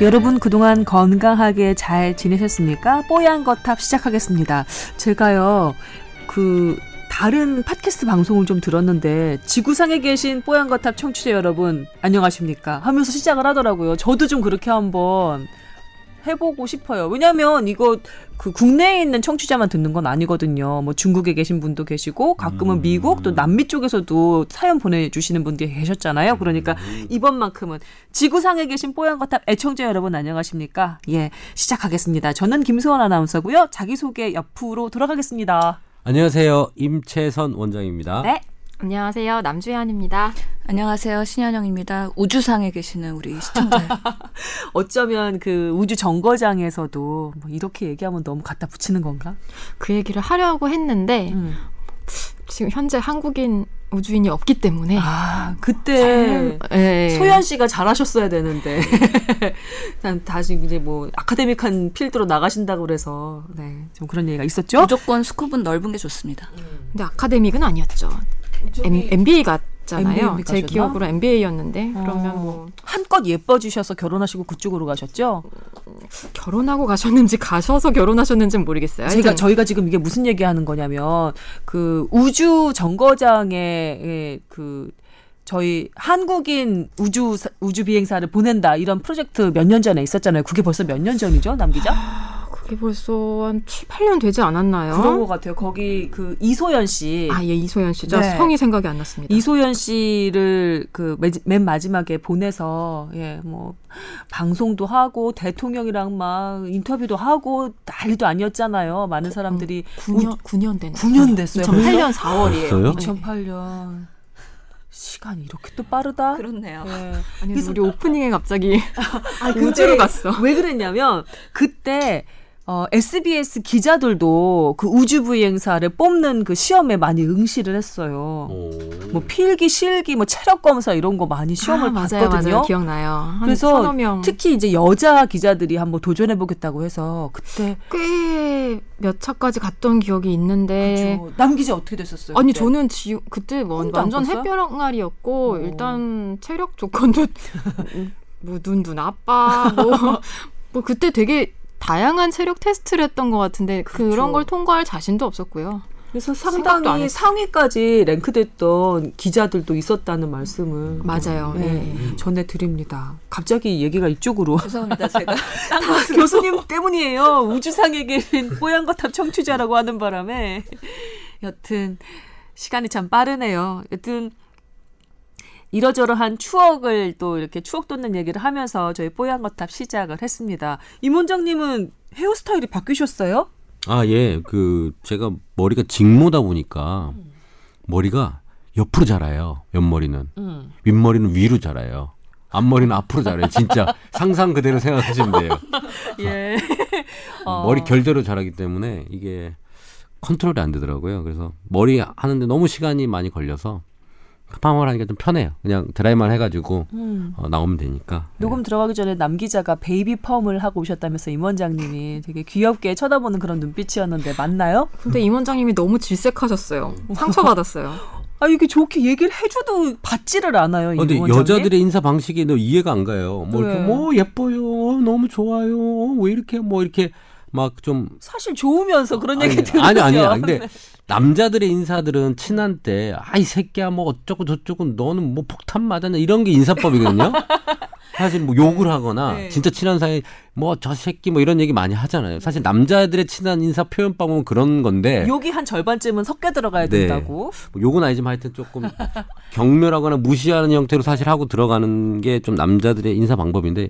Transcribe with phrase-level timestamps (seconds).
[0.00, 3.02] 여러분 그동안 건강하게 잘 지내셨습니까?
[3.08, 4.64] 뽀얀 거탑 시작하겠습니다.
[4.96, 5.74] 제가요,
[6.28, 6.78] 그,
[7.10, 12.78] 다른 팟캐스트 방송을 좀 들었는데, 지구상에 계신 뽀얀 거탑 청취자 여러분, 안녕하십니까?
[12.78, 13.96] 하면서 시작을 하더라고요.
[13.96, 15.48] 저도 좀 그렇게 한번
[16.28, 17.06] 해보고 싶어요.
[17.08, 17.98] 왜냐면 이거
[18.36, 20.82] 그 국내에 있는 청취자만 듣는 건 아니거든요.
[20.82, 22.82] 뭐 중국에 계신 분도 계시고 가끔은 음.
[22.82, 26.38] 미국 또 남미 쪽에서도 사연 보내주시는 분들이 계셨잖아요.
[26.38, 26.76] 그러니까
[27.08, 27.78] 이번만큼은
[28.12, 30.98] 지구상에 계신 뽀얀 거탑 애청자 여러분 안녕하십니까?
[31.10, 32.32] 예 시작하겠습니다.
[32.32, 33.68] 저는 김수원 아나운서고요.
[33.70, 35.80] 자기소개 옆으로 돌아가겠습니다.
[36.04, 36.72] 안녕하세요.
[36.76, 38.22] 임채선 원장입니다.
[38.22, 38.40] 네.
[38.80, 39.40] 안녕하세요.
[39.40, 40.32] 남주현입니다.
[40.68, 41.24] 안녕하세요.
[41.24, 42.10] 신현영입니다.
[42.14, 43.80] 우주상에 계시는 우리 시청자.
[44.72, 49.34] 어쩌면 그 우주 정거장에서도 뭐 이렇게 얘기하면 너무 갖다 붙이는 건가?
[49.78, 51.56] 그 얘기를 하려고 했는데 음.
[52.46, 57.08] 지금 현재 한국인 우주인이 없기 때문에 아 그때 예.
[57.18, 58.80] 소연 씨가 잘하셨어야 되는데
[60.02, 64.82] 난 다시 이제 뭐 아카데믹한 필드로 나가신다고 그래서 네 좀 그런 얘기가 있었죠.
[64.82, 66.48] 무조건 스쿱은 넓은 게 좋습니다.
[66.92, 68.10] 근데 아카데믹은 아니었죠.
[68.84, 70.28] M, MBA 갔잖아요.
[70.30, 70.66] MBA 제 가셨나?
[70.66, 72.00] 기억으로 MBA였는데 어.
[72.04, 75.42] 그러면 뭐 한껏 예뻐지셔서 결혼하시고 그쪽으로 가셨죠.
[76.32, 79.08] 결혼하고 가셨는지 가셔서 결혼하셨는지는 모르겠어요.
[79.08, 81.32] 제가 하여튼 저희가 지금 이게 무슨 얘기하는 거냐면
[81.64, 84.90] 그 우주 정거장에 그
[85.44, 90.42] 저희 한국인 우주 우주 비행사를 보낸다 이런 프로젝트 몇 년 전에 있었잖아요.
[90.42, 91.94] 그게 벌써 몇 년 전이죠, 남 기자?
[92.68, 94.94] 그게 벌써 한 7, 8년 되지 않았나요?
[95.00, 95.54] 그런 것 같아요.
[95.54, 97.26] 거기 그 이소연 씨.
[97.32, 98.20] 아, 예, 이소연 씨죠.
[98.20, 98.36] 네.
[98.36, 99.34] 성이 생각이 안 났습니다.
[99.34, 103.74] 이소연 씨를 그 맨 마지막에 보내서 예 뭐
[104.30, 109.06] 방송도 하고 대통령이랑 막 인터뷰도 하고 난리도 아니었잖아요.
[109.06, 111.64] 많은 사람들이 9년, 9년 된 9년 됐어요.
[111.64, 112.70] 2008년 4월이에요.
[112.70, 112.92] 벌써요?
[112.92, 114.06] 2008년
[114.90, 116.36] 시간이 이렇게 또 빠르다.
[116.36, 116.84] 그렇네요.
[116.86, 117.14] 예.
[117.42, 118.80] 아니, 그래서- 우리 오프닝에 갑자기
[119.40, 120.30] 아, 우주로 갔어.
[120.40, 122.24] 왜 그랬냐면 그때
[122.70, 128.46] 어, SBS 기자들도 그 우주 비행사를 뽑는 그 시험에 많이 응시를 했어요.
[128.50, 128.70] 오.
[129.10, 132.50] 뭐 필기, 실기, 뭐 체력 검사 이런 거 많이 시험을 아, 맞아요, 봤거든요.
[132.52, 132.62] 맞아요.
[132.66, 133.10] 기억나요.
[133.10, 134.20] 한 그래서 서너 명.
[134.20, 141.18] 특히 이제 여자 기자들이 한번 도전해 보겠다고 해서 그때 꽤 몇 차까지 갔던 기억이 있는데
[141.22, 141.32] 그쵸.
[141.36, 142.36] 남 기자 어떻게 됐었어요?
[142.36, 142.58] 아니 그때?
[142.64, 144.26] 저는 지, 그때 뭐 완전?
[144.26, 145.58] 햇볕항아리였고 어.
[145.58, 147.26] 일단 체력 조건도
[148.42, 150.20] 뭐 눈도 나빠 뭐,
[150.72, 154.16] 뭐 그때 되게 다양한 체력 테스트를 했던 것 같은데 그 그렇죠.
[154.16, 155.82] 런걸 통과할 자신도 없었고요.
[156.10, 157.06] 그래서 상당히.
[157.08, 161.52] 상위까지 랭크됐던 기자들도 있었다는 말씀을 맞아요.
[161.54, 162.16] 네, 예.
[162.16, 163.14] 전해드립니다.
[163.28, 165.06] 갑자기 얘기가 이쪽으로 죄송합니다.
[165.06, 165.34] 제가
[165.68, 167.40] 다 교수님 때문이에요.
[167.52, 170.64] 우주상에 계신 뽀얀 거탑 청취자라고 하는 바람에
[171.42, 171.98] 여튼
[172.54, 173.84] 시간이 참 빠르네요.
[173.92, 174.30] 여튼
[175.70, 180.78] 이러저러한 추억을 또 이렇게 추억 돋는 얘기를 하면서 저희 뽀얀 거탑 시작을 했습니다.
[181.02, 183.48] 임원장님은 헤어스타일이 바뀌셨어요?
[183.86, 184.40] 아, 예.
[184.42, 187.12] 그 제가 머리가 직모다 보니까
[187.86, 188.40] 머리가
[188.76, 189.62] 옆으로 자라요.
[189.74, 190.30] 옆머리는.
[190.38, 190.72] 음.
[190.84, 192.12] 윗머리는 위로 자라요.
[192.50, 193.48] 앞머리는 앞으로 자라요.
[193.48, 195.58] 진짜 상상 그대로 생각하시면 돼요.
[196.20, 196.56] 예.
[197.44, 197.64] 어.
[197.64, 199.54] 머리 결대로 자라기 때문에 이게
[200.20, 201.22] 컨트롤이 안 되더라고요.
[201.22, 203.82] 그래서 머리 하는데 너무 시간이 많이 걸려서
[204.60, 205.50] perm을 하니까 좀 편해요.
[205.62, 207.32] 그냥 드라이만 해가지고 음.
[207.36, 208.26] 어, 나오면 되니까.
[208.38, 213.60] 녹음 들어가기 전에 남 기자가 baby perm을 하고 오셨다면서 임 원장님이 되게 귀엽게 쳐다보는 그런
[213.60, 214.88] 눈빛이었는데 맞나요?
[215.02, 216.94] 근데 임 원장님이 너무 질색하셨어요.
[217.14, 217.92] 상처받았어요.
[218.40, 220.90] 아 이게 좋게 얘기를 해줘도 받지를 않아요.
[220.90, 221.40] 어, 이 근데 원장님?
[221.40, 223.46] 여자들의 인사 방식이 너 이해가 안 가요.
[223.50, 223.84] 뭐 이렇게 네.
[223.86, 224.60] 뭐 예뻐요,
[225.00, 225.76] 너무 좋아요,
[226.20, 227.10] 왜 이렇게 뭐 이렇게
[227.50, 229.84] 막 좀 사실 좋으면서 그런 얘기 아니, 들으죠.
[229.84, 230.30] 아니 아니야.
[230.34, 230.60] 근데
[231.08, 236.52] 남자들의 인사들은 친한 때 아이 새끼야 뭐 어쩌고 저쩌고 너는 뭐 폭탄 맞았냐 이런 게
[236.52, 237.32] 인사법이거든요.
[238.16, 239.48] 사실 뭐 욕을 하거나 네.
[239.48, 240.22] 진짜 친한 사이
[240.54, 242.40] 뭐 저 새끼 뭐 이런 얘기 많이 하잖아요.
[242.40, 246.98] 사실 남자들의 친한 인사 표현법은 그런 건데 욕이 한 절반쯤은 섞여 들어가야 네.
[247.06, 247.52] 된다고.
[247.72, 248.82] 뭐 욕은 아니지만 하여튼 조금
[249.52, 253.88] 경멸하거나 무시하는 형태로 사실 하고 들어가는 게 좀 남자들의 인사 방법인데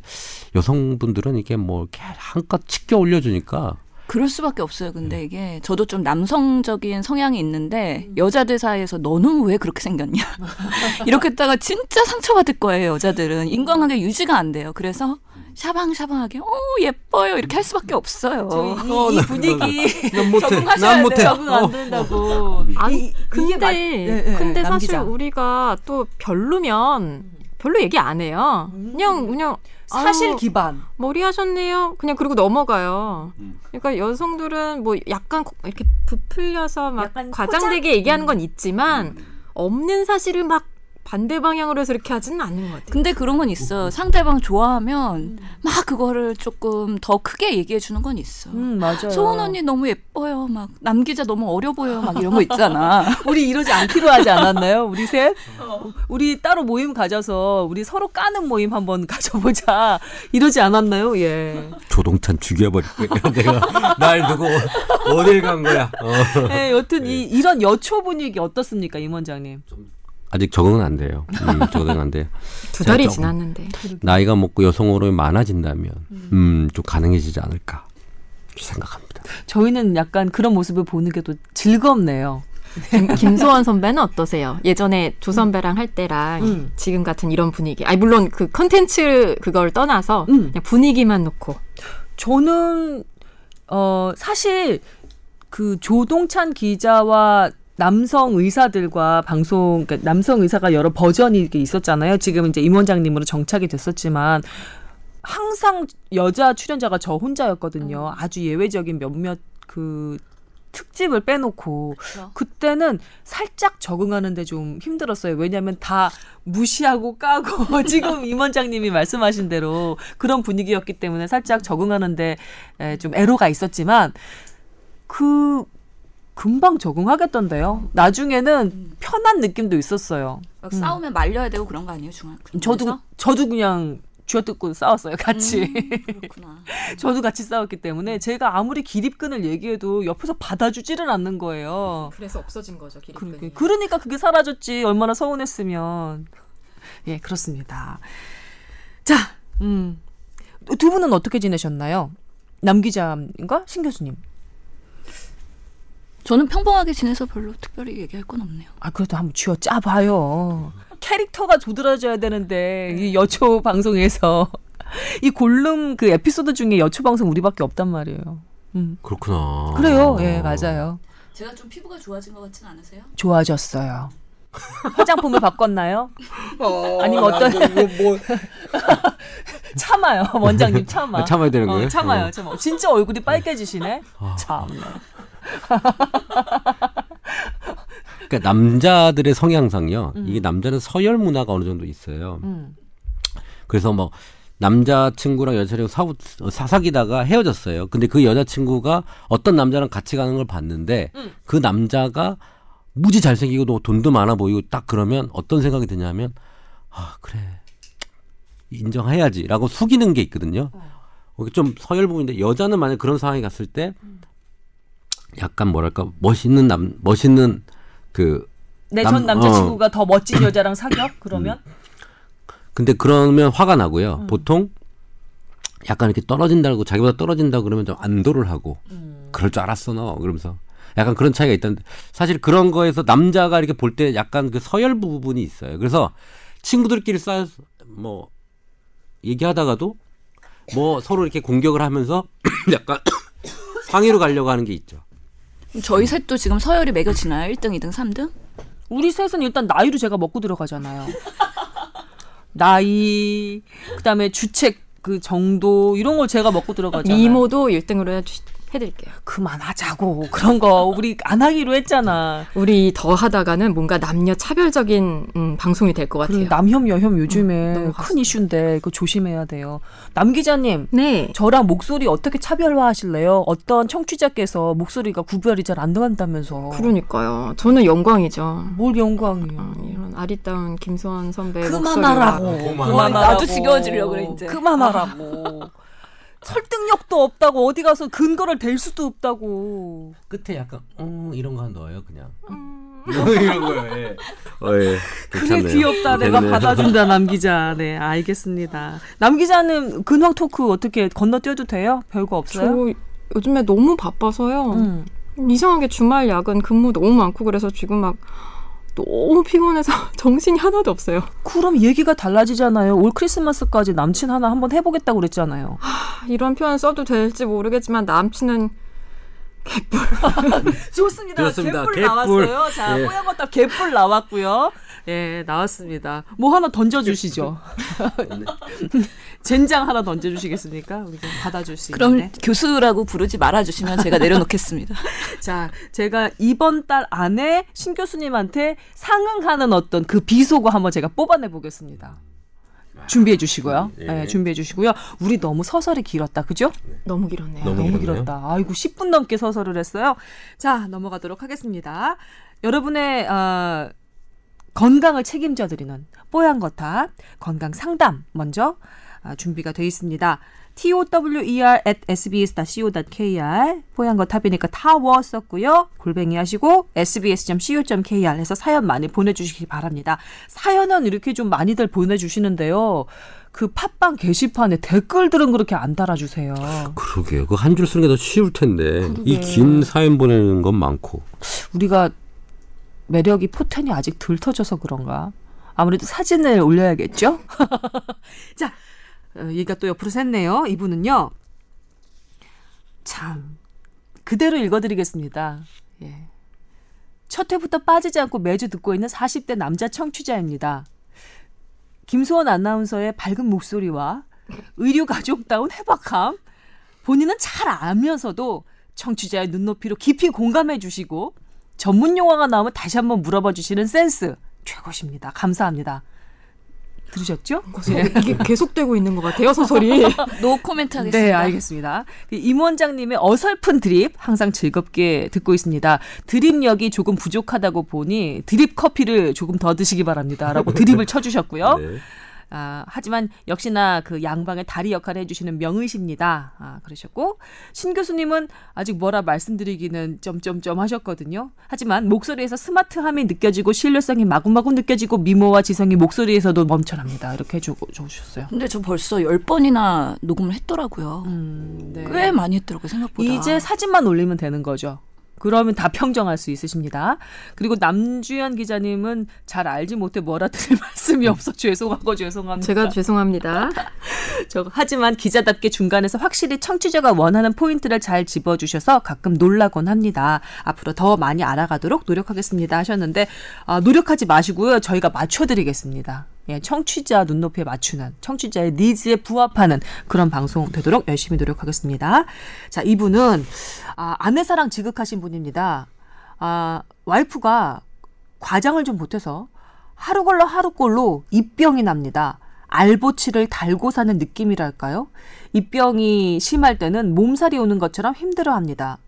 [0.55, 3.76] 여성분들은 이게 뭐 이렇게 한껏 치켜 올려주니까
[4.08, 4.93] 그럴 수밖에 없어요.
[4.93, 10.25] 근데 이게 저도 좀 남성적인 성향이 있는데 여자들 사이에서 너는 왜 그렇게 생겼냐
[11.06, 12.93] 이렇게 했다가 진짜 상처받을 거예요.
[12.94, 14.72] 여자들은 인간관계 유지가 안 돼요.
[14.75, 15.19] 그래서
[15.55, 16.44] 샤방샤방하게 어
[16.81, 18.49] 예뻐요 이렇게 할 수밖에 없어요.
[18.50, 21.16] 저 이, 어, 이 나- 분위기 난 못해, 적응하셔야 난 못해.
[21.22, 21.70] 적응 안 어.
[21.70, 22.64] 된다고.
[22.76, 25.02] 아니, 근데 맞- 네, 네, 근데 남 사실 기자.
[25.02, 27.25] 우리가 또 별로면
[27.58, 28.70] 별로 얘기 안 해요.
[28.72, 28.93] 음.
[28.93, 29.56] 그냥 그냥
[29.88, 30.82] 사실 아유, 기반.
[30.96, 31.94] 머리 하셨네요.
[31.99, 33.32] 그냥 그러고 넘어가요.
[33.38, 33.58] 음.
[33.70, 37.85] 그러니까 여성들은 뭐 약간 코- 이렇게 부풀려서 막 과장되게 포장?
[37.96, 38.26] 얘기하는 음.
[38.26, 39.17] 건 있지만
[39.55, 40.64] 없는 사실을 막
[41.08, 42.87] 반대 방향으로 해서 이렇게 하지는 않는 것 같아요.
[42.90, 43.90] 근데 그런 건 있어.
[43.90, 48.50] 상대방 좋아하면 막 그거를 조금 더 크게 얘기해 주는 건 있어.
[48.50, 49.08] 음, 맞아요.
[49.08, 50.46] 소은 언니 너무 예뻐요.
[50.49, 52.02] 막 남기자 너무 어려 보여.
[52.02, 53.06] 막 이런 거 있잖아.
[53.26, 54.84] 우리 이러지 않기로 하지 않았나요?
[54.84, 55.34] 우리 셋?
[56.08, 59.99] 우리 따로 모임 가져서 우리 서로 까는 모임 한번 가져보자.
[60.32, 61.19] 이러지 않았나요?
[61.20, 61.70] 예.
[61.88, 63.08] 조동찬 죽여버릴 거야.
[63.32, 64.44] 내가 날 두고
[65.14, 65.90] 어딜 간 거야.
[66.02, 66.49] 어.
[66.50, 69.62] 예, 여튼 이 이런 여초 분위기 어떻습니까, 임 원장님?
[70.31, 71.27] 아직 적응은 안 돼요.
[71.43, 72.27] 음, 적응 안 돼요.
[72.73, 73.69] 두 달이 지났는데.
[74.03, 75.91] 나이가 먹고 여성 호르몬이 많아진다면
[76.33, 77.87] 음, 좀 가능해지지 않을까
[78.57, 79.23] 생각합니다.
[79.47, 82.43] 저희는 약간 그런 모습을 보는 게 또 즐겁네요.
[82.91, 84.59] 김, 김소원 선배는 어떠세요?
[84.65, 86.73] 예전에 조 선배랑 할 때랑 음.
[86.77, 87.85] 지금 같은 이런 분위기.
[87.85, 90.49] 아니 물론 그 컨텐츠 그걸 떠나서 음.
[90.53, 91.57] 그냥 분위기만 놓고
[92.17, 93.05] 저는
[93.69, 94.81] 어 사실
[95.51, 102.19] 그 조동찬 기자와 남성 의사들과 방송 그러니까 남성 의사가 여러 버전이 있었잖아요.
[102.19, 104.43] 지금 이제 임 원장님으로 정착이 됐었지만
[105.23, 108.15] 항상 여자 출연자가 저 혼자였거든요.
[108.17, 109.39] 아주 예외적인 몇몇
[109.69, 110.19] 그
[110.73, 112.31] 특집을 빼놓고 그렇죠.
[112.35, 115.37] 그때는 살짝 적응하는데 좀 힘들었어요.
[115.37, 116.11] 왜냐하면 다
[116.43, 122.37] 무시하고 까고 지금 임 원장님이 말씀하신 대로 그런 분위기였기 때문에 살짝 적응하는데
[122.81, 124.13] 에, 좀 애로가 있었지만
[125.07, 125.65] 그
[126.38, 127.88] 금방 적응하겠던데요.
[127.94, 130.40] 나중에는 편한 느낌도 있었어요.
[130.61, 132.38] 막 싸우면 말려야 되고 그런 거 아니에요, 중앙?
[132.61, 135.17] 저도 저도 그냥 쥐어뜯고 싸웠어요.
[135.19, 135.62] 같이.
[135.62, 135.73] 음,
[136.06, 136.62] 그렇구나.
[136.96, 142.11] 저도 같이 싸웠기 때문에 제가 아무리 기립근을 얘기해도 옆에서 받아주지를 않는 거예요.
[142.14, 144.84] 그래서 없어진 거죠 그, 그러니까 그게 사라졌지.
[144.84, 146.29] 얼마나 서운했으면.
[147.08, 147.99] 예, 그렇습니다.
[149.02, 149.17] 자,
[149.61, 150.00] 음.
[150.79, 152.12] 두 분은 어떻게 지내셨나요?
[152.61, 154.14] 남 기자님과 신 교수님.
[156.29, 158.69] 저는 평범하게 지내서 별로 특별히 얘기할 건 없네요.
[158.81, 160.75] 아, 그래도 한번 쥐어 짜봐요.
[161.01, 164.51] 캐릭터가 조드러져야 되는데, 이 여초 방송에서.
[165.23, 168.43] 이 골룸 그 에피소드 중에 여초 방송 우리밖에 없단 말이에요.
[168.75, 168.99] 음.
[169.01, 169.73] 그렇구나.
[169.79, 170.19] 그래요.
[170.21, 170.99] 예, 맞아요.
[171.33, 173.01] 제가 좀 피부가 좋아진 것 같진 않으세요?
[173.17, 174.11] 좋아졌어요.
[174.97, 176.11] 화장품을 바꿨나요?
[177.01, 177.51] 아니면 어떤
[179.79, 181.21] 참아요, 원장님 참아.
[181.21, 181.89] 아, 참아야 되는 어, 거예요?
[181.89, 182.31] 참아요, 어.
[182.31, 182.57] 참아.
[182.59, 184.03] 진짜 얼굴이 빨개지시네.
[184.19, 184.37] 아.
[184.39, 184.67] 참.
[188.29, 190.12] 그러니까 남자들의 성향상요.
[190.27, 192.41] 이게 남자는 서열 문화가 어느 정도 있어요.
[192.45, 192.77] 음.
[193.67, 194.11] 그래서 뭐
[194.59, 196.15] 남자 친구랑 여자 친구 사우
[196.50, 197.87] 사사기다가 헤어졌어요.
[197.87, 201.33] 근데 그 여자 친구가 어떤 남자랑 같이 가는 걸 봤는데 음.
[201.45, 202.37] 그 남자가
[202.93, 206.33] 무지 잘생기고 또 돈도 많아 보이고 딱 그러면 어떤 생각이 드냐면
[206.91, 207.39] 아 그래
[208.71, 210.71] 인정해야지라고 숙이는 게 있거든요.
[211.37, 213.94] 어, 좀 서열 부분인데 여자는 만약 그런 상황이 갔을 때
[215.41, 217.63] 약간 뭐랄까 멋있는 남 멋있는
[218.13, 221.09] 그내 남- 전 남자친구가 더 멋진 여자랑 사겨?
[221.21, 221.61] 그러면?
[222.75, 224.21] 근데 그러면 화가 나고요.
[224.23, 224.27] 음.
[224.27, 224.71] 보통
[225.89, 229.29] 약간 이렇게 떨어진다고 자기보다 떨어진다 그러면 좀 안도를 하고 음.
[229.33, 230.57] 그럴 줄 알았어 너 그러면서
[230.97, 231.83] 약간 그런 차이가 있던데
[232.13, 235.79] 사실 그런 거에서 남자가 이렇게 볼 때 약간 그 서열 부분이 있어요.
[235.79, 236.13] 그래서
[236.63, 238.29] 친구들끼리 쌓여서 뭐
[239.25, 239.95] 얘기하다가도
[240.75, 242.25] 뭐 서로 이렇게 공격을 하면서
[242.73, 242.99] 약간
[243.89, 244.99] 상위로 가려고 하는 게 있죠.
[245.82, 247.53] 저희 셋도 지금 서열이 매겨지나요?
[247.53, 248.31] 1등, 2등, 3등?
[248.89, 251.06] 우리 셋은 일단 나이로 제가 먹고 들어가잖아요.
[252.53, 253.63] 나이,
[253.96, 257.17] 그다음에 주책 그 정도 이런 걸 제가 먹고 들어가잖아요.
[257.17, 258.41] 미모도 1등으로 해주,
[258.75, 259.13] 해드릴게요.
[259.25, 262.44] 그만하자고 그런 거 우리 안 하기로 했잖아.
[262.55, 266.46] 우리 더 하다가는 뭔가 남녀 차별적인 음, 방송이 될 것 같아요.
[266.48, 268.19] 남혐 여혐 요즘에 너무 큰.
[268.19, 269.81] 이슈인데 그거 조심해야 돼요.
[270.15, 270.89] 남 기자님.
[270.91, 271.31] 네.
[271.34, 273.44] 저랑 목소리 어떻게 차별화하실래요?
[273.46, 276.70] 어떤 청취자께서 목소리가 구별이 잘안 된다면서.
[276.70, 277.55] 그러니까요.
[277.56, 278.65] 저는 영광이죠.
[278.77, 279.60] 뭘 영광이에요.
[279.60, 282.44] 어, 이런 아리따운 김소환 선배 그만하라고.
[282.44, 283.13] 목소리가 그만.
[283.13, 284.46] 나도 지겨워지려고 그래, 이제.
[284.46, 285.70] 그만하라고.
[286.43, 290.15] 설득력도 없다고 어디 가서 근거를 댈 수도 없다고.
[290.29, 292.31] 끝에 약간 음 이런 거 넣어요 그냥.
[293.09, 293.99] 이런 거요.
[293.99, 294.17] 예.
[294.61, 294.99] 어, 예.
[295.31, 295.63] 그게.
[295.63, 296.17] 귀엽다.
[296.19, 296.41] 내가.
[296.41, 297.75] 받아준다 남 기자.
[297.77, 298.99] 네 알겠습니다.
[299.19, 302.03] 남 기자는 근황 토크 어떻게 건너뛰어도 돼요?
[302.11, 302.93] 별거 없어요?
[302.93, 302.99] 저
[303.37, 304.73] 요즘에 너무 바빠서요.
[304.73, 305.07] 음.
[305.49, 308.17] 이상하게 주말 야근 근무 너무 많고 그래서 지금 막
[309.05, 311.22] 너무 피곤해서 정신이 하나도 없어요.
[311.44, 312.96] 그럼 얘기가 달라지잖아요.
[312.96, 315.78] 올 크리스마스까지 남친 하나 한번 해보겠다고 그랬잖아요.
[315.81, 318.70] 아, 이런 표현 써도 될지 모르겠지만 남친은
[320.94, 321.44] 좋습니다.
[321.44, 321.81] 좋습니다.
[321.81, 322.06] 개뿔 개뿔.
[322.06, 322.72] 나왔어요.
[322.74, 323.06] 자, 예.
[323.06, 324.72] 뽀얀거탑 개뿔 나왔고요.
[325.08, 326.22] 예, 나왔습니다.
[326.36, 327.58] 뭐 하나 던져주시죠.
[329.43, 330.98] 젠장 하나 던져주시겠습니까?
[331.08, 332.38] 우리 좀 받아줄 수 그럼 있는데.
[332.43, 334.94] 교수라고 부르지 말아주시면 제가 내려놓겠습니다.
[335.41, 342.17] 자, 제가 이번 달 안에 신 교수님한테 상응하는 어떤 그 비속어 한번 제가 뽑아내 보겠습니다.
[343.06, 343.93] 준비해 주시고요.
[344.00, 344.05] 예.
[344.06, 344.93] 네, 준비해 주시고요.
[345.20, 346.43] 우리 너무 서설이 길었다.
[346.43, 346.70] 그죠?
[347.05, 347.65] 너무 길었네요.
[347.65, 347.98] 너무 너무.
[347.98, 348.43] 길었다.
[348.44, 350.17] 아이고 10분 넘게 서설을 했어요.
[350.58, 352.17] 자 넘어가도록 하겠습니다.
[352.65, 353.88] 여러분의 어,
[354.79, 358.77] 건강을 책임져 드리는 뽀얀 거탑 건강 상담 먼저
[359.23, 360.39] 아, 준비가 돼 있습니다.
[360.77, 365.89] tower at sbs.co.kr 뽀얀 거 탑이니까 타워 썼고요.
[365.99, 370.19] 골뱅이 하시고 sbs.co.kr 해서 사연 많이 보내주시기 바랍니다.
[370.47, 373.06] 사연은 이렇게 좀 많이들 보내주시는데요.
[373.51, 376.55] 그 팟빵 게시판에 댓글들은 그렇게 안 달아주세요.
[376.94, 377.47] 그러게요.
[377.47, 379.08] 그 한 줄 쓰는 게 더 쉬울 텐데.
[379.25, 381.23] 이 긴 사연 보내는 건 많고.
[381.75, 382.11] 우리가
[383.08, 385.32] 매력이 포텐이 아직 덜 터져서 그런가?
[385.74, 387.41] 아무래도 사진을 올려야겠죠?
[388.56, 388.72] 자,
[389.34, 390.69] 어, 얘기가 또 옆으로 샜네요.
[390.70, 391.31] 이분은요.
[393.05, 393.58] 참,
[394.24, 395.60] 그대로 읽어드리겠습니다.
[396.03, 396.29] 예.
[397.29, 400.84] 첫 회부터 빠지지 않고 매주 듣고 있는 40대 남자 청취자입니다.
[402.06, 404.24] 김수원 아나운서의 밝은 목소리와
[404.77, 406.38] 의료 가족다운 해박함,
[407.05, 411.34] 본인은 잘 알면서도 청취자의 눈높이로 깊이 공감해 주시고
[411.79, 415.31] 전문 용어가 나오면 다시 한번 물어봐 주시는 센스 최고십니다.
[415.35, 416.03] 감사합니다.
[417.11, 417.63] 들으셨죠?
[417.91, 418.20] 예.
[418.20, 420.03] 이게 계속되고 있는 것 같아요 소설이.
[420.43, 421.27] 노 코멘트 하겠습니다.
[421.27, 422.05] 네, 알겠습니다.
[422.32, 425.99] 임 원장님의 어설픈 드립 항상 즐겁게 듣고 있습니다.
[426.27, 431.79] 드립력이 조금 부족하다고 보니 드립 커피를 조금 더 드시기 바랍니다 라고 드립을 쳐주셨고요.
[431.79, 431.99] 네.
[432.50, 436.55] 아, 하지만 역시나 그 양방의 다리 역할을 해주시는 명의십니다.
[436.58, 437.38] 아, 그러셨고
[437.72, 441.50] 신 교수님은 아직 뭐라 말씀드리기는 점점점 하셨거든요.
[441.67, 447.34] 하지만 목소리에서 스마트함이 느껴지고 신뢰성이 마구마구 느껴지고 미모와 지성이 목소리에서도 넘쳐납니다.
[447.34, 448.46] 이렇게 해주고 주셨어요.
[448.48, 451.24] 근데 저 벌써 열 번이나 녹음을 했더라고요.
[451.26, 452.05] 음, 네.
[452.10, 453.32] 꽤 많이 했더라고요 생각보다.
[453.32, 455.00] 이제 사진만 올리면 되는 거죠.
[455.39, 457.19] 그러면 다 평정할 수 있으십니다.
[457.55, 462.67] 그리고 남주현 기자님은 잘 알지 못해 뭐라 드릴 말씀이 없어 죄송하고 죄송합니다.
[462.67, 463.71] 제가 죄송합니다.
[464.49, 470.41] 저 하지만 기자답게 중간에서 확실히 청취자가 원하는 포인트를 잘 집어주셔서 가끔 놀라곤 합니다.
[470.65, 473.27] 앞으로 더 많이 알아가도록 노력하겠습니다 하셨는데
[473.67, 474.81] 아, 노력하지 마시고요.
[474.81, 476.27] 저희가 맞춰드리겠습니다.
[476.48, 482.24] 예, 청취자 눈높이에 맞추는 청취자의 니즈에 부합하는 그런 방송 되도록 열심히 노력하겠습니다.
[482.70, 483.44] 자 이분은
[483.96, 485.86] 아, 아내 사랑 지극하신 분입니다.
[486.38, 487.82] 아, 와이프가
[488.40, 489.48] 과장을 좀 보태서
[489.94, 492.38] 하루 걸러 하루 꼴로 입병이 납니다.
[492.69, 495.08] 알보치를 달고 사는 느낌이랄까요?
[495.52, 498.98] 입병이 심할 때는 몸살이 오는 것처럼 힘들어 합니다.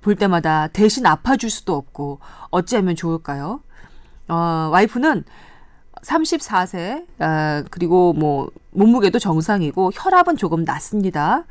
[0.00, 2.18] 볼 때마다 대신 아파줄 수도 없고
[2.50, 3.60] 어찌하면 좋을까요?
[4.28, 5.24] 어, 와이프는
[6.04, 11.44] 34세 아, 그리고 뭐 몸무게도 정상이고 혈압은 조금 낮습니다.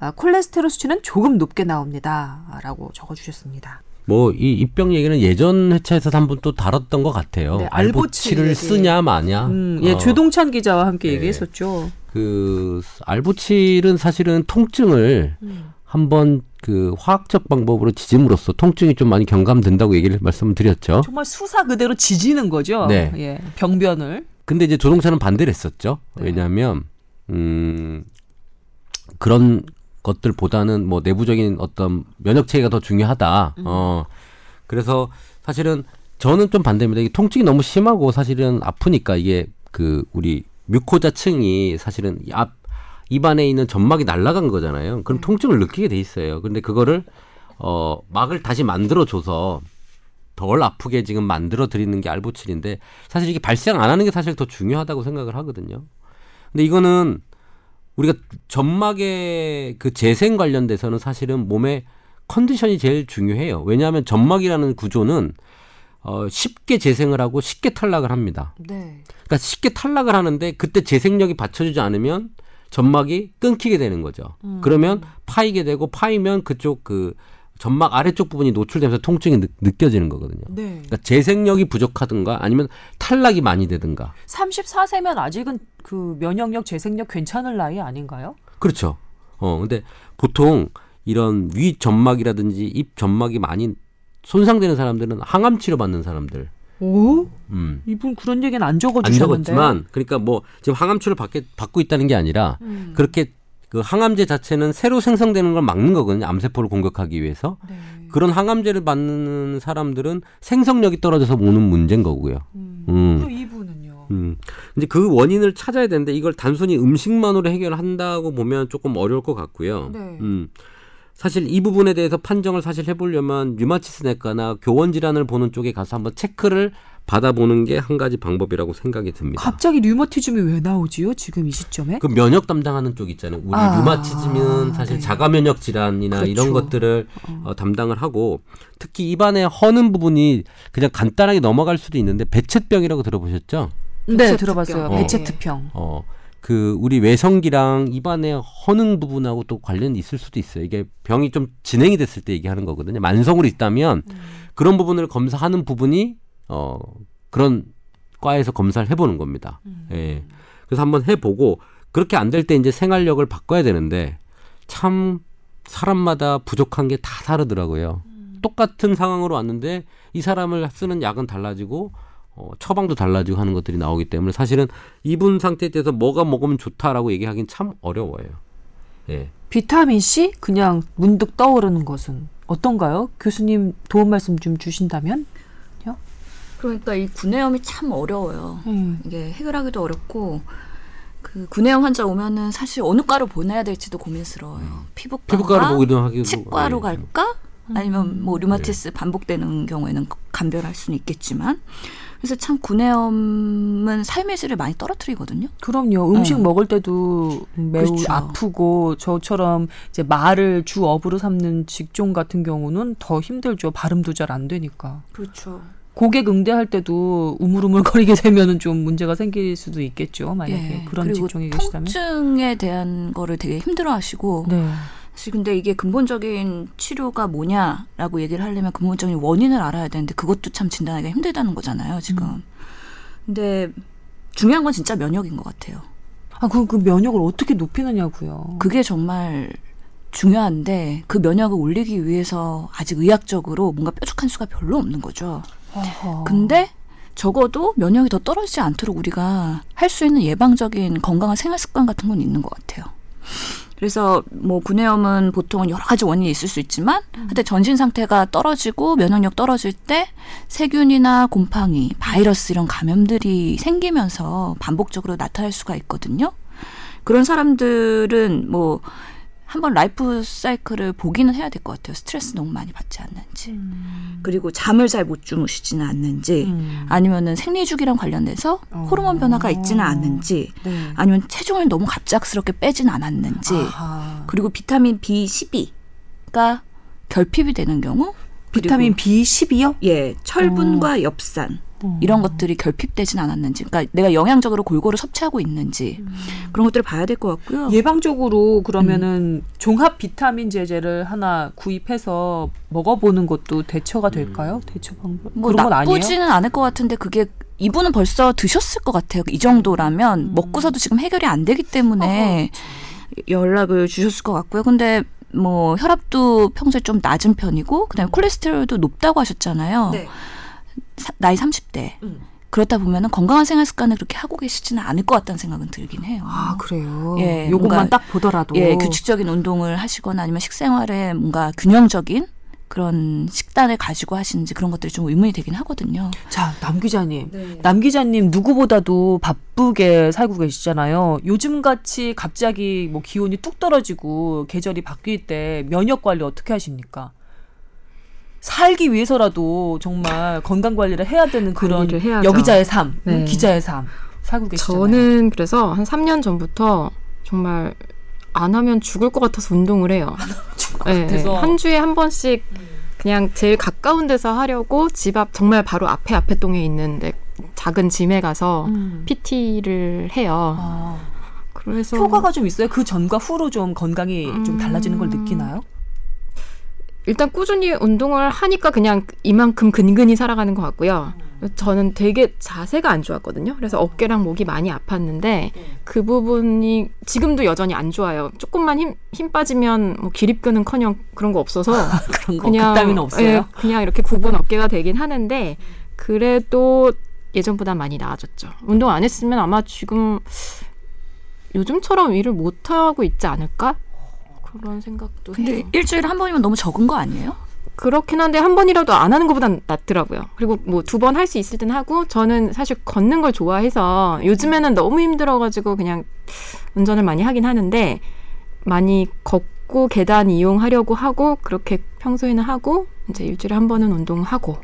[0.00, 3.82] 아, 콜레스테롤 수치는 조금 높게 나옵니다.라고 적어주셨습니다.
[4.06, 7.56] 뭐 이 입병 얘기는 예전 회차에서 한 번 또 다뤘던 것 같아요.
[7.56, 8.54] 네, 알보치 알보치를 얘기.
[8.54, 9.46] 쓰냐 마냐.
[9.46, 11.14] 음, 예, 어, 최동찬 기자와 함께 네.
[11.14, 11.90] 얘기했었죠.
[12.12, 15.70] 그 알보칠은 사실은 통증을 음.
[15.84, 21.02] 한번 그 화학적 방법으로 지짐으로써 통증이 좀 많이 경감된다고 얘기를 말씀을 드렸죠.
[21.04, 22.86] 정말 수사 그대로 지지는 거죠.
[22.86, 23.12] 네.
[23.18, 24.24] 예, 병변을.
[24.46, 25.98] 근데 이제 조동차는 반대를 했었죠.
[26.14, 26.24] 네.
[26.24, 26.84] 왜냐하면
[27.28, 28.06] 음
[29.18, 29.62] 그런
[30.02, 33.56] 것들보다는 뭐 내부적인 어떤 면역 체계가 더 중요하다.
[33.58, 33.64] 음.
[33.66, 34.06] 어
[34.66, 35.10] 그래서
[35.42, 35.84] 사실은
[36.16, 37.02] 저는 좀 반대입니다.
[37.02, 42.52] 이게 통증이 너무 심하고 사실은 아프니까 이게 그 우리 뮤코자층이 사실은 이앞
[43.10, 44.96] 입안에 있는 점막이 날아간 거잖아요.
[44.96, 45.02] 네.
[45.04, 46.40] 그럼 통증을 느끼게 돼 있어요.
[46.40, 47.04] 근데 그거를
[47.58, 49.60] 어 막을 다시 만들어 줘서
[50.36, 54.44] 덜 아프게 지금 만들어 드리는 게 알보칠인데 사실 이게 발생 안 하는 게 사실 더
[54.46, 55.84] 중요하다고 생각을 하거든요.
[56.52, 57.20] 근데 이거는
[57.96, 58.18] 우리가
[58.48, 61.84] 점막의 그 재생 관련돼서는 사실은 몸의
[62.26, 63.62] 컨디션이 제일 중요해요.
[63.62, 65.34] 왜냐하면 점막이라는 구조는
[66.00, 68.54] 어 쉽게 재생을 하고 쉽게 탈락을 합니다.
[68.58, 69.02] 네.
[69.06, 72.30] 그러니까 쉽게 탈락을 하는데 그때 재생력이 받쳐주지 않으면
[72.74, 74.24] 점막이 끊기게 되는 거죠.
[74.42, 74.58] 음.
[74.60, 77.14] 그러면 파이게 되고 파이면 그쪽 그
[77.60, 80.42] 점막 아래쪽 부분이 노출되면서 통증이 느, 느껴지는 거거든요.
[80.48, 80.64] 네.
[80.70, 82.66] 그러니까 재생력이 부족하든가 아니면
[82.98, 84.12] 탈락이 많이 되든가.
[84.26, 88.34] 34세면 아직은 그 면역력, 재생력 괜찮을 나이 아닌가요?
[88.58, 88.96] 그렇죠.
[89.36, 89.82] 어 근데
[90.16, 90.68] 보통
[91.04, 93.72] 이런 위 점막이라든지 입 점막이 많이
[94.24, 96.48] 손상되는 사람들은 항암 치료 받는 사람들.
[96.80, 97.26] 오?
[97.50, 97.82] 음.
[97.86, 99.44] 이분 그런 얘기는 안 적어 안 주셨는데.
[99.44, 102.92] 적었지만 그러니까 뭐 지금 항암 치료를 받게, 받고 있다는 게 아니라 음.
[102.94, 103.32] 그렇게
[103.68, 106.26] 그 항암제 자체는 새로 생성되는 걸 막는 거거든요.
[106.26, 107.56] 암세포를 공격하기 위해서.
[107.68, 107.76] 네.
[108.12, 112.38] 그런 항암제를 받는 사람들은 생성력이 떨어져서 오는 문제인 거고요.
[112.54, 112.84] 음.
[112.88, 113.16] 음.
[113.18, 114.06] 그럼 이분은요.
[114.12, 114.36] 음.
[114.76, 119.90] 이제 그 원인을 찾아야 되는데 이걸 단순히 음식만으로 해결한다고 보면 조금 어려울 것 같고요.
[119.92, 119.98] 네.
[120.20, 120.48] 음.
[121.14, 126.14] 사실 이 부분에 대해서 판정을 사실 해보려면 류마티스 내과나 교원 질환을 보는 쪽에 가서 한번
[126.14, 126.72] 체크를
[127.06, 129.40] 받아보는 게 한 가지 방법이라고 생각이 듭니다.
[129.42, 131.12] 갑자기 류머티즘이 왜 나오지요?
[131.14, 131.98] 지금 이 시점에?
[131.98, 133.42] 그 면역 담당하는 쪽 있잖아요.
[133.44, 135.00] 우리 아, 류마티즘은 사실 네.
[135.00, 136.30] 자가 면역 질환이나 그렇죠.
[136.32, 137.06] 이런 것들을
[137.44, 138.40] 어, 담당을 하고
[138.78, 143.70] 특히 입안에 허는 부분이 그냥 간단하게 넘어갈 수도 있는데 배쳇병이라고 들어보셨죠?
[144.06, 144.36] 네, 배체특병.
[144.38, 144.84] 들어봤어요.
[144.86, 144.96] 어.
[144.96, 145.70] 배체특평.
[145.74, 146.04] 어,
[146.44, 150.62] 그 우리 외성기랑 입안의 허능 부분하고 또 관련이 있을 수도 있어요.
[150.62, 153.00] 이게 병이 좀 진행이 됐을 때 얘기하는 거거든요.
[153.00, 154.02] 만성으로 있다면
[154.54, 156.16] 그런 부분을 검사하는 부분이
[156.48, 156.78] 어
[157.30, 157.64] 그런
[158.20, 159.62] 과에서 검사를 해보는 겁니다.
[159.92, 160.22] 예.
[160.68, 161.60] 그래서 한번 해보고
[161.92, 164.18] 그렇게 안 될 때 이제 생활력을 바꿔야 되는데
[164.66, 165.20] 참
[165.64, 168.02] 사람마다 부족한 게 다 다르더라고요.
[168.42, 171.92] 똑같은 상황으로 왔는데 이 사람을 쓰는 약은 달라지고
[172.36, 174.66] 어, 처방도 달라지고 하는 것들이 나오기 때문에 사실은
[175.02, 178.26] 이분 상태에 대해서 뭐가 먹으면 좋다라고 얘기하기는 참 어려워요.
[179.10, 179.30] 예.
[179.50, 183.10] 비타민 C 그냥 문득 떠오르는 것은 어떤가요?
[183.20, 185.26] 교수님 도움 말씀 좀 주신다면?
[186.64, 188.60] 그러니까 이 구내염이 참 어려워요.
[188.66, 188.98] 음.
[189.04, 190.40] 이게 해결하기도 어렵고
[191.20, 194.86] 그 구내염 환자 오면은 사실 어느 과로 보내야 될지도 고민스러워요.
[194.94, 196.80] 피부과, 피부과로 보기도 하기도 치과로 예.
[196.80, 197.34] 갈까?
[197.74, 201.60] 아니면 뭐 류마티스 반복되는 경우에는 간별할 수는 있겠지만
[202.24, 205.48] 그래서 참 구내염은 삶의 질을 많이 떨어뜨리거든요.
[205.60, 206.14] 그럼요.
[206.14, 206.38] 음식 어.
[206.38, 208.10] 먹을 때도 매우 그렇죠.
[208.10, 213.70] 아프고 저처럼 이제 말을 주 업으로 삼는 직종 같은 경우는 더 힘들죠.
[213.72, 215.02] 발음도 잘 안 되니까.
[215.12, 215.60] 그렇죠.
[215.92, 220.34] 고객 응대할 때도 우물우물거리게 되면은 좀 문제가 생길 수도 있겠죠.
[220.34, 220.84] 만약에 예.
[220.86, 221.84] 그런 직종에 계시다면.
[221.84, 224.66] 통증에 대한 거를 되게 힘들어하시고 네.
[225.14, 231.10] 사실 근데 이게 근본적인 치료가 뭐냐라고 얘기를 하려면 근본적인 원인을 알아야 되는데 그것도 참 진단하기가
[231.14, 232.26] 힘들다는 거잖아요 지금.
[232.26, 232.42] 음.
[233.26, 233.72] 근데
[234.32, 235.80] 중요한 건 진짜 면역인 것 같아요.
[236.40, 238.56] 아, 그, 그 면역을 어떻게 높이느냐고요.
[238.58, 239.52] 그게 정말
[240.10, 245.42] 중요한데 그 면역을 올리기 위해서 아직 의학적으로 뭔가 뾰족한 수가 별로 없는 거죠.
[245.74, 246.24] 어허.
[246.24, 246.70] 근데
[247.14, 252.20] 적어도 면역이 더 떨어지지 않도록 우리가 할 수 있는 예방적인 건강한 생활 습관 같은 건
[252.20, 252.84] 있는 것 같아요.
[253.84, 259.36] 그래서 뭐 구내염은 보통은 여러 가지 원인이 있을 수 있지만 하여튼 전신 상태가 떨어지고 면역력
[259.36, 260.08] 떨어질 때
[260.48, 266.32] 세균이나 곰팡이, 바이러스 이런 감염들이 생기면서 반복적으로 나타날 수가 있거든요.
[267.04, 268.80] 그런 사람들은 뭐
[269.54, 271.94] 한번 라이프 사이클을 보기는 해야 될 것 같아요.
[271.94, 273.56] 스트레스 너무 많이 받지 않는지.
[274.24, 276.46] 그리고 잠을 잘 못 주무시지는 않는지.
[276.48, 276.86] 음.
[276.88, 278.88] 아니면은 생리주기랑 관련돼서 어.
[278.90, 280.50] 호르몬 변화가 있지는 않는지.
[280.64, 280.92] 네.
[280.96, 283.54] 아니면 체중을 너무 갑작스럽게 빼진 않았는지.
[283.54, 284.24] 아하.
[284.26, 286.62] 그리고 비타민 B12가
[287.08, 288.12] 결핍이 되는 경우.
[288.50, 289.76] 비타민 B12요?
[289.84, 291.98] 예, 철분과 엽산 어.
[292.00, 296.02] 이런 것들이 결핍되진 않았는지, 그러니까 내가 영양적으로 골고루 섭취하고 있는지
[296.52, 297.68] 그런 것들을 봐야 될 것 같고요.
[297.72, 304.60] 예방적으로 그러면은 종합 비타민 제제를 하나 구입해서 먹어보는 것도 대처가 될까요?
[304.66, 305.94] 대처 방법 뭐 그런 건 아니에요?
[305.96, 307.26] 나쁘지는 않을 것 같은데 그게
[307.58, 309.22] 이분은 벌써 드셨을 것 같아요.
[309.28, 312.50] 이 정도라면 먹고서도 지금 해결이 안 되기 때문에
[313.28, 314.62] 연락을 주셨을 것 같고요.
[314.62, 319.92] 근데 뭐 혈압도 평소에 좀 낮은 편이고 그다음에 콜레스테롤도 높다고 하셨잖아요.
[320.96, 321.92] 사- 나이 30대.
[322.02, 322.20] 음.
[322.50, 326.22] 그렇다 보면은 건강한 생활 습관을 그렇게 하고 계시지는 않을 것 같다는 생각은 들긴 해요.
[326.24, 327.16] 아 그래요.
[327.18, 332.26] 예, 요것만 뭔가- 딱 보더라도 예, 규칙적인 운동을 하시거나 아니면 식생활에 뭔가 균형적인
[332.68, 336.10] 그런 식단을 가지고 하시는지 그런 것들이 좀 의문이 되긴 하거든요.
[336.28, 337.28] 자, 남 기자님.
[337.32, 337.58] 네.
[337.62, 341.18] 남 기자님 누구보다도 바쁘게 살고 계시잖아요.
[341.26, 347.10] 요즘 같이 갑자기 뭐 기온이 뚝 떨어지고 계절이 바뀔 때 면역 관리 어떻게 하십니까?
[348.44, 351.88] 살기 위해서라도 정말 건강 관리를 해야 되는 그런.
[352.22, 353.24] 여기자의 삶, 네.
[353.24, 353.86] 기자의 삶
[354.22, 354.80] 살고 계시잖아요.
[354.82, 356.90] 저는 그래서 한 3년 전부터
[357.22, 357.74] 정말
[358.34, 360.14] 안 하면 죽을 것 같아서 운동을 해요.
[360.84, 361.24] 네.
[361.24, 362.44] 한 주에 한 번씩
[362.98, 367.14] 그냥 제일 가까운 데서 하려고 집 앞 정말 바로 앞에 앞에 동에 있는 데
[367.54, 369.04] 작은 짐에 가서 음.
[369.06, 370.54] PT를 해요.
[370.58, 370.98] 아,
[371.54, 372.68] 그래서 효과가 좀 있어요.
[372.68, 375.24] 그 전과 후로 좀 건강이 좀 달라지는 걸 음.
[375.24, 375.62] 느끼나요?
[377.06, 381.12] 일단 꾸준히 운동을 하니까 그냥 이만큼 근근히 살아가는 것 같고요.
[381.56, 383.56] 저는 되게 자세가 안 좋았거든요.
[383.56, 385.50] 그래서 어깨랑 목이 많이 아팠는데
[385.84, 388.30] 그 부분이 지금도 여전히 안 좋아요.
[388.38, 391.72] 조금만 힘, 힘 빠지면 뭐 기립근은커녕 그런 거 없어서
[392.22, 393.28] 그런 거 그냥 그따위는 없어요.
[393.28, 395.56] 예, 그냥 이렇게 굽은 어깨가 되긴 하는데
[395.96, 396.92] 그래도
[397.34, 398.48] 예전보다 많이 나아졌죠.
[398.62, 400.20] 운동 안 했으면 아마 지금
[401.54, 403.76] 요즘처럼 일을 못 하고 있지 않을까?
[404.60, 405.64] 그런 생각도 근데 해요.
[405.72, 407.34] 일주일에 한 번이면 너무 적은 거 아니에요?
[407.76, 410.22] 그렇긴 한데 한 번이라도 안 하는 것보단 낫더라고요.
[410.36, 414.74] 그리고 뭐 두 번 할 수 있을 땐 하고 저는 사실 걷는 걸 좋아해서 요즘에는
[414.74, 416.04] 너무 힘들어가지고 그냥
[416.76, 418.00] 운전을 많이 하긴 하는데
[418.64, 424.56] 많이 걷고 계단 이용하려고 하고 그렇게 평소에는 하고 이제 일주일에 한 번은 운동하고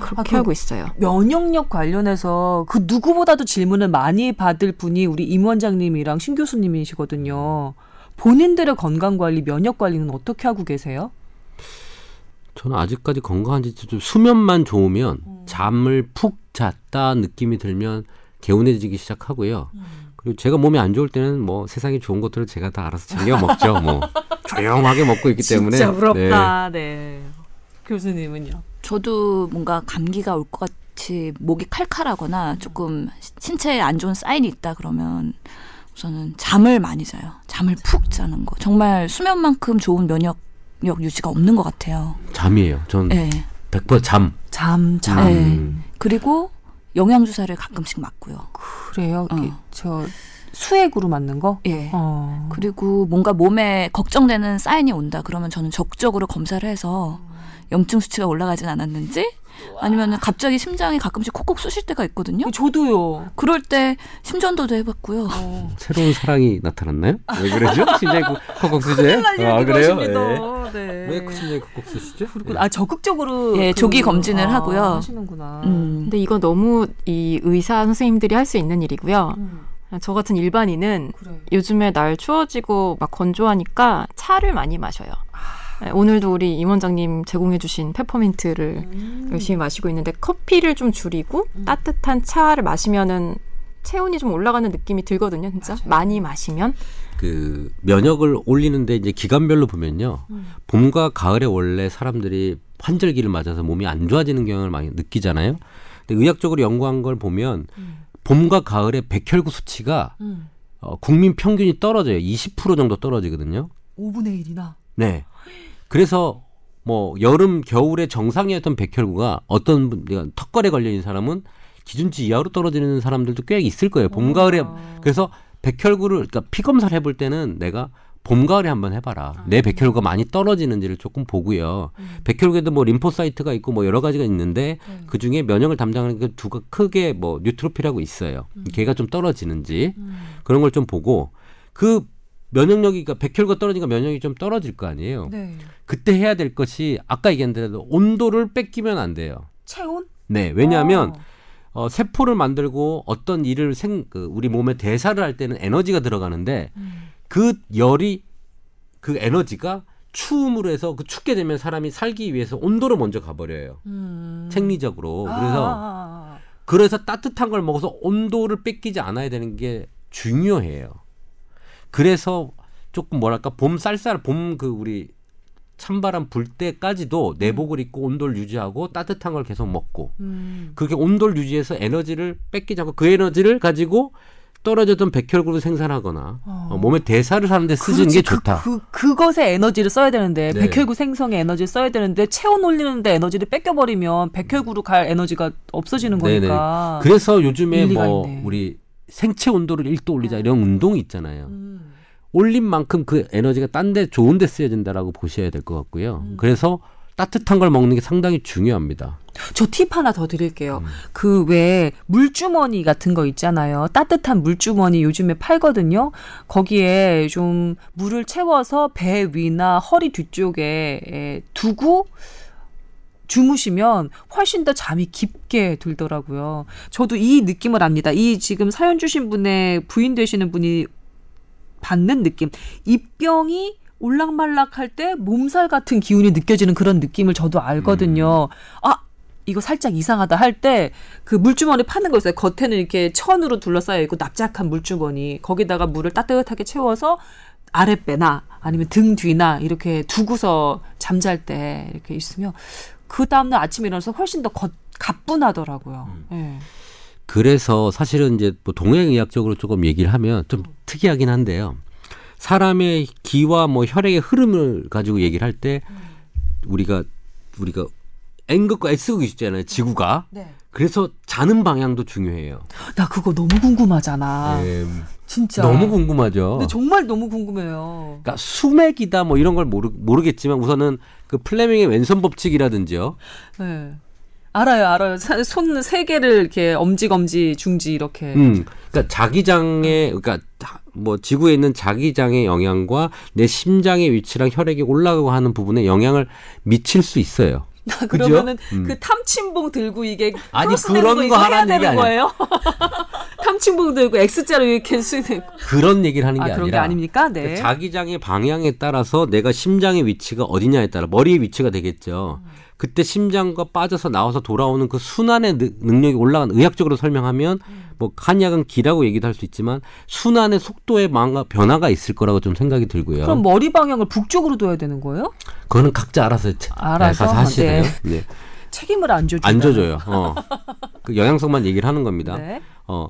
[0.00, 0.86] 그렇게 아, 그- 하고 있어요.
[0.98, 7.72] 면역력 관련해서 그 누구보다도 질문을 많이 받을 분이 우리 임 원장님이랑 신 교수님이시거든요.
[8.20, 11.10] 본인들의 건강 관리, 면역 관리는 어떻게 하고 계세요?
[12.54, 15.42] 저는 아직까지 건강한지 좀 수면만 좋으면 음.
[15.46, 18.04] 잠을 푹 잤다 느낌이 들면
[18.42, 19.70] 개운해지기 시작하고요.
[19.72, 19.84] 음.
[20.16, 23.80] 그리고 제가 몸이 안 좋을 때는 뭐 세상에 좋은 것들을 제가 다 알아서 챙겨 먹죠.
[23.80, 24.00] 뭐
[24.48, 25.96] 조용하게 먹고 있기 때문에 진짜 네.
[25.96, 26.68] 부럽다.
[26.70, 27.22] 네.
[27.86, 28.62] 교수님은요?
[28.82, 34.74] 저도 뭔가 감기가 올 것 같이 목이 칼칼하거나 조금 시- 신체에 안 좋은 사인이 있다
[34.74, 35.32] 그러면
[36.00, 37.32] 우선은 잠을 많이 자요.
[37.46, 38.56] 잠을 푹 자는 거.
[38.58, 42.14] 정말 수면만큼 좋은 면역력 유지가 없는 것 같아요.
[42.32, 42.80] 잠이에요.
[42.88, 43.28] 전 네.
[43.70, 44.32] 100% 잠.
[44.50, 45.16] 잠, 잠.
[45.26, 45.34] 네.
[45.34, 45.84] 음.
[45.98, 46.50] 그리고
[46.96, 48.48] 영양 주사를 가끔씩 맞고요.
[48.52, 49.28] 그래요?
[49.30, 49.60] 어.
[49.70, 50.06] 저
[50.52, 51.60] 수액으로 맞는 거?
[51.66, 51.90] 예.
[51.92, 52.48] 어.
[52.50, 57.20] 그리고 뭔가 몸에 걱정되는 사인이 온다 그러면 저는 적극적으로 검사를 해서
[57.72, 59.30] 염증 수치가 올라가진 않았는지
[59.80, 62.50] 아니면 갑자기 심장이 가끔씩 콕콕 쑤실 때가 있거든요.
[62.50, 63.30] 저도요.
[63.34, 65.28] 그럴 때 심전도도 해봤고요.
[65.32, 65.70] 어.
[65.78, 67.14] 새로운 사랑이 나타났나요?
[67.42, 67.84] 왜 그러죠?
[67.98, 68.22] 심장이
[68.60, 69.02] 콕콕 쓰죠?
[69.46, 69.94] 아 그래요?
[69.96, 70.08] 네.
[70.72, 71.06] 네.
[71.08, 72.26] 왜 심장이 콕콕 쓰시죠?
[72.44, 72.54] 네.
[72.56, 74.82] 아 적극적으로 예, 그- 조기 검진을 하고요.
[74.82, 75.62] 하시는구나.
[75.64, 76.00] 음.
[76.04, 79.34] 근데 이거 너무 이 의사 선생님들이 할 수 있는 일이고요.
[79.38, 79.60] 음,
[80.00, 81.30] 저 같은 일반인은 그래.
[81.52, 85.08] 요즘에 날 추워지고 막 건조하니까 차를 많이 마셔요.
[85.08, 85.38] 네,
[85.92, 89.28] 오늘도 우리 임 원장님 제공해주신 페퍼민트를 음.
[89.32, 93.36] 열심히 마시고 있는데 커피를 좀 줄이고 따뜻한 차를 마시면은
[93.82, 96.74] 체온이 좀 올라가는 느낌이 들거든요, 진짜 많이 마시면.
[97.16, 100.26] 그 면역을 올리는데 이제 기간별로 보면요.
[100.30, 100.46] 음.
[100.66, 105.56] 봄과 가을에 원래 사람들이 환절기를 맞아서 몸이 안 좋아지는 경향을 많이 느끼잖아요.
[106.06, 107.66] 근데 의학적으로 연구한 걸 보면
[108.24, 110.48] 봄과 가을에 백혈구 수치가 음.
[110.80, 112.18] 어, 국민 평균이 떨어져요.
[112.18, 113.68] 20% 정도 떨어지거든요.
[113.98, 114.74] 5분의 1이나.
[114.94, 115.24] 네.
[115.88, 116.44] 그래서
[116.82, 121.42] 뭐 여름 겨울에 정상이었던 백혈구가 어떤 턱걸에 걸려 있는 사람은
[121.84, 124.08] 기준치 이하로 떨어지는 사람들도 꽤 있을 거예요.
[124.08, 124.62] 봄 가을에
[125.02, 125.30] 그래서
[125.62, 127.90] 백혈구를 그러니까 피 검사를 해볼 때는 내가
[128.22, 129.44] 봄 가을에 한번 해봐라.
[129.46, 131.90] 내 백혈구가 많이 떨어지는지를 조금 보고요.
[132.24, 137.12] 백혈구에도 뭐 림포사이트가 있고 뭐 여러 가지가 있는데 그 중에 면역을 담당하는 그 두가 크게
[137.14, 138.46] 뭐 뉴트로필하고 있어요.
[138.72, 139.94] 걔가 좀 떨어지는지
[140.44, 141.30] 그런 걸 좀 보고
[141.72, 142.02] 그
[142.50, 145.28] 면역력이 그러니까 백혈구가 떨어지니까 면역이 좀 떨어질 거 아니에요.
[145.30, 145.56] 네.
[145.86, 149.46] 그때 해야 될 것이 아까 얘기했는데도 온도를 뺏기면 안 돼요.
[149.64, 150.06] 체온?
[150.26, 151.20] 네, 왜냐하면 어.
[151.72, 156.72] 어, 세포를 만들고 어떤 일을 생, 그 우리 몸에 대사를 할 때는 에너지가 들어가는데
[157.28, 158.24] 그 열이
[159.00, 163.78] 그 에너지가 추움으로 해서 그 춥게 되면 사람이 살기 위해서 온도로 먼저 가버려요.
[163.86, 164.48] 음.
[164.50, 165.24] 생리적으로.
[165.24, 166.38] 그래서 아.
[166.64, 170.92] 그래서 따뜻한 걸 먹어서 온도를 뺏기지 않아야 되는 게 중요해요.
[171.90, 172.50] 그래서
[172.92, 175.08] 조금 뭐랄까 봄 쌀쌀 봄 그 우리
[175.80, 180.72] 찬바람 불 때까지도 내복을 입고 온도를 유지하고 따뜻한 걸 계속 먹고 음.
[180.74, 184.12] 그렇게 온도를 유지해서 에너지를 뺏기지 않고 그 에너지를 가지고
[184.62, 186.68] 떨어졌던 백혈구를 생산하거나 어.
[186.70, 188.16] 어, 몸의 대사를 하는데 쓰시는 그렇지.
[188.18, 188.60] 게 좋다.
[188.62, 190.68] 그, 그, 그것에 에너지를 써야 되는데 네.
[190.68, 196.40] 백혈구 생성에 에너지를 써야 되는데 체온 올리는데 에너지를 뺏겨버리면 백혈구로 갈 에너지가 없어지는 네네.
[196.48, 197.00] 거니까.
[197.02, 198.42] 그래서 요즘에 뭐 있네.
[198.44, 198.76] 우리
[199.10, 201.46] 생체 온도를 1도 올리자 이런 운동이 있잖아요.
[201.46, 201.92] 음.
[202.32, 206.22] 올린 만큼 그 에너지가 딴 데 좋은 데 쓰여진다라고 보셔야 될 것 같고요.
[206.24, 206.34] 음.
[206.36, 206.78] 그래서
[207.16, 209.18] 따뜻한 걸 먹는 게 상당히 중요합니다.
[209.54, 210.78] 저 팁 하나 더 드릴게요.
[210.82, 210.86] 음.
[211.12, 213.88] 그왜 물주머니 같은 거 있잖아요.
[213.92, 216.12] 따뜻한 물주머니 요즘에 팔거든요.
[216.48, 222.06] 거기에 좀 물을 채워서 배 위나 허리 뒤쪽에 에, 두고
[223.30, 226.66] 주무시면 훨씬 더 잠이 깊게 들더라고요.
[226.90, 228.10] 저도 이 느낌을 압니다.
[228.10, 230.86] 이 지금 사연 주신 분의 부인 되시는 분이
[231.80, 232.50] 받는 느낌.
[232.84, 238.48] 입병이 올락말락할 때 몸살 같은 기운이 느껴지는 그런 느낌을 저도 알거든요.
[238.82, 239.02] 아,
[239.46, 240.90] 이거 살짝 이상하다 할 때
[241.24, 242.34] 그 물주머니 파는 거 있어요.
[242.34, 245.38] 겉에는 이렇게 천으로 둘러싸여 있고 납작한 물주머니.
[245.40, 247.18] 거기다가 물을 따뜻하게 채워서
[247.72, 252.52] 아랫배나 아니면 등 뒤나 이렇게 두고서 잠잘 때 이렇게 있으면
[253.10, 254.70] 그 다음날 아침에 일어나서 훨씬 더 겉,
[255.00, 256.08] 가뿐하더라고요.
[256.30, 256.58] 예.
[257.26, 261.76] 그래서 사실은 이제 뭐 동양의학적으로 조금 얘기를 하면 좀 특이하긴 한데요.
[262.38, 265.82] 사람의 기와 뭐 혈액의 흐름을 가지고 얘기를 할때
[266.66, 267.02] 우리가
[267.58, 267.84] 우리가
[268.48, 269.64] N극과 S극이 있잖아요.
[269.64, 270.26] 지구가.
[270.30, 270.48] 네.
[270.70, 272.60] 그래서 자는 방향도 중요해요.
[272.94, 274.60] 나 그거 너무 궁금하잖아.
[274.64, 274.86] 예,
[275.26, 275.62] 진짜.
[275.62, 276.58] 너무 궁금하죠.
[276.58, 278.20] 근데 정말 너무 궁금해요.
[278.22, 280.98] 그러니까 수맥이다 뭐 이런 걸 모르, 모르겠지만 우선은
[281.30, 283.16] 그 플레밍의 왼손 법칙이라든지요.
[283.60, 283.92] 네.
[284.52, 285.16] 알아요, 알아요.
[285.44, 288.34] 손 세 개를 이렇게 엄지, 검지, 중지 이렇게.
[288.34, 295.30] 음, 그러니까 자기장의 그러니까 다- 뭐 지구에 있는 자기장의 영향과 내 심장의 위치랑 혈액이 올라가고
[295.30, 296.26] 하는 부분에 영향을
[296.64, 297.64] 미칠 수 있어요.
[298.08, 298.84] 그러면은 음.
[298.88, 301.94] 그 탐침봉 들고 이게 아니, 그런 거 해야 하라는 아니야.
[301.94, 302.32] 거예요?
[303.54, 307.28] 탐침봉 들고 X자로 이렇게 쓰는 그런 얘기를 하는 아게 그런 게 아 니라 아닙니까?
[307.28, 307.42] 네.
[307.42, 312.40] 그러니까 자기장의 방향에 따라서 내가 심장의 위치가 어디냐에 따라 머리의 위치가 되겠죠.
[312.76, 317.58] 그때 심장과 빠져서 나와서 돌아오는 그 순환의 능- 능력이 올라간 의학적으로 설명하면
[317.98, 322.86] 뭐 한약은 기라고 얘기도 할 수 있지만 순환의 속도에 망가 변화가 있을 거라고 좀 생각이
[322.86, 323.22] 들고요.
[323.24, 325.32] 그럼 머리 방향을 북쪽으로 둬야 되는 거예요?
[325.68, 327.24] 그거는 각자 알아서 차- 알아서?
[327.26, 327.82] 가서 하시래요.
[327.82, 327.88] 네.
[328.04, 328.24] 네.
[328.70, 329.46] 책임을 안 져줘.
[329.46, 329.98] 안 져줘요.
[330.06, 330.34] 어.
[331.02, 332.38] 그 영양성만 얘기를 하는 겁니다.
[332.38, 332.62] 네.
[332.86, 333.08] 어,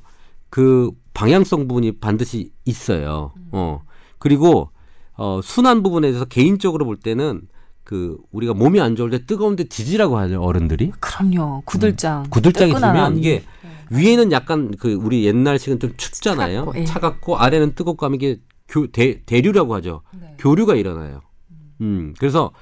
[0.51, 3.33] 그 방향성 부분이 반드시 있어요.
[3.53, 3.83] 어.
[4.19, 4.71] 그리고
[5.17, 7.43] 어, 순환 부분에 대해서 개인적으로 볼 때는
[7.85, 11.63] 그 우리가 몸이 안 좋을 때 뜨거운데 지지라고 하죠 어른들이 그럼요.
[11.65, 12.25] 구들장.
[12.31, 13.19] 구들장이 뜨끈한 주면 안.
[13.19, 13.43] 이게
[13.91, 16.85] 위에는 약간 그 우리 옛날식은 좀 춥잖아요 차갑고, 예.
[16.85, 20.37] 차갑고 아래는 뜨겁고 하면 이게 교, 대, 대류라고 하죠 네.
[20.39, 21.23] 교류가 일어나요
[21.81, 22.53] 음 그래서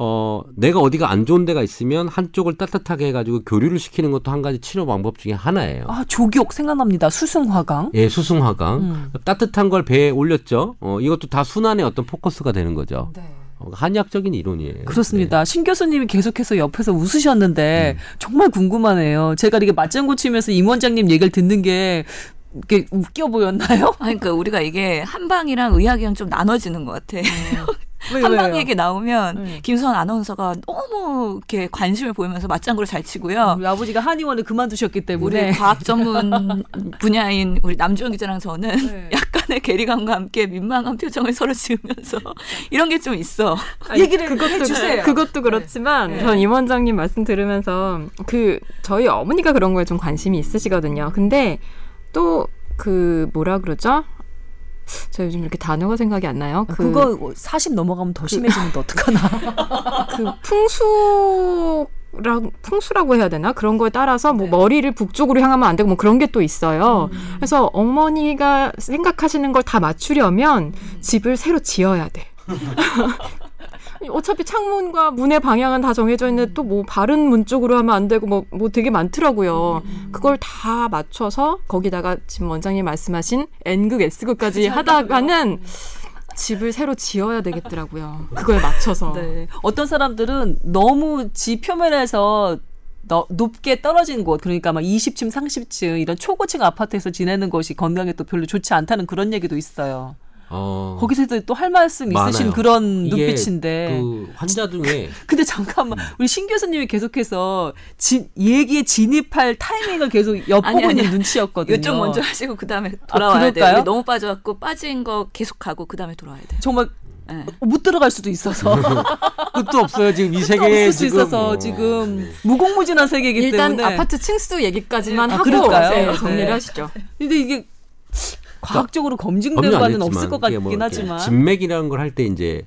[0.00, 4.60] 어 내가 어디가 안 좋은 데가 있으면 한쪽을 따뜻하게 해가지고 교류를 시키는 것도 한 가지
[4.60, 7.10] 치료 방법 중에 하나예요 아 조기옥 생각납니다.
[7.10, 7.90] 수승화강.
[7.94, 8.78] 예, 수승화강.
[8.80, 9.12] 음.
[9.24, 10.76] 따뜻한 걸 배에 올렸죠.
[10.80, 13.10] 어, 이것도 다 순환의 어떤 포커스가 되는 거죠.
[13.16, 13.22] 네.
[13.58, 14.84] 어, 한의학적인 이론이에요.
[14.84, 15.44] 그렇습니다.
[15.44, 18.02] 신 교수님이 계속해서 옆에서 웃으셨는데 음.
[18.18, 19.34] 정말 궁금하네요.
[19.36, 22.04] 제가 이렇게 맞장구 치면서 임 원장님 얘기를 듣는 게
[22.64, 23.86] 이게 웃겨 보였나요?
[23.98, 27.16] 아니, 그러니까 우리가 이게 한방이랑 의학이랑 좀 나눠지는 것 같아.
[27.18, 27.22] 왜,
[27.98, 28.56] 한방 왜요?
[28.56, 29.60] 얘기 나오면 네.
[29.62, 33.56] 김수환 아나운서가 너무 이렇게 관심을 보이면서 맞장구를 잘 치고요.
[33.58, 36.62] 우리 아버지가 한의원을 그만두셨기 우리 때문에 과학 전문
[37.00, 39.10] 분야인 우리 남주영 기자랑 저는 네.
[39.14, 42.18] 약간의 괴리감과 함께 민망한 표정을 서로 지으면서
[42.70, 43.56] 이런 게 좀 있어.
[43.96, 45.02] 얘기를 해주세요.
[45.04, 46.20] 그것도 그렇지만 네.
[46.20, 51.12] 전 임원장님 말씀 들으면서 그 저희 어머니가 그런 거에 좀 관심이 있으시거든요.
[51.14, 51.58] 근데
[52.12, 52.46] 또
[52.78, 54.04] 그 뭐라 그러죠?
[55.10, 56.64] 저 요즘 이렇게 단어가 생각이 안 나요.
[56.68, 59.20] 그, 그거 40 넘어가면 더 심해지는데 어떡하나.
[60.16, 60.24] 그
[62.12, 64.50] 풍수랑 풍수라고 해야 되나 그런 거에 따라서 뭐 네.
[64.50, 67.08] 머리를 북쪽으로 향하면 안 되고 뭐 그런 게 또 있어요.
[67.12, 67.34] 음.
[67.38, 72.26] 그래서 어머니가 생각하시는 걸 다 맞추려면 집을 새로 지어야 돼.
[74.10, 78.26] 어차피 창문과 문의 방향은 다 정해져 있는데 또 뭐 바른 문 쪽으로 하면 안 되고
[78.26, 79.82] 뭐, 뭐 되게 많더라고요.
[80.12, 85.60] 그걸 다 맞춰서 거기다가 지금 원장님 말씀하신 N극, S극까지 하다가는
[86.36, 88.28] 집을 새로 지어야 되겠더라고요.
[88.34, 89.12] 그거에 맞춰서.
[89.14, 89.48] 네.
[89.62, 92.58] 어떤 사람들은 너무 지 표면에서
[93.08, 98.24] 너- 높게 떨어진 곳, 그러니까 막 20층, 30층 이런 초고층 아파트에서 지내는 것이 건강에 또
[98.24, 100.14] 별로 좋지 않다는 그런 얘기도 있어요.
[100.50, 102.52] 어, 거기서도 또할 말씀 있으신 많아요.
[102.52, 103.98] 그런 눈빛인데.
[104.00, 110.90] 그 환자 중에 근데 잠깐만, 우리 신 교수님이 계속해서 진, 얘기에 진입할 타이밍을 계속 엿보고.
[110.90, 111.76] 있는 눈치였거든요.
[111.76, 113.52] 이쪽 먼저 하시고 그 다음에 아, 돌아와야 돼.
[113.52, 113.76] 그럴까요?
[113.78, 116.56] 우리 너무 빠져갖고 빠진 거 계속 가고 그 다음에 돌아와야 돼.
[116.60, 116.88] 정말
[117.26, 117.44] 네.
[117.60, 118.74] 못 들어갈 수도 있어서
[119.54, 120.14] 끝도 없어요.
[120.14, 122.32] 지금 이 세계에 없을 수 지금 있어서 어, 지금 네.
[122.42, 125.90] 무궁무진한 세계이기 일단 때문에 아파트 층수 얘기까지만 아, 하고 그럴까요?
[125.90, 126.14] 네, 네.
[126.16, 126.90] 정리를 하시죠.
[127.18, 127.66] 근데 이게
[128.74, 132.62] 과학적으로 검증된 바는 없을 것 이게 같긴 뭐 하지만 진맥이라는 걸 할 때 이제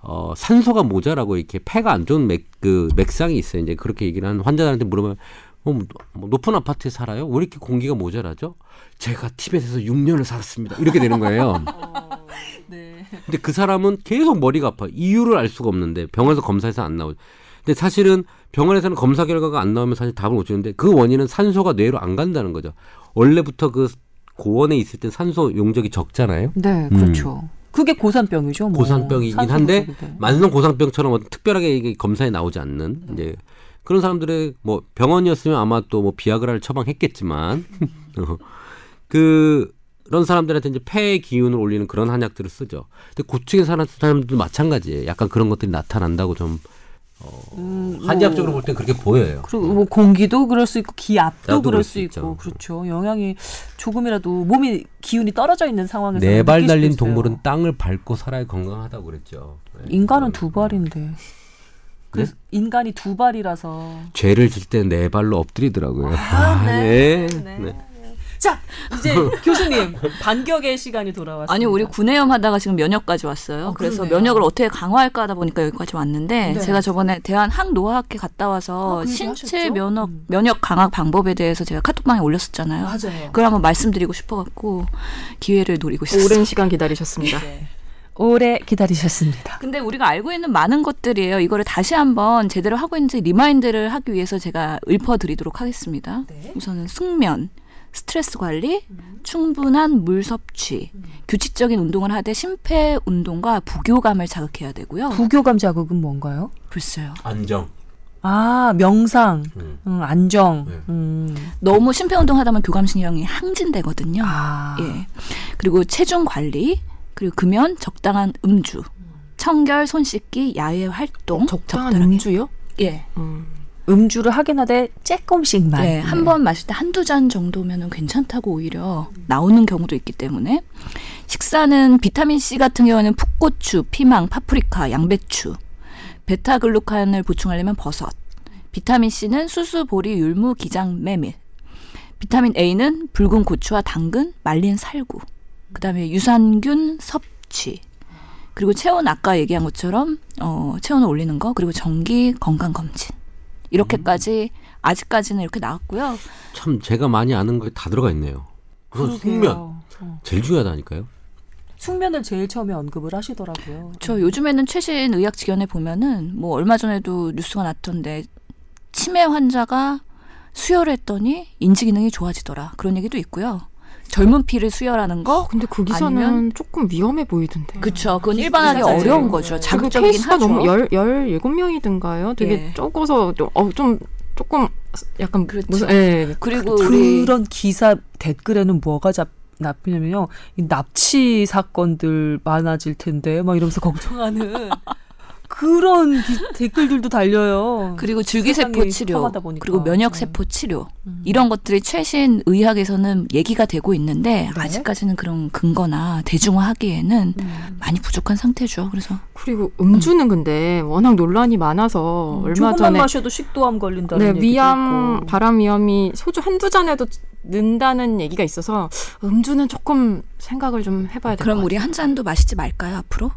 [0.00, 3.62] 어, 산소가 모자라고 이렇게 폐가 안 좋은 맥, 그 맥상이 있어요.
[3.62, 5.16] 이제 그렇게 얘기를 하는 환자들한테 물으면
[5.64, 5.72] 어,
[6.14, 7.26] 뭐 높은 아파트에 살아요?
[7.28, 8.56] 왜 이렇게 공기가 모자라죠?
[8.98, 10.76] 제가 티벳에서 6년을 살았습니다.
[10.78, 11.62] 이렇게 되는 거예요.
[12.66, 13.06] 네.
[13.26, 14.86] 근데 그 사람은 계속 머리가 아파.
[14.90, 17.16] 이유를 알 수가 없는데 병원에서 검사해서 안 나오죠.
[17.64, 22.00] 근데 사실은 병원에서는 검사 결과가 안 나오면 사실 답을 못 주는데 그 원인은 산소가 뇌로
[22.00, 22.72] 안 간다는 거죠.
[23.14, 23.88] 원래부터 그
[24.36, 26.52] 고원에 있을 때 산소 용적이 적잖아요.
[26.54, 27.48] 네, 그렇죠.
[27.70, 28.68] 그게 고산병이죠.
[28.68, 28.78] 뭐.
[28.78, 30.16] 고산병이긴 한데 부족인데.
[30.18, 33.34] 만성 고산병처럼 특별하게 이게 검사에 나오지 않는 이제
[33.84, 37.64] 그런 사람들의 뭐 병원이었으면 아마 또 뭐 비아그라를 처방했겠지만
[38.18, 38.36] 어,
[39.08, 39.72] 그
[40.04, 42.84] 그런 사람들한테 이제 폐의 기운을 올리는 그런 한약들을 쓰죠.
[43.14, 45.06] 근데 고층에 사는 사람들도 마찬가지예요.
[45.06, 46.58] 약간 그런 것들이 나타난다고 좀
[47.58, 49.42] 음, 뭐, 한의학적으로 볼 땐 그렇게 보여요.
[49.46, 52.20] 그리고 뭐 공기도 그럴 수 있고 기압도 그럴 수수 있죠.
[52.20, 52.86] 있고 그렇죠.
[52.86, 53.36] 영향이
[53.76, 56.96] 조금이라도 몸이 기운이 떨어져 있는 상황에서 네 발 달린.
[56.96, 59.58] 동물은 땅을 밟고 살아야 건강하다고 그랬죠.
[59.78, 59.84] 네.
[59.88, 61.10] 인간은 두 발인데.
[62.10, 62.38] 그래서 네?
[62.58, 63.96] 인간이 두 발이라서.
[64.12, 66.14] 죄를 질 때 네 발로 엎드리더라고요.
[66.14, 67.26] 아, 네.
[67.42, 67.58] 네.
[67.58, 67.76] 네.
[68.42, 68.60] 자,
[68.98, 71.54] 이제 교수님 반격의 시간이 돌아왔습니다.
[71.54, 73.68] 아니 우리 구내염 하다가 지금 면역까지 왔어요.
[73.68, 74.16] 아, 그래서 그러네요.
[74.16, 76.60] 면역을 어떻게 강화할까 하다 보니까 여기까지 왔는데 네.
[76.60, 79.70] 제가 저번에 대한 항노화학회 갔다 와서 얘기 신체?
[79.70, 80.24] 면역 음.
[80.26, 82.84] 면역 강화 방법에 대해서 제가 카톡방에 올렸었잖아요.
[82.84, 83.26] 맞아요.
[83.26, 84.86] 그걸 한번 말씀드리고 싶어갖고
[85.38, 86.24] 기회를 노리고 있었어요.
[86.26, 87.38] 오랜 시간 기다리셨습니다.
[87.38, 87.68] 네.
[88.16, 89.58] 오래 기다리셨습니다.
[89.58, 91.38] 근데 우리가 알고 있는 많은 것들이에요.
[91.38, 96.24] 이거를 다시 한번 제대로 하고 있는지 remind를 하기 위해서 제가 읊어드리도록 하겠습니다.
[96.28, 96.52] 네.
[96.56, 97.50] 우선은 숙면,
[97.92, 98.84] 스트레스 관리,
[99.22, 100.90] 충분한 물 섭취,
[101.28, 105.10] 규칙적인 운동을 하되 심폐 운동과 부교감을 자극해야 되고요.
[105.10, 106.50] 부교감 자극은 뭔가요?
[106.68, 107.14] 글쎄요.
[107.22, 107.68] 안정.
[108.24, 109.78] 아 명상, 음.
[109.86, 110.64] 음, 안정.
[110.68, 110.80] 네.
[110.88, 111.52] 음.
[111.60, 114.22] 너무 심폐 운동 하다 보면 교감신경이 항진되거든요.
[114.24, 115.06] 아, 예.
[115.58, 116.80] 그리고 체중 관리,
[117.14, 118.82] 그리고 금연, 적당한 음주,
[119.36, 122.12] 청결, 손 씻기, 야외 활동, 적당한 적절하게.
[122.14, 122.48] 음주요?
[122.80, 123.04] 예.
[123.16, 123.46] 음.
[123.88, 125.82] 음주를 하긴 하되 조금씩만.
[125.82, 130.60] 네, 한 번 마실 때 한두 잔 정도면은 괜찮다고 오히려 나오는 경우도 있기 때문에
[131.26, 135.54] 식사는 비타민 C 같은 경우는 풋고추, 피망, 파프리카, 양배추,
[136.26, 138.10] 베타글루칸을 보충하려면 버섯,
[138.70, 141.34] 비타민 C는 수수, 보리, 율무, 기장, 메밀,
[142.20, 145.18] 비타민 A는 붉은 고추와 당근, 말린 살구,
[145.72, 147.80] 그다음에 유산균 섭취.
[148.54, 153.16] 그리고 체온 아까 얘기한 것처럼 어, 체온을 올리는 거 그리고 정기 건강 검진
[153.72, 154.50] 이렇게까지
[154.82, 156.16] 아직까지는 이렇게 나왔고요.
[156.52, 158.46] 참 제가 많이 아는 거에 다 들어가 있네요.
[158.90, 159.56] 그래서 숙면.
[159.56, 159.82] 어.
[160.22, 161.06] 제일 중요하다니까요.
[161.76, 163.92] 숙면을 제일 처음에 언급을 하시더라고요.
[163.98, 168.24] 저 요즘에는 최신 의학 지견에 보면은 뭐 얼마 전에도 뉴스가 났던데
[168.92, 170.00] 치매 환자가
[170.52, 173.62] 수혈을 했더니 인지 기능이 좋아지더라 그런 얘기도 있고요.
[174.12, 175.48] 젊은 피를 수혈하는 거.
[175.48, 177.80] 근데 그 기사는 아니면- 조금 위험해 보이던데.
[177.80, 178.18] 그쵸.
[178.18, 178.82] 그건 일반하기.
[178.82, 179.30] 어려운 네.
[179.30, 179.48] 거죠.
[179.54, 180.46] 그리고 자극적이긴 케이스가 하죠.
[180.46, 182.34] 너무 열, 열일곱 명이든가요.
[182.34, 182.74] 되게 예.
[182.74, 183.98] 적어서 좀, 어, 좀
[184.36, 184.68] 조금
[185.18, 185.66] 약간 그렇죠.
[185.70, 186.36] 무슨 예.
[186.40, 190.28] 그리고 우리 그런 기사 댓글에는 뭐가 잡 나쁘냐면요.
[190.56, 194.70] 이 납치 사건들 많아질 텐데 막 이러면서 걱정하는
[195.62, 197.94] 그런 기- 댓글들도 달려요.
[197.96, 199.30] 그리고 줄기세포 치료.
[199.60, 201.22] 그리고 면역세포 치료 음.
[201.24, 204.60] 이런 것들이 최신 의학에서는 얘기가 되고 있는데 네.
[204.60, 207.76] 아직까지는 그런 근거나 대중화하기에는 음.
[207.78, 208.88] 많이 부족한 상태죠.
[208.90, 214.28] 그래서 그리고 음주는 근데 워낙 논란이 많아서 얼마 음, 조금만 전에 마셔도 식도암 걸린다는 네,
[214.30, 215.26] 얘기도 위암, 있고.
[215.26, 217.06] 바람 위험이 소주 한두 잔에도
[217.44, 218.88] 는다는 얘기가 있어서
[219.22, 221.64] 음주는 조금 생각을 좀 해봐야 될것 그럼 같아요.
[221.66, 223.30] 우리 한 잔도 마시지 말까요 앞으로?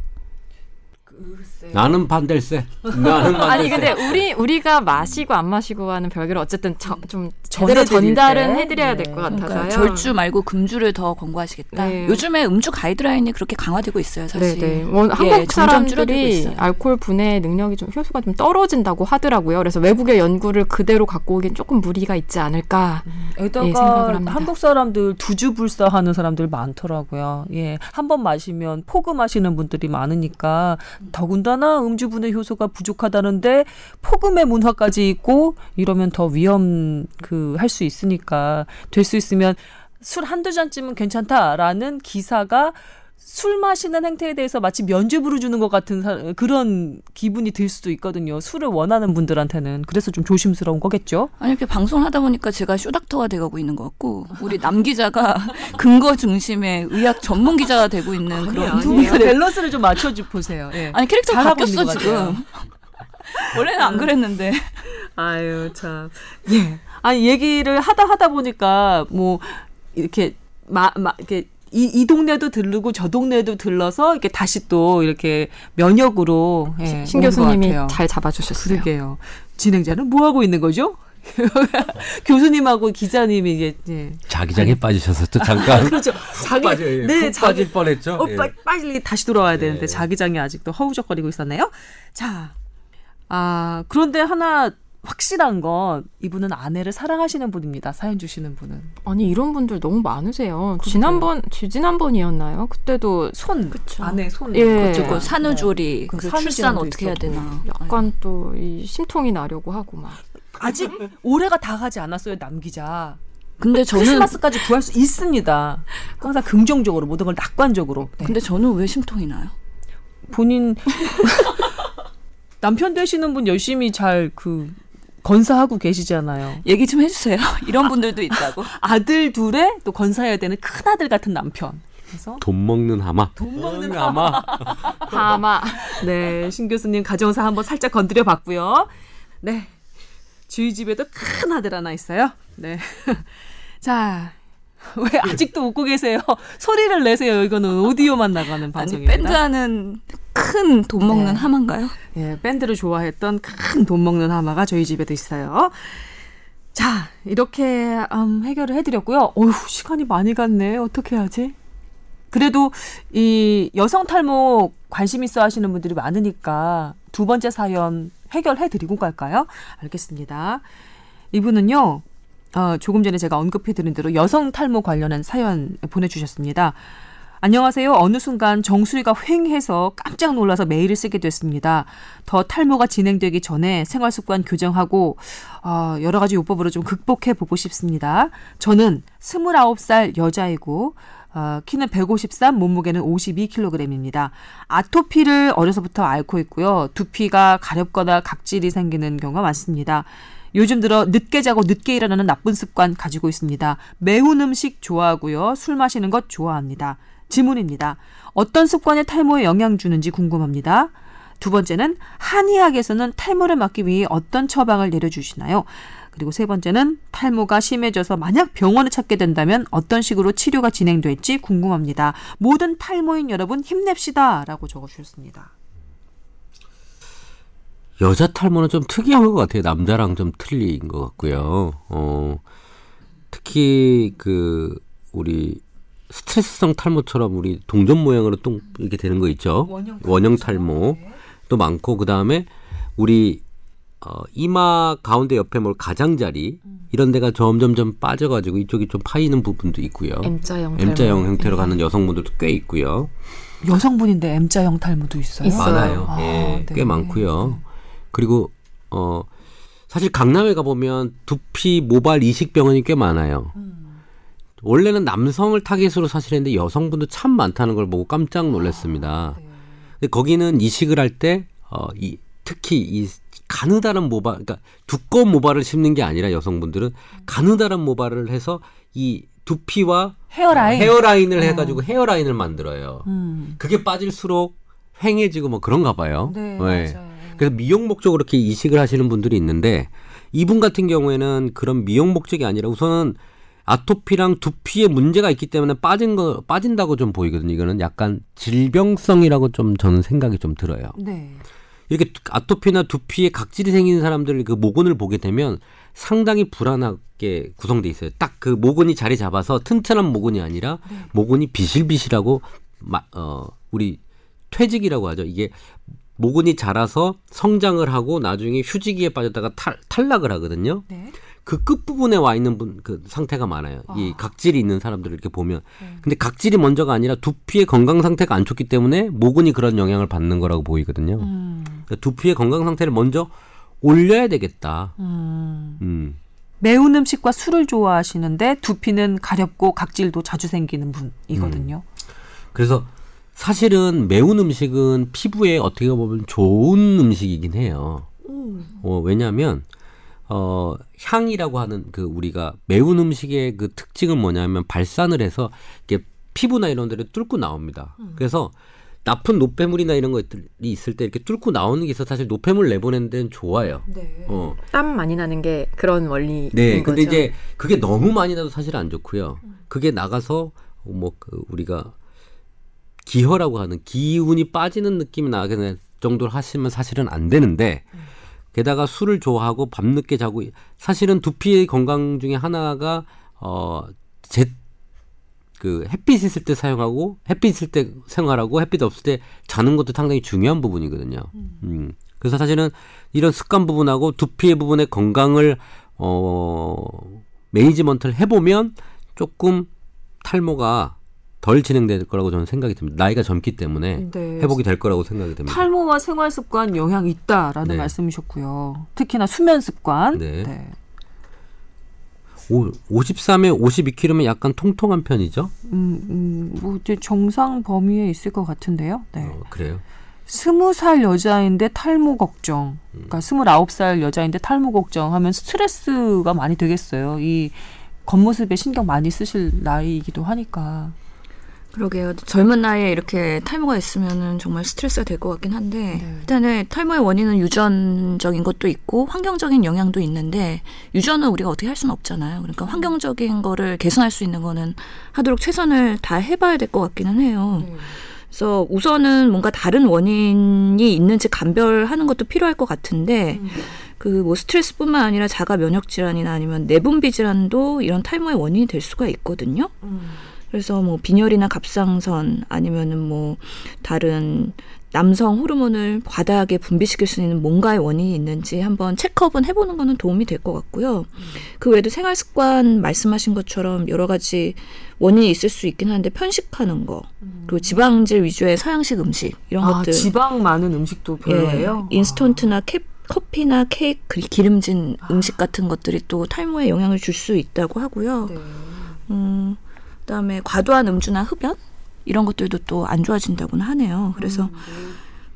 [1.73, 2.65] 나는 반댈세.
[2.83, 3.01] 나는
[3.37, 3.43] 반댈세.
[3.51, 8.61] 아니 근데 우리 우리가 마시고 안 마시고와는 별개로 어쨌든 저, 좀 제대로 전달은 때?
[8.61, 9.03] 해드려야 네.
[9.03, 9.47] 될것 같아서요.
[9.47, 11.85] 그러니까 절주 말고 금주를 더 권고하시겠다.
[11.85, 12.07] 네.
[12.07, 14.59] 요즘에 음주 가이드라인이 그렇게 강화되고 있어요, 사실.
[14.59, 14.83] 네네.
[14.85, 16.49] 뭐 예, 한국 줄어들고 사람들이.
[16.57, 19.57] 알코올 분해 능력이 좀 효수가 좀 떨어진다고 하더라고요.
[19.57, 23.03] 그래서 외국의 연구를 그대로 갖고 오기엔 조금 무리가 있지 않을까.
[23.37, 24.33] 에다가 예, 생각을 합니다.
[24.33, 27.45] 한국 사람들 두주불사하는 사람들 많더라고요.
[27.53, 30.77] 예, 한 번 마시면 포금하시는 분들이 많으니까
[31.11, 33.65] 더군다나 음주 분해 효소가 부족하다는데
[34.01, 39.55] 포금의 문화까지 있고 이러면 더 위험 그 할 수 있으니까 될 수 있으면
[40.01, 42.73] 술 한두 잔쯤은 괜찮다라는 기사가
[43.17, 48.39] 술 마시는 행태에 대해서 마치 면죄부를 주는 것 같은 사- 그런 기분이 들 수도 있거든요.
[48.39, 51.29] 술을 원하는 분들한테는 그래서 좀 조심스러운 거겠죠.
[51.39, 55.35] 아니 이렇게 방송을 하다 보니까 제가 쇼닥터가 돼가고 있는 것 같고 우리 남 기자가
[55.77, 60.69] 근거 중심의 의학 전문 기자가 되고 있는 그런 두 분이 밸런스를 좀 맞춰주 보세요.
[60.73, 60.91] 예.
[60.93, 61.85] 아니 캐릭터가 바뀌었어.
[61.97, 62.43] 지금.
[63.57, 64.53] 원래는 안 그랬는데.
[65.15, 66.09] 아유 참.
[66.51, 66.79] 예.
[67.01, 69.39] 아니 얘기를 하다 하다 보니까 뭐
[69.95, 70.35] 이렇게
[70.67, 76.73] 마, 마 이렇게 이, 이 동네도 들르고 저 동네도 들러서 이렇게 다시 또 이렇게 면역으로
[76.79, 77.73] 예, 신 교수님이.
[77.89, 78.75] 잘 잡아주셨어요.
[78.79, 79.17] 그러게요.
[79.57, 80.95] 진행자는 뭐 하고 있는 거죠?
[82.25, 84.13] 교수님하고 기자님이 이게 예.
[84.27, 86.13] 자기장에 빠지셔서 또 잠깐 그렇죠.
[86.45, 87.05] 자기 빠져, 예.
[87.05, 88.13] 네훅 자기 빠질 뻔했죠.
[88.13, 88.35] 어, 예.
[88.37, 89.87] 빨, 빨리 다시 돌아와야 되는데 예.
[89.87, 91.71] 자기장이 아직도 허우적거리고 있었네요.
[92.13, 92.53] 자,
[93.27, 94.71] 아 그런데 하나
[95.05, 97.91] 확실한 건 이분은 아내를 사랑하시는 분입니다.
[97.93, 100.77] 사연 주시는 분은 아니 이런 분들 너무 많으세요.
[100.83, 102.67] 지난번 지지난번이었나요?
[102.67, 104.03] 그때도 손 그쵸.
[104.03, 104.91] 아내 손 예.
[104.93, 107.33] 그리고 그 산후조리, 그그 산후조리도 출산 어떻게 해야 있었고.
[107.33, 107.63] 되나.
[107.67, 110.11] 약간 또 이 심통이 나려고 하고 막.
[110.59, 110.89] 아직
[111.23, 113.17] 올해가 다 가지 않았어요 남 기자.
[113.59, 115.83] 근데 저는 크리스마스까지 구할 수 있습니다.
[116.17, 118.09] 항상 긍정적으로 모든 걸 낙관적으로.
[118.17, 118.25] 네.
[118.25, 119.47] 근데 저는 왜 심통이 나요?
[120.31, 120.75] 본인
[122.61, 124.69] 남편 되시는 분 열심히 잘 그
[125.25, 126.61] 건사하고 계시잖아요.
[126.67, 127.37] 얘기 좀 해주세요.
[127.67, 128.63] 이런 분들도 있다고.
[128.79, 131.81] 아들 둘에 또 건사해야 되는 큰 아들 같은 남편.
[132.07, 133.31] 그래서 돈 먹는 하마.
[133.33, 134.43] 돈 먹는 응, 하마.
[135.11, 135.61] 아마
[136.05, 138.87] 네, 신 교수님 가정사 한번 살짝 건드려 봤고요.
[139.41, 139.67] 네.
[140.47, 142.31] 저희 집에도 큰 아들 하나 있어요.
[142.55, 142.77] 네.
[143.81, 144.31] 자,
[144.97, 146.19] 왜 아직도 웃고 계세요?
[146.59, 147.43] 소리를 내세요.
[147.43, 149.13] 이거는 오디오만 나가는 아니 방송입니다.
[149.13, 149.99] 밴드 하는
[150.33, 151.39] 큰 돈 먹는 네.
[151.39, 151.87] 하마인가요?
[152.17, 155.71] 예, 밴드를 좋아했던 큰 돈 먹는 하마가 저희 집에도 있어요.
[156.73, 157.63] 자, 이렇게
[158.13, 159.31] 음, 해결을 해드렸고요.
[159.35, 160.77] 어휴, 시간이 많이 갔네.
[160.77, 161.53] 어떻게 하지?
[162.29, 162.71] 그래도
[163.13, 169.47] 이 여성 탈모 관심 있어 하시는 분들이 많으니까 두 번째 사연 해결해 드리고 갈까요?
[169.81, 170.59] 알겠습니다.
[171.31, 172.01] 이분은요.
[172.55, 176.73] 어, 조금 전에 제가 언급해 드린 대로 여성 탈모 관련한 사연 보내주셨습니다.
[177.41, 177.93] 안녕하세요.
[177.93, 181.85] 어느 순간 정수리가 휑해서 깜짝 놀라서 메일을 쓰게 됐습니다.
[182.25, 185.17] 더 탈모가 진행되기 전에 생활 습관 교정하고
[185.63, 188.29] 어, 여러 가지 요법으로 좀 극복해 보고 싶습니다.
[188.57, 190.95] 저는 29살 여자이고
[191.35, 194.29] 어, 키는 153, 몸무게는 52kg입니다.
[194.69, 196.87] 아토피를 어려서부터 앓고 있고요.
[196.93, 200.05] 두피가 가렵거나 각질이 생기는 경우가 많습니다.
[200.55, 203.77] 요즘 들어 늦게 자고 늦게 일어나는 나쁜 습관 가지고 있습니다.
[203.97, 205.55] 매운 음식 좋아하고요.
[205.55, 206.97] 술 마시는 것 좋아합니다.
[207.27, 207.97] 질문입니다.
[208.33, 210.89] 어떤 습관이 탈모에 영향 주는지 궁금합니다.
[211.41, 215.65] 두 번째는 한의학에서는 탈모를 막기 위해 어떤 처방을 내려주시나요?
[216.11, 222.13] 그리고 세 번째는 탈모가 심해져서 만약 병원을 찾게 된다면 어떤 식으로 치료가 진행될지 궁금합니다.
[222.37, 224.45] 모든 탈모인 여러분 힘냅시다.
[224.45, 225.51] 라고 적어주셨습니다.
[228.01, 229.61] 여자 탈모는 좀 특이한 것 같아요.
[229.61, 231.71] 남자랑 좀 틀린 것 같고요.
[231.89, 232.37] 어,
[233.31, 234.77] 특히 그
[235.11, 235.61] 우리
[236.09, 239.67] 스트레스성 탈모처럼 우리 동전 모양으로 똥 이렇게 되는 거 있죠.
[239.69, 240.97] 원형 원형 탈모
[241.49, 242.45] 또 많고 그 다음에
[242.97, 243.41] 우리
[244.05, 246.59] 어, 이마 가운데 옆에 뭘 가장자리
[246.91, 250.15] 이런 데가 점점점 빠져가지고 이쪽이 좀 파이는 부분도 있고요.
[250.23, 251.25] M자형 M자형.
[251.25, 253.09] 형태로 가는 여성분들도 꽤 있고요.
[253.67, 255.47] 여성분인데 M자형 탈모도 있어요.
[255.47, 255.73] 있어요.
[255.73, 256.05] 많아요.
[256.07, 256.75] 아, 예, 네.
[256.75, 257.59] 꽤 많고요.
[258.15, 258.49] 그리고
[258.91, 259.23] 어
[259.89, 263.51] 사실 강남에 가 보면 두피 모발 이식 병원이 꽤 많아요.
[264.63, 269.35] 원래는 남성을 타겟으로 사실 했는데 여성분도 참 많다는 걸 보고 깜짝 놀랐습니다.
[269.99, 273.09] 근데 거기는 이식을 할 때 어, 이, 특히 이
[273.49, 276.91] 가느다란 모발, 그러니까 두꺼운 모발을 심는 게 아니라 여성분들은
[277.25, 278.61] 가느다란 모발을 해서
[278.93, 280.81] 이 두피와 헤어라인.
[280.81, 283.03] 헤어라인을 해가지고 헤어라인을 만들어요.
[283.07, 283.55] 음.
[283.57, 284.55] 그게 빠질수록
[284.99, 286.31] 휑해지고 뭐 그런가 봐요.
[286.33, 287.04] 네, 네.
[287.37, 289.87] 그래서 미용 목적으로 이렇게 이식을 하시는 분들이 있는데
[290.31, 293.15] 이분 같은 경우에는 그런 미용 목적이 아니라 우선은
[293.65, 297.53] 아토피랑 두피에 문제가 있기 때문에 빠진 거 빠진다고 좀 보이거든요.
[297.53, 300.91] 이거는 약간 질병성이라고 좀 저는 생각이 좀 들어요.
[300.97, 301.31] 네.
[301.89, 305.57] 이렇게 아토피나 두피에 각질이 생기는 사람들 그 모근을 보게 되면
[305.93, 308.09] 상당히 불안하게 구성돼 있어요.
[308.17, 310.77] 딱 그 모근이 자리 잡아서 튼튼한 모근이 아니라
[311.13, 312.41] 모근이 비실비실하고
[312.77, 313.97] 마, 어 우리
[314.51, 315.23] 퇴직이라고 하죠.
[315.23, 315.49] 이게
[316.17, 320.83] 모근이 자라서 성장을 하고 나중에 휴지기에 빠졌다가 탈, 탈락을 하거든요.
[320.87, 321.11] 네.
[321.43, 323.83] 그 끝부분에 와 있는 분 그 상태가 많아요.
[323.95, 325.61] 이 각질이 있는 사람들을 이렇게 보면.
[326.01, 330.63] 근데 각질이 먼저가 아니라 두피의 건강 상태가 안 좋기 때문에 모근이 그런 영향을 받는 거라고
[330.63, 331.19] 보이거든요.
[331.21, 331.63] 음.
[331.67, 333.29] 그러니까 두피의 건강 상태를 먼저
[333.81, 334.93] 올려야 되겠다.
[334.99, 335.77] 음.
[335.81, 336.15] 음.
[336.59, 341.83] 매운 음식과 술을 좋아하시는데 두피는 가렵고 각질도 자주 생기는 분이거든요.
[342.53, 342.85] 그래서
[343.35, 348.07] 사실은 매운 음식은 피부에 어떻게 보면 좋은 음식이긴 해요.
[348.81, 349.63] 어, 왜냐하면
[350.27, 350.73] 어,
[351.03, 355.51] 향이라고 하는 그 우리가 매운 음식의 그 특징은 뭐냐면 발산을 해서
[355.83, 357.97] 이게 피부나 이런 데를 뚫고 나옵니다.
[358.15, 358.51] 그래서
[359.03, 363.09] 나쁜 노폐물이나 이런 것들이 있을 때 이렇게 뚫고 나오는 게 있어 서 사실 노폐물 내보내는
[363.09, 363.83] 데는 좋아요.
[363.93, 364.25] 네.
[364.27, 364.55] 어.
[364.71, 366.83] 땀 많이 나는 게 그런 원리인 네, 거죠.
[366.85, 369.37] 근데 이제 그게 너무 많이 나도 사실 안 좋고요.
[369.67, 370.51] 그게 나가서
[370.83, 371.93] 뭐 그 우리가
[373.05, 377.83] 기혈라고 하는 기운이 빠지는 느낌이 나게 될 정도로 하시면 사실은 안 되는데
[378.53, 380.43] 게다가 술을 좋아하고 밤늦게 자고
[380.77, 383.05] 사실은 두피의 건강 중에 하나가
[383.39, 384.51] 어제
[385.59, 390.21] 그 햇빛 있을 때 사용하고 햇빛 있을 때 생활하고 햇빛 없을 때 자는 것도 상당히
[390.21, 391.19] 중요한 부분이거든요.
[391.63, 391.93] 음.
[392.19, 392.69] 그래서 사실은
[393.13, 395.57] 이런 습관 부분하고 두피의 부분의 건강을
[395.97, 396.85] 어
[397.51, 398.75] 매니지먼트를 해보면
[399.15, 399.65] 조금
[400.23, 400.94] 탈모가
[401.45, 403.03] 덜 진행될 거라고 저는 생각이 듭니다.
[403.03, 404.19] 나이가 젊기 때문에 네.
[404.39, 405.53] 회복이 될 거라고 생각이 됩니다.
[405.53, 407.77] 탈모와 생활 습관 영향 있다라는 네.
[407.77, 408.87] 말씀이셨고요.
[408.95, 410.17] 특히나 수면 습관.
[410.17, 410.71] 네.
[412.49, 415.51] 오, 53에 52kg면 약간 통통한 편이죠?
[415.65, 419.03] 음, 음, 뭐 이제 정상 범위에 있을 것 같은데요.
[419.11, 419.25] 네.
[419.25, 419.79] 어, 그래요.
[420.25, 422.79] 스무 살 여자인데 탈모 걱정.
[422.91, 427.19] 그러니까 스물아홉 살 여자인데 탈모 걱정하면 스트레스가 많이 되겠어요.
[427.19, 427.51] 이
[428.07, 430.91] 겉모습에 신경 많이 쓰실 나이이기도 하니까.
[431.75, 432.15] 그러게요.
[432.15, 436.15] 젊은 나이에 이렇게 탈모가 있으면은 정말 스트레스가 될 것 같긴 한데 네.
[436.21, 440.61] 일단은 탈모의 원인은 유전적인 것도 있고 환경적인 영향도 있는데
[440.93, 442.41] 유전은 우리가 어떻게 할 수는 없잖아요.
[442.41, 444.73] 그러니까 환경적인 거를 개선할 수 있는 거는
[445.11, 447.63] 하도록 최선을 다 해봐야 될 것 같기는 해요.
[448.29, 453.39] 그래서 우선은 뭔가 다른 원인이 있는지 감별하는 것도 필요할 것 같은데
[453.97, 459.69] 그뭐 스트레스뿐만 아니라 자가 면역 질환이나 아니면 내분비 질환도 이런 탈모의 원인이 될 수가 있거든요.
[460.55, 463.35] 그래서 뭐 빈혈이나 갑상선 아니면은 뭐
[463.81, 464.53] 다른
[464.93, 470.39] 남성 호르몬을 과다하게 분비시킬 수 있는 뭔가의 원인이 있는지 한번 체크업은 해보는 거는 도움이 될
[470.39, 471.03] 것 같고요.
[471.59, 474.53] 그 외에도 생활 습관 말씀하신 것처럼 여러 가지
[474.99, 477.01] 원인이 있을 수 있긴 한데 편식하는 거
[477.47, 481.89] 그리고 지방질 위주의 서양식 음식 이런 아, 것들 지방 많은 음식도 별로예요?
[481.91, 482.79] 예, 인스턴트나 캡,
[483.09, 488.27] 커피나 케이크 기름진 음식 같은 것들이 또 탈모에 영향을 줄 수 있다고 하고요.
[488.29, 488.37] 네.
[489.11, 489.57] 음,
[490.05, 491.55] 그다음에 과도한 음주나 흡연
[492.05, 494.13] 이런 것들도 또 안 좋아진다고는 하네요.
[494.15, 494.49] 그래서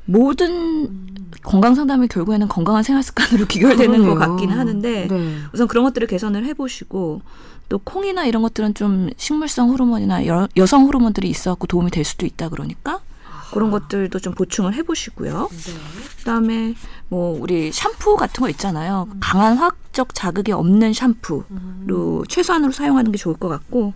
[0.04, 4.14] 모든 건강 상담이 결국에는 건강한 생활 습관으로 귀결되는 것.
[4.14, 5.36] 같긴 하는데 네.
[5.52, 7.22] 우선 그런 것들을 개선을 해보시고
[7.68, 12.48] 또 콩이나 이런 것들은 좀 식물성 호르몬이나 여, 여성 호르몬들이 있어갖고 도움이 될 수도 있다
[12.48, 13.00] 그러니까
[13.52, 15.48] 그런 것들도 좀 보충을 해보시고요.
[16.18, 16.74] 그다음에
[17.08, 19.08] 뭐 우리 샴푸 같은 거 있잖아요.
[19.20, 23.94] 강한 화학적 자극이 없는 샴푸로 최소한으로 사용하는 게 좋을 것 같고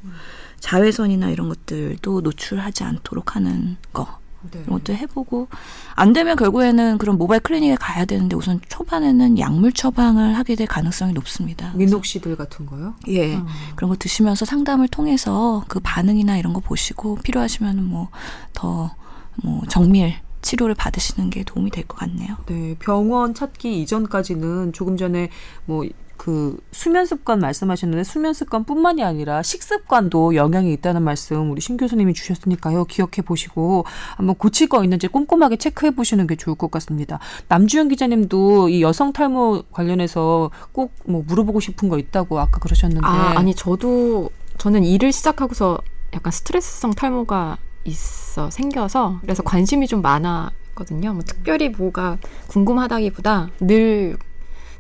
[0.65, 4.07] 자외선이나 이런 것들도 노출하지 않도록 하는 거
[4.51, 4.61] 네.
[4.61, 5.49] 이런 것도 해보고
[5.95, 11.13] 안 되면 결국에는 그런 모바일 클리닉에 가야 되는데 우선 초반에는 약물 처방을 하게 될 가능성이
[11.13, 11.73] 높습니다.
[11.75, 12.95] 민옥시들 같은 거요?
[13.09, 13.35] 예.
[13.37, 13.47] 음.
[13.77, 21.29] 그런 거 드시면서 상담을 통해서 그 반응이나 이런 거 보시고 필요하시면 뭐더뭐 정밀 치료를 받으시는
[21.31, 22.37] 게 도움이 될 것 같네요.
[22.47, 25.29] 네, 병원 찾기 이전까지는 조금 전에
[25.67, 25.85] 뭐
[26.17, 32.85] 그 수면 습관 말씀하셨는데 수면 습관뿐만이 아니라 식습관도 영향이 있다는 말씀 우리 신 교수님이 주셨으니까요.
[32.87, 33.85] 기억해 보시고
[34.17, 37.19] 한번 고칠 거 있는지 꼼꼼하게 체크해 보시는 게 좋을 것 같습니다.
[37.49, 43.35] 남주현 기자님도 이 여성 탈모 관련해서 꼭 뭐 물어보고 싶은 거 있다고 아까 그러셨는데 아,
[43.37, 45.79] 아니 저도 저는 일을 시작하고서
[46.15, 51.13] 약간 스트레스성 탈모가 있어 생겨서 그래서 관심이 좀 많았거든요.
[51.13, 52.17] 뭐 특별히 뭐가
[52.49, 54.17] 궁금하다기보다 늘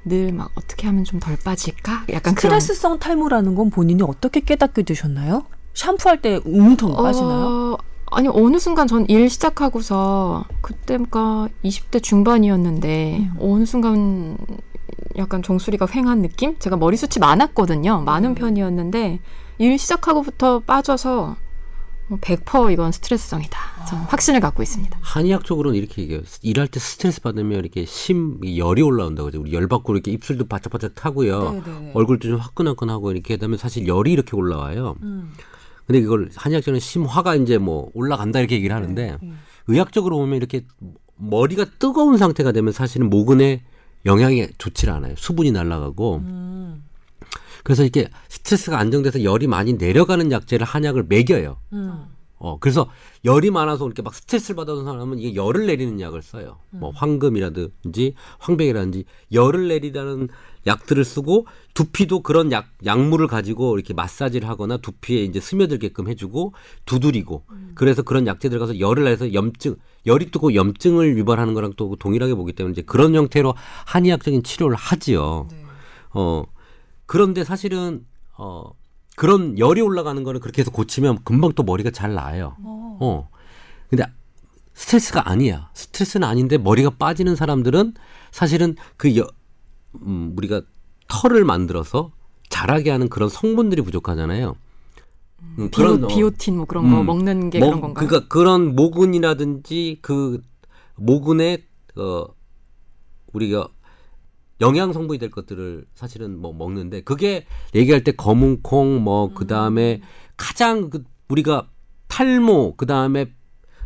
[0.04, 2.04] 늘 막 어떻게 하면 좀 덜 빠질까?
[2.12, 5.44] 약간 스트레스성 탈모라는 건 본인이 어떻게 깨닫게 되셨나요?
[5.74, 7.46] 샴푸할 때 웅텅 빠지나요?
[7.46, 7.78] 어,
[8.10, 13.36] 아니 어느 순간 전 일 시작하고서 그때가 20대 중반이었는데 음.
[13.40, 14.36] 어느 순간
[15.16, 16.56] 약간 종소리가 횡한 느낌?
[16.58, 18.02] 제가 머리숱이 많았거든요.
[18.02, 18.34] 많은 음.
[18.34, 19.20] 편이었는데
[19.58, 21.36] 일 시작하고부터 빠져서 뭐
[22.10, 23.58] 100% 이건 스트레스성이다.
[23.88, 24.98] 저는 확신을 갖고 있습니다.
[25.00, 26.22] 한의학적으로는 이렇게 얘기해요.
[26.42, 29.40] 일할 때 스트레스 받으면 이렇게 심이 열이 올라온다고 하죠.
[29.40, 31.62] 우리 열 받고 이렇게 입술도 바짝바짝 타고요.
[31.64, 31.92] 네네.
[31.94, 34.96] 얼굴도 좀 화끈화끈하고 이렇게 되면 사실 열이 이렇게 올라와요.
[35.02, 35.32] 음.
[35.86, 39.38] 근데 이걸 한의학적으로는 심화가 이제 뭐 올라간다 이렇게 얘기를 하는데 음.
[39.66, 40.66] 의학적으로 보면 이렇게
[41.16, 43.62] 머리가 뜨거운 상태가 되면 사실은 모근에
[44.06, 45.14] 영향이 좋지 않아요.
[45.16, 46.83] 수분이 날아가고 음.
[47.64, 51.56] 그래서 이렇게 스트레스가 안정돼서 열이 많이 내려가는 약재를 한약을 먹여요.
[51.72, 52.04] 음.
[52.36, 52.90] 어, 그래서
[53.24, 56.58] 열이 많아서 이렇게 막 스트레스를 받아온 사람은 이게 열을 내리는 약을 써요.
[56.68, 60.28] 뭐 황금이라든지 황백이라든지 열을 내리다는
[60.66, 66.52] 약들을 쓰고 두피도 그런 약 약물을 가지고 이렇게 마사지를 하거나 두피에 이제 스며들게끔 해주고
[66.84, 67.44] 두드리고
[67.74, 72.52] 그래서 그런 약재 들어가서 열을 내서 염증 열이 뜨고 염증을 유발하는 거랑 또 동일하게 보기
[72.52, 73.54] 때문에 이제 그런 형태로
[73.86, 75.48] 한의학적인 치료를 하지요.
[76.10, 76.44] 어
[77.14, 78.04] 그런데 사실은
[78.36, 78.72] 어
[79.14, 82.56] 그런 열이 올라가는 거는 그렇게 해서 고치면 금방 또 머리가 잘 나아요.
[82.58, 83.28] 어.
[83.88, 84.04] 근데
[84.72, 85.70] 스트레스가 아니야.
[85.74, 87.94] 스트레스는 아닌데 머리가 빠지는 사람들은
[88.32, 89.28] 사실은 그 여,
[90.02, 90.62] 음, 우리가
[91.06, 92.10] 털을 만들어서
[92.48, 94.56] 자라게 하는 그런 성분들이 부족하잖아요.
[95.58, 97.06] 음, 비오, 어, 비오틴 뭐 그런 거 음.
[97.06, 98.08] 먹는 게 뭐, 그런 건가요?
[98.08, 100.42] 그러니까 그런 모근이라든지 그
[100.96, 101.62] 모근의
[101.94, 102.24] 어
[103.32, 103.68] 우리가
[104.60, 109.34] 영양 성분이 될 것들을 사실은 뭐 먹는데 그게 얘기할 때 검은콩 뭐 음.
[109.34, 110.00] 그다음에
[110.36, 111.68] 가장 그 우리가
[112.08, 113.32] 탈모 그다음에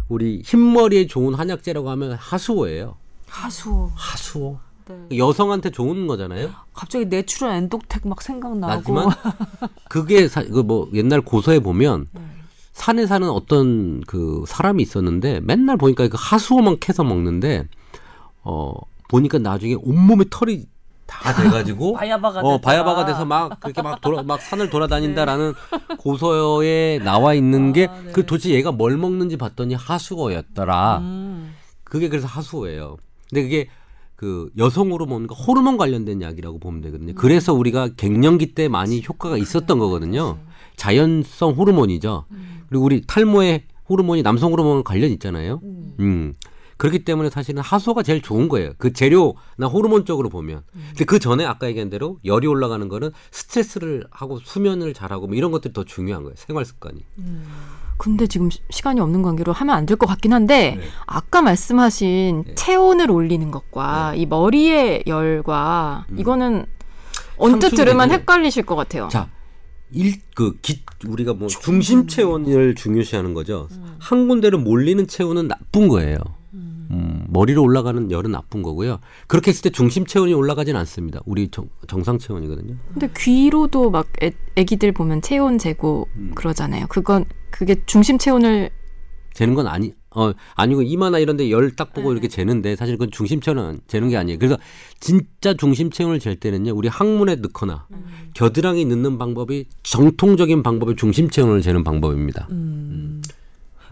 [0.09, 2.97] 우리 흰머리에 좋은 한약재라고 하면 하수오예요.
[3.27, 3.91] 하수오.
[3.95, 4.59] 하수오.
[4.89, 5.19] 네.
[5.19, 6.51] 여성한테 좋은 거잖아요.
[6.73, 8.75] 갑자기 내츄럴엔도텍 막 생각나고.
[8.75, 9.09] 나지만
[9.89, 12.21] 그게 그뭐 옛날 고서에 보면 네.
[12.73, 17.69] 산에 사는 어떤 그 사람이 있었는데 맨날 보니까 그 하수오만 캐서 먹는데
[18.43, 18.73] 어
[19.09, 20.67] 보니까 나중에 온몸에 털이
[21.07, 22.61] 다 돼가지고 바야바가 어 됐다.
[22.71, 25.55] 바야바가 돼서 막 그렇게 막 돌아 막 산을 돌아다닌다라는
[25.99, 28.13] 고서에 나와 있는 게 아, 네.
[28.13, 30.99] 그 도대체 얘가 뭘 먹는지 봤더니 하수오였더라.
[30.99, 31.55] 음.
[31.85, 32.99] 그게 그래서 하수오예요.
[33.31, 33.69] 근데 그게
[34.15, 37.15] 그 여성 호르몬과 호르몬 관련된 약이라고 보면 되거든요.
[37.15, 40.39] 그래서 우리가 갱년기 때 많이 효과가 있었던 거거든요.
[40.77, 42.25] 자연성 호르몬이죠.
[42.69, 45.61] 그리고 우리 탈모에 호르몬이 남성 호르몬 관련 있잖아요.
[46.01, 46.35] 음.
[46.79, 48.73] 그렇기 때문에 사실은 하수가 제일 좋은 거예요.
[48.79, 50.63] 그 재료나 호르몬적으로 보면.
[50.91, 55.51] 근데 그 전에 아까 얘기한 대로 열이 올라가는 거는 스트레스를 하고 수면을 잘하고 뭐 이런
[55.51, 56.35] 것들이 더 중요한 거예요.
[56.37, 57.05] 생활 습관이.
[57.99, 60.85] 근데 지금 시- 시간이 없는 관계로 하면 안 될 것 같긴 한데 네.
[61.07, 62.55] 아까 말씀하신 네.
[62.55, 66.19] 체온을 올리는 것과 이 머리의 열과 음.
[66.21, 66.67] 이거는
[67.39, 68.11] 언뜻 들으면.
[68.13, 69.09] 헷갈리실 것 같아요.
[69.11, 69.29] 자,
[69.91, 70.59] 일그
[71.09, 73.69] 우리가 뭐 중심 체온을 중요시하는 거죠.
[73.99, 76.19] 한 군데로 몰리는 체온은 나쁜 거예요.
[76.91, 78.99] 음, 머리로 올라가는 열은 나쁜 거고요.
[79.27, 81.21] 그렇게 했을 때 중심 체온이 올라가진 않습니다.
[81.27, 82.77] 우리 정, 정상 체온이거든요.
[82.93, 86.87] 근데 귀로도 막 애, 애기들 보면 체온 재고 그러잖아요.
[86.89, 88.71] 그건 그게 중심 체온을
[89.35, 93.11] 재는 건 아니 어 아니고 이마나 이런 데 열 딱 보고 이렇게 재는데 사실 그건
[93.13, 94.39] 중심 체온은 재는 게 아니에요.
[94.39, 94.57] 그래서
[94.99, 96.73] 진짜 중심 체온을 잴 때는요.
[96.75, 97.87] 우리 항문에 넣거나
[98.35, 102.49] 겨드랑이 넣는 방법이 정통적인 방법이 중심 체온을 재는 방법입니다.
[102.51, 103.21] 음.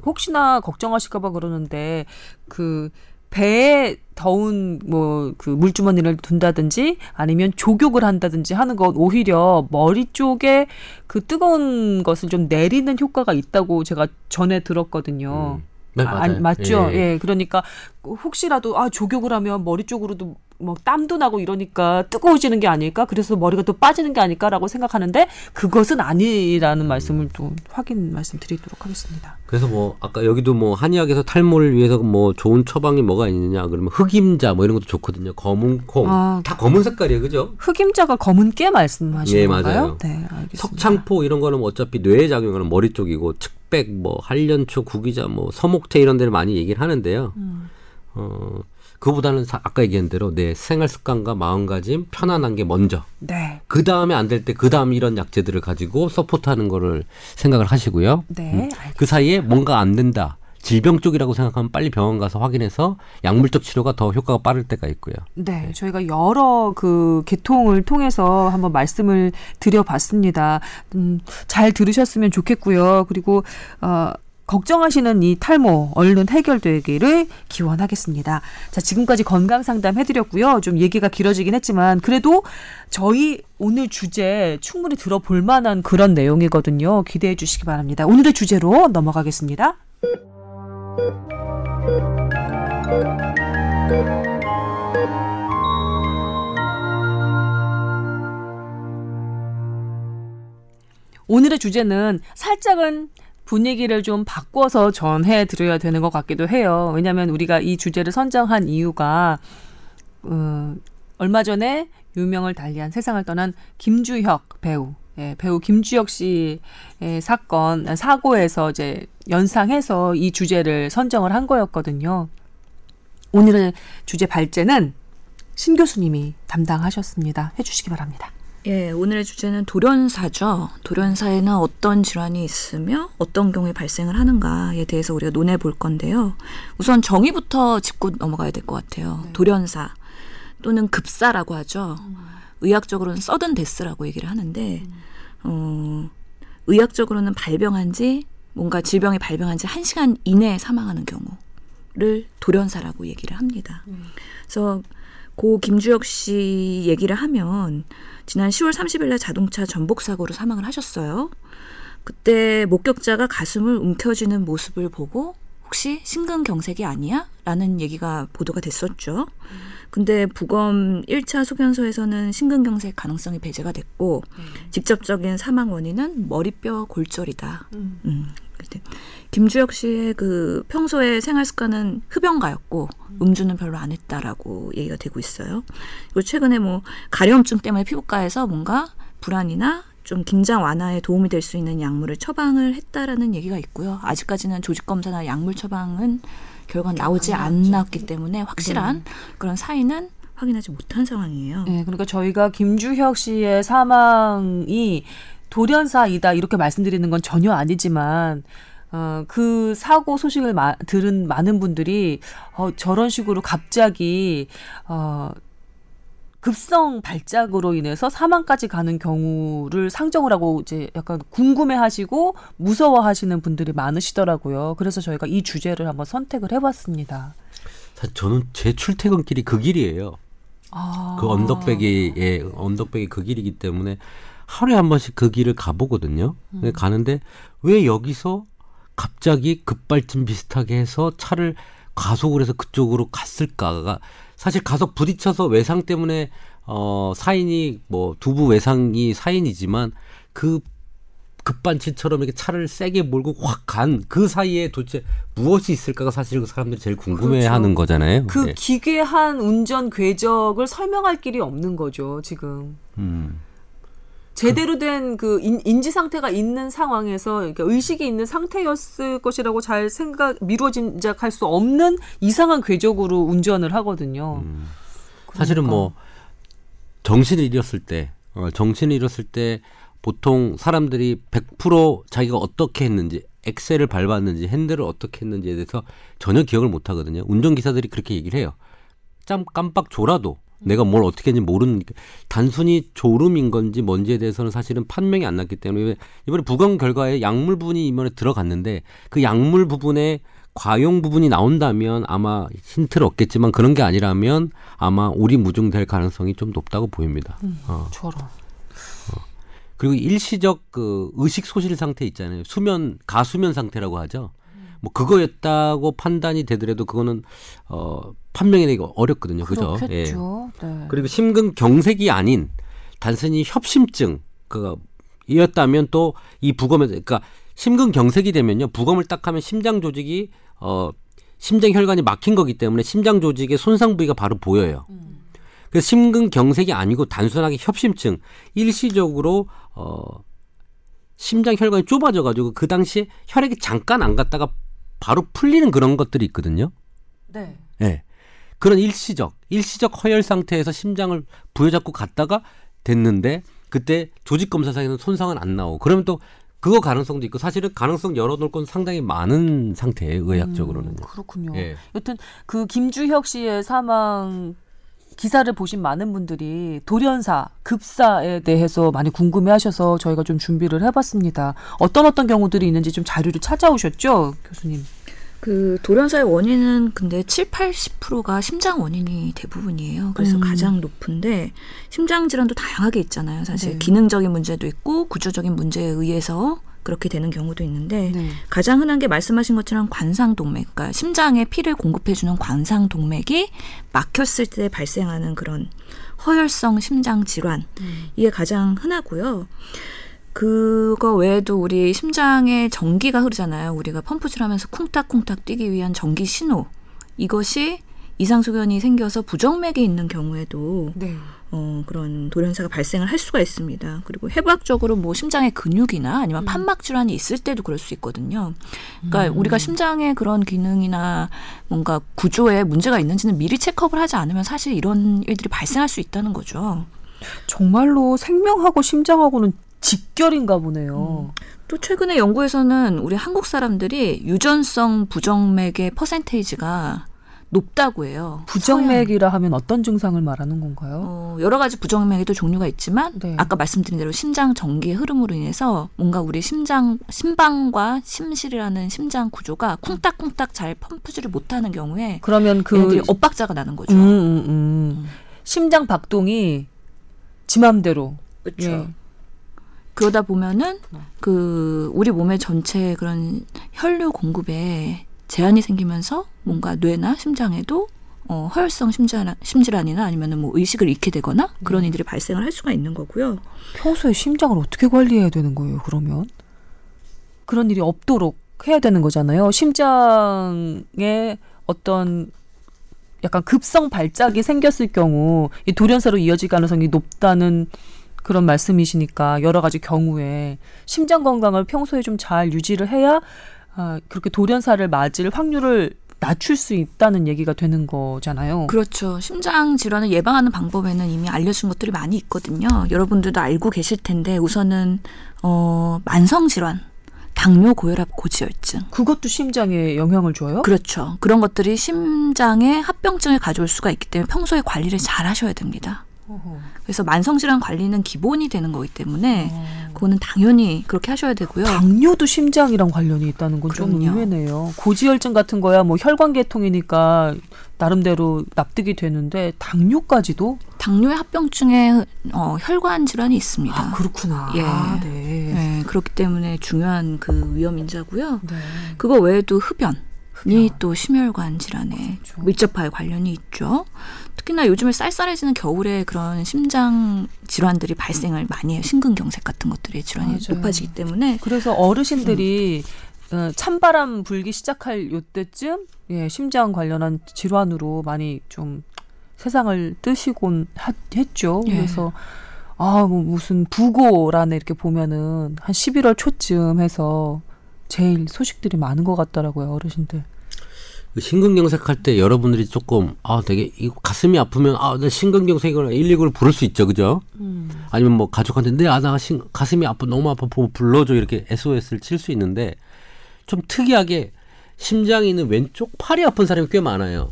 [0.07, 2.07] 혹시나 걱정하실까봐 그러는데
[2.49, 2.91] 그
[3.31, 10.67] 배에 더운 뭐 그 물주머니를 둔다든지 아니면 조격을 한다든지 하는 건 오히려 머리 쪽에
[11.07, 15.61] 그 뜨거운 것을 좀 내리는 효과가 있다고 제가 전에 들었거든요.
[15.95, 16.41] 네, 아, 맞아요.
[16.41, 16.89] 맞죠.
[16.93, 16.95] 예.
[16.95, 17.19] 예.
[17.21, 17.63] 그러니까
[18.05, 23.05] 혹시라도 아 조격을 하면 머리 쪽으로도 뭐 땀도 나고 이러니까 뜨거워지는 게 아닐까?
[23.05, 29.39] 그래서 머리가 또 빠지는 게 아닐까라고 생각하는데 그것은 아니라는 말씀을 또 확인 말씀드리도록 하겠습니다.
[29.47, 34.55] 그래서 뭐 아까 여기도 뭐 한의학에서 탈모를 위해서 뭐 좋은 처방이 뭐가 있느냐 그러면 흑임자
[34.55, 35.35] 뭐 이런 것도 좋거든요.
[35.35, 36.07] 검은 콩.
[36.09, 37.21] 아, 다 검은 색깔이에요.
[37.21, 37.55] 그죠?
[37.59, 39.75] 흑임자가 검은 깨 말씀하시는 예, 건가요?
[39.75, 39.99] 맞아요.
[40.03, 40.57] 네, 알겠습니다.
[40.57, 46.01] 석창포 이런 거는 뭐 어차피 뇌에 작용하는 머리 쪽이고 측백 뭐 한련초 구기자 뭐 서목태
[46.01, 47.33] 이런 데를 많이 얘기를 하는데요.
[47.37, 47.71] 음.
[48.15, 48.61] 어
[48.99, 53.05] 그보다는 사- 아까 얘기한 대로 내 생활 습관과 마음가짐 편안한 게 먼저.
[53.19, 53.61] 네.
[53.67, 57.05] 그 다음에 안 될 때 그 다음 이런 약재들을 가지고 서포트하는 거를
[57.37, 58.25] 생각을 하시고요.
[58.29, 58.53] 네.
[58.55, 58.69] 음.
[58.97, 60.37] 그 사이에 뭔가 안 된다.
[60.63, 65.15] 질병 쪽이라고 생각하면 빨리 병원 가서 확인해서 약물적 치료가 더 효과가 빠를 때가 있고요.
[65.35, 69.31] 네, 저희가 여러 그 계통을 통해서 한번 말씀을
[69.61, 70.59] 드려봤습니다.
[70.97, 73.05] 음, 잘 들으셨으면 좋겠고요.
[73.09, 73.45] 그리고
[73.81, 74.11] 어,
[74.47, 78.41] 걱정하시는 이 탈모 얼른 해결되기를 기원하겠습니다.
[78.71, 80.61] 자, 지금까지 건강 상담 해드렸고요.
[80.63, 82.43] 좀 얘기가 길어지긴 했지만 그래도
[82.91, 87.03] 저희 오늘 주제 충분히 들어볼 만한 그런 내용이거든요.
[87.03, 88.07] 기대해 주시기 바랍니다.
[88.07, 89.77] 오늘의 주제로 넘어가겠습니다.
[101.29, 103.09] 오늘의 주제는 살짝은
[103.47, 106.93] 분위기를 좀 바꿔서 전해 드려야 되는 것 같기도 해요.
[106.95, 109.39] 왜냐하면 우리가 이 주제를 선정한 이유가
[110.23, 110.75] 어,
[111.17, 116.59] 얼마 전에 유명을 달리한 세상을 떠난 김주혁 배우, 예, 배우 김주혁 씨의
[117.23, 122.29] 사건 사고에서 이제 연상해서 이 주제를 선정을 한 거였거든요.
[123.33, 123.73] 오늘의
[124.07, 124.93] 주제 발제는
[125.55, 127.53] 신 교수님이 담당하셨습니다.
[127.59, 128.31] 해주시기 바랍니다.
[128.67, 130.71] 예, 오늘의 주제는 돌연사죠.
[130.83, 136.35] 돌연사에는 어떤 질환이 있으며 어떤 경우에 발생을 하는가에 대해서 우리가 논해 볼 건데요.
[136.77, 139.25] 우선 정의부터 짚고 넘어가야 될 것 같아요.
[139.33, 139.95] 돌연사
[140.63, 141.97] 또는 급사라고 하죠.
[142.61, 144.83] 의학적으로는 서든 데스라고 얘기를 하는데
[145.45, 146.11] 어,
[146.67, 153.85] 의학적으로는 발병한 지 뭔가 질병이 발병한 지 한시간 이내에 사망하는 경우를 돌연사라고 얘기를 합니다.
[154.43, 154.83] 그래서
[155.37, 157.85] 고 김주혁 씨 얘기를 하면
[158.27, 161.31] 지난 10월 30일 날 자동차 전복 사고로 사망을 하셨어요.
[162.05, 167.29] 그때 목격자가 가슴을 움켜쥐는 모습을 보고 혹시 심근경색이 아니야?
[167.45, 169.27] 라는 얘기가 보도가 됐었죠.
[169.91, 174.23] 근데 부검 1차 소견서에서는 심근경색 가능성이 배제가 됐고
[174.71, 177.69] 직접적인 사망 원인은 머리뼈 골절이다.
[177.75, 178.29] 음.
[178.71, 178.85] 근데
[179.31, 182.89] 김주혁 씨의 그 평소의 생활 습관은 흡연가였고
[183.23, 185.63] 음주는 별로 안 했다라고 얘기가 되고 있어요.
[186.13, 188.89] 그리고 최근에 뭐 가려움증 때문에 피부과에서 뭔가
[189.21, 193.99] 불안이나 좀 긴장 완화에 도움이 될 수 있는 약물을 처방을 했다라는 얘기가 있고요.
[194.03, 196.21] 아직까지는 조직 검사나 약물 처방은
[196.69, 199.05] 결과가 나오지 않았기 때문에 확실한
[199.39, 201.65] 그런 사인은 확인하지 못한 상황이에요.
[201.65, 205.05] 네, 그러니까 저희가 김주혁 씨의 사망이
[205.51, 208.43] 돌연사이다 이렇게 말씀드리는 건 전혀 아니지만
[208.93, 212.21] 어, 그 사고 소식을 마, 들은 많은 분들이
[212.55, 214.49] 어, 저런 식으로 갑자기
[214.87, 215.33] 어,
[216.41, 224.77] 급성 발작으로 인해서 사망까지 가는 경우를 상정을 하고 이제 약간 궁금해하시고 무서워하시는 분들이 많으시더라고요.
[224.79, 227.35] 그래서 저희가 이 주제를 한번 선택을 해봤습니다.
[227.97, 230.19] 사실 저는 제 출퇴근길이 그 길이에요.
[230.71, 231.17] 아.
[231.19, 231.27] 그
[232.17, 233.99] 예, 언덕백이 그 길이기 때문에
[234.47, 236.37] 하루에 한 번씩 그 길을 가보거든요.
[236.51, 237.21] 근데 가는데
[237.63, 238.45] 왜 여기서
[238.95, 241.55] 갑자기 급발진 비슷하게 해서 차를
[241.95, 243.99] 가속을 해서 그쪽으로 갔을까가
[244.37, 246.31] 사실 가서 부딪혀서 외상 때문에
[246.67, 249.93] 어 사인이 뭐 두부 외상이 사인이지만
[250.33, 250.61] 그
[251.45, 256.81] 급반치처럼 이렇게 차를 세게 몰고 확 간 그 사이에 도대체 무엇이 있을까가 사실 그 사람들이
[256.81, 258.27] 제일 궁금해하는 거잖아요.
[258.27, 258.55] 그 예.
[258.55, 262.77] 기괴한 운전 궤적을 설명할 길이 없는 거죠, 지금.
[262.99, 263.41] 음.
[264.37, 271.31] 제대로 된 그 인지 상태가 있는 상황에서 그러니까 의식이 있는 상태였을 것이라고 잘 생각 미루어진작할
[271.31, 274.43] 수 없는 이상한 궤적으로 운전을 하거든요.
[274.45, 274.69] 음.
[275.35, 275.93] 사실은 뭐
[277.03, 279.61] 정신을 잃었을 때, 어, 정신을 잃었을 때
[280.03, 285.83] 보통 사람들이 100% 자기가 어떻게 했는지 엑셀을 밟았는지 핸들을 어떻게 했는지에 대해서
[286.19, 287.23] 전혀 기억을 못 하거든요.
[287.27, 288.55] 운전기사들이 그렇게 얘기를 해요.
[289.25, 291.83] 짬 깜빡 졸아도 내가 뭘 어떻게 했는지 모르는
[292.29, 295.97] 단순히 졸음인 건지 뭔지에 대해서는 사실은 판명이 안 났기 때문에
[296.27, 300.21] 이번에 부검 결과에 약물 부분이 이번에 들어갔는데 그 약물 부분에
[300.55, 307.39] 과용 부분이 나온다면 아마 힌트를 얻겠지만 그런 게 아니라면 아마 오리무중될 가능성이 좀 높다고 보입니다.
[307.45, 307.89] 음, 어.
[307.93, 308.23] 저런.
[308.23, 309.25] 어.
[309.77, 312.43] 그리고 일시적 그 의식 소실 상태 있잖아요.
[312.47, 314.31] 수면 가수면 상태라고 하죠.
[314.81, 317.23] 뭐 그거였다고 판단이 되더라도 그거는
[317.69, 318.01] 어
[318.33, 319.45] 판명이 되기 어렵거든요.
[319.45, 319.77] 그죠?
[319.91, 320.05] 예.
[320.05, 320.87] 네.
[320.89, 322.51] 그리고 심근 경색이 아닌
[323.01, 324.77] 단순히 협심증 그
[325.27, 327.21] 이었다면 또 이 부검에 그러니까
[327.55, 328.69] 심근 경색이 되면요.
[328.69, 330.91] 부검을 딱 하면 심장 조직이 어
[331.39, 334.85] 심장 혈관이 막힌 거기 때문에 심장 조직의 손상 부위가 바로 보여요.
[334.91, 335.19] 음.
[335.71, 338.19] 그래서 심근 경색이 아니고 단순하게 협심증
[338.55, 340.05] 일시적으로 어
[341.17, 344.49] 심장 혈관이 좁아져 가지고 그 당시에 혈액이 잠깐 안 갔다가
[345.01, 346.71] 바로 풀리는 그런 것들이 있거든요.
[347.29, 347.57] 네.
[347.79, 348.03] 네.
[348.59, 351.23] 그런 일시적, 일시적 허혈 상태에서 심장을
[351.55, 352.43] 부여잡고 갔다가
[352.85, 356.21] 됐는데 그때 조직 검사상에는 손상은 안 나오고 그러면 또
[356.61, 360.91] 그거 가능성도 있고 사실은 가능성 열어놓을 건 상당히 많은 상태예요 의학적으로는.
[360.91, 361.57] 음, 그렇군요.
[361.57, 361.77] 예.
[361.95, 362.17] 여튼
[362.47, 364.55] 그 김주혁 씨의 사망
[365.17, 371.55] 기사를 보신 많은 분들이 돌연사, 급사에 대해서 많이 궁금해 하셔서 저희가 좀 준비를 해봤습니다.
[371.79, 374.85] 어떤 어떤 경우들이 있는지 좀 자료를 찾아오셨죠, 교수님?
[375.41, 380.13] 그 돌연사의 원인은 근데 7, 80%가 심장 원인이 대부분이에요.
[380.15, 380.41] 그래서 음.
[380.41, 381.53] 가장 높은데
[381.89, 383.45] 심장 질환도 다양하게 있잖아요.
[383.45, 383.79] 사실 네.
[383.79, 388.31] 기능적인 문제도 있고 구조적인 문제에 의해서 그렇게 되는 경우도 있는데 네.
[388.49, 393.51] 가장 흔한 게 말씀하신 것처럼 관상동맥, 그러니까 심장에 피를 공급해주는 관상동맥이
[393.93, 395.69] 막혔을 때 발생하는 그런
[396.25, 398.11] 허혈성 심장 질환 음.
[398.15, 399.49] 이게 가장 흔하고요.
[400.33, 403.73] 그거 외에도 우리 심장에 전기가 흐르잖아요.
[403.73, 406.67] 우리가 펌프질 하면서 쿵딱쿵딱 뛰기 위한 전기 신호.
[407.17, 407.81] 이것이
[408.19, 411.17] 이상 소견이 생겨서 부정맥이 있는 경우에도 네.
[411.53, 414.03] 어, 그런 돌연사가 발생을 할 수가 있습니다.
[414.05, 416.45] 그리고 해부학적으로 뭐 심장의 근육이나 아니면 음.
[416.45, 418.53] 판막 질환이 있을 때도 그럴 수 있거든요.
[419.01, 419.39] 그러니까 음.
[419.39, 421.31] 우리가 심장의 그런 기능이나
[421.69, 426.85] 뭔가 구조에 문제가 있는지는 미리 체크업을 하지 않으면 사실 이런 일들이 발생할 수 있다는 거죠.
[427.47, 431.33] 정말로 생명하고 심장하고는 직결인가 보네요.
[431.33, 431.47] 음.
[431.69, 437.07] 또 최근에 연구에서는 우리 한국 사람들이 유전성 부정맥의 퍼센테이지가
[437.49, 438.43] 높다고 해요.
[438.47, 441.03] 부정맥이라 하면 어떤 증상을 말하는 건가요?
[441.05, 443.35] 어, 여러 가지 부정맥에도 종류가 있지만 네.
[443.39, 450.55] 아까 말씀드린 대로 심장 전기의 흐름으로 인해서 뭔가 우리 심장 심방과 심실이라는 심장 구조가 쿵딱쿵딱
[450.55, 453.95] 잘 펌프질을 못하는 경우에 그러면 그 엇박자가 나는 거죠.
[453.95, 454.45] 음, 음, 음.
[454.49, 455.07] 음.
[455.45, 456.67] 심장 박동이
[457.47, 458.71] 지 맘대로 그렇죠.
[458.71, 458.89] 예.
[459.95, 460.79] 그러다 보면은
[461.21, 467.89] 그 우리 몸의 전체 그런 혈류 공급에 제한이 생기면서 뭔가 뇌나 심장에도
[468.29, 471.89] 어, 허혈성 심질환, 심질환이나 아니면은 뭐 의식을 잃게 되거나 그런 네.
[471.89, 473.39] 일들이 발생을 할 수가 있는 거고요.
[473.77, 476.27] 평소에 심장을 어떻게 관리해야 되는 거예요, 그러면?
[477.45, 479.53] 그런 일이 없도록 해야 되는 거잖아요.
[479.53, 482.33] 심장에 어떤
[483.23, 487.67] 약간 급성 발작이 생겼을 경우 이 돌연사로 이어질 가능성이 높다는
[488.17, 493.21] 그런 말씀이시니까 여러 가지 경우에 심장 건강을 평소에 좀 잘 유지를 해야
[493.77, 498.69] 아, 그렇게 돌연사를 맞을 확률을 낮출 수 있다는 얘기가 되는 거잖아요.
[498.69, 499.21] 그렇죠.
[499.21, 502.69] 심장 질환을 예방하는 방법에는 이미 알려준 것들이 많이 있거든요.
[502.91, 505.01] 여러분들도 알고 계실 텐데 우선은
[505.43, 506.81] 어 만성 질환
[507.35, 508.81] 당뇨, 고혈압, 고지혈증.
[508.91, 510.63] 그것도 심장에 영향을 줘요?
[510.63, 511.19] 그렇죠.
[511.21, 516.06] 그런 것들이 심장에 합병증을 가져올 수가 있기 때문에 평소에 관리를 잘 하셔야 됩니다.
[516.83, 519.67] 그래서 만성질환 관리는 기본이 되는 거기 때문에 어.
[519.95, 521.65] 그거는 당연히 그렇게 하셔야 되고요.
[521.65, 524.73] 당뇨도 심장이랑 관련이 있다는 건 좀 의외네요.
[524.77, 527.35] 고지혈증 같은 거야 뭐 혈관계통이니까
[527.79, 533.79] 나름대로 납득이 되는데 당뇨까지도 당뇨의 합병증에 어, 혈관 질환이 있습니다.
[533.79, 534.53] 아, 그렇구나.
[534.57, 534.63] 예.
[534.63, 535.11] 아, 네.
[535.55, 535.83] 네.
[535.87, 538.41] 그렇기 때문에 중요한 그 위험 인자고요.
[538.49, 538.57] 네.
[538.97, 539.97] 그거 외에도 흡연.
[540.47, 542.43] 이 또 심혈관 질환에 그렇죠.
[542.43, 543.87] 밀접하게 관련이 있죠.
[544.47, 548.83] 특히나 요즘에 쌀쌀해지는 겨울에 그런 심장 질환들이 발생을 많이 해요.
[548.83, 550.57] 심근경색 같은 것들의 질환이 맞아요.
[550.57, 551.39] 높아지기 때문에.
[551.43, 552.83] 그래서 어르신들이
[553.33, 553.53] 음.
[553.55, 558.85] 찬바람 불기 시작할 요때쯤 예, 심장 관련한 질환으로 많이 좀
[559.37, 561.63] 세상을 뜨시곤 하, 했죠.
[561.67, 561.77] 예.
[561.77, 562.13] 그래서
[562.79, 567.43] 아, 뭐 무슨 부고란에 이렇게 보면은 한 11월 초쯤 해서
[567.89, 570.23] 제일 소식들이 많은 것 같더라고요, 어르신들.
[571.17, 576.67] 그 심근경색할 때 여러분들이 조금 아 되게 이거 가슴이 아프면 아나 심근경색이거나 119를 부를 수
[576.67, 577.23] 있죠, 그죠?
[577.91, 579.17] 아니면 뭐 가족한테 내아나
[579.51, 582.75] 가슴이 아파 너무 아파 보- 불러줘 이렇게 SOS를 칠 수 있는데
[583.47, 584.33] 좀 특이하게
[584.77, 587.31] 심장이 있는 왼쪽 팔이 아픈 사람이 꽤 많아요.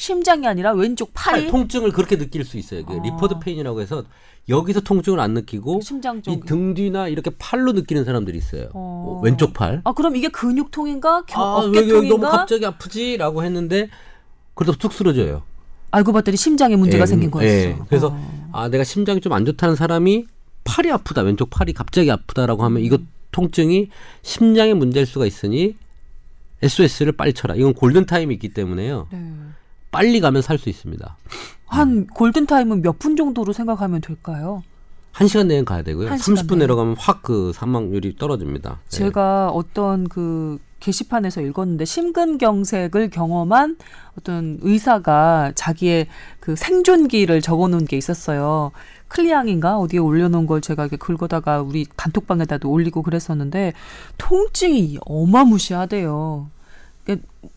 [0.00, 2.86] 심장이 아니라 왼쪽 팔이 팔 통증을 그렇게 느낄 수 있어요.
[2.86, 3.02] 그 아.
[3.02, 4.02] referred pain이라고 해서
[4.48, 6.32] 여기서 통증을 안 느끼고 심장 쪽.
[6.32, 8.70] 이등 뒤나 이렇게 팔로 느끼는 사람들이 있어요.
[8.72, 9.18] 어.
[9.18, 9.82] 어, 왼쪽 팔.
[9.84, 11.26] 아, 그럼 이게 근육통인가?
[11.26, 12.30] 겨, 아, 왜, 왜 너무 어깨통인가?
[12.30, 13.90] 갑자기 아프지라고 했는데
[14.54, 15.42] 그래도 툭 쓰러져요.
[15.90, 17.54] 알고 봤더니 심장에 문제가 예, 생긴 거였어.
[17.54, 17.76] 예.
[17.88, 18.48] 그래서 어.
[18.52, 20.24] 아 내가 심장이 좀 안 좋다는 사람이
[20.64, 22.96] 팔이 아프다 왼쪽 팔이 갑자기 아프다라고 하면 이거
[23.32, 23.90] 통증이
[24.22, 25.76] 심장의 문제일 수가 있으니
[26.62, 27.54] SOS를 빨리 쳐라.
[27.54, 29.08] 이건 골든 타임이 있기 때문에요.
[29.12, 29.18] 네.
[29.90, 31.16] 빨리 가면 살 수 있습니다.
[31.66, 34.62] 한 골든 타임은 몇 분 정도로 생각하면 될까요?
[35.12, 36.08] 한 시간 내에 가야 되고요.
[36.10, 38.80] 한 시간 30분 내려가면 확 그 사망률이 떨어집니다.
[38.84, 38.88] 예.
[38.88, 43.76] 제가 어떤 그 게시판에서 읽었는데 심근경색을 경험한
[44.18, 46.06] 어떤 의사가 자기의
[46.40, 48.70] 그 생존기를 적어놓은 게 있었어요.
[49.08, 53.74] 클리앙인가 어디에 올려놓은 걸 제가 이렇게 긁어다가 우리 단톡방에다도 올리고 그랬었는데
[54.18, 56.48] 통증이 어마무시하대요.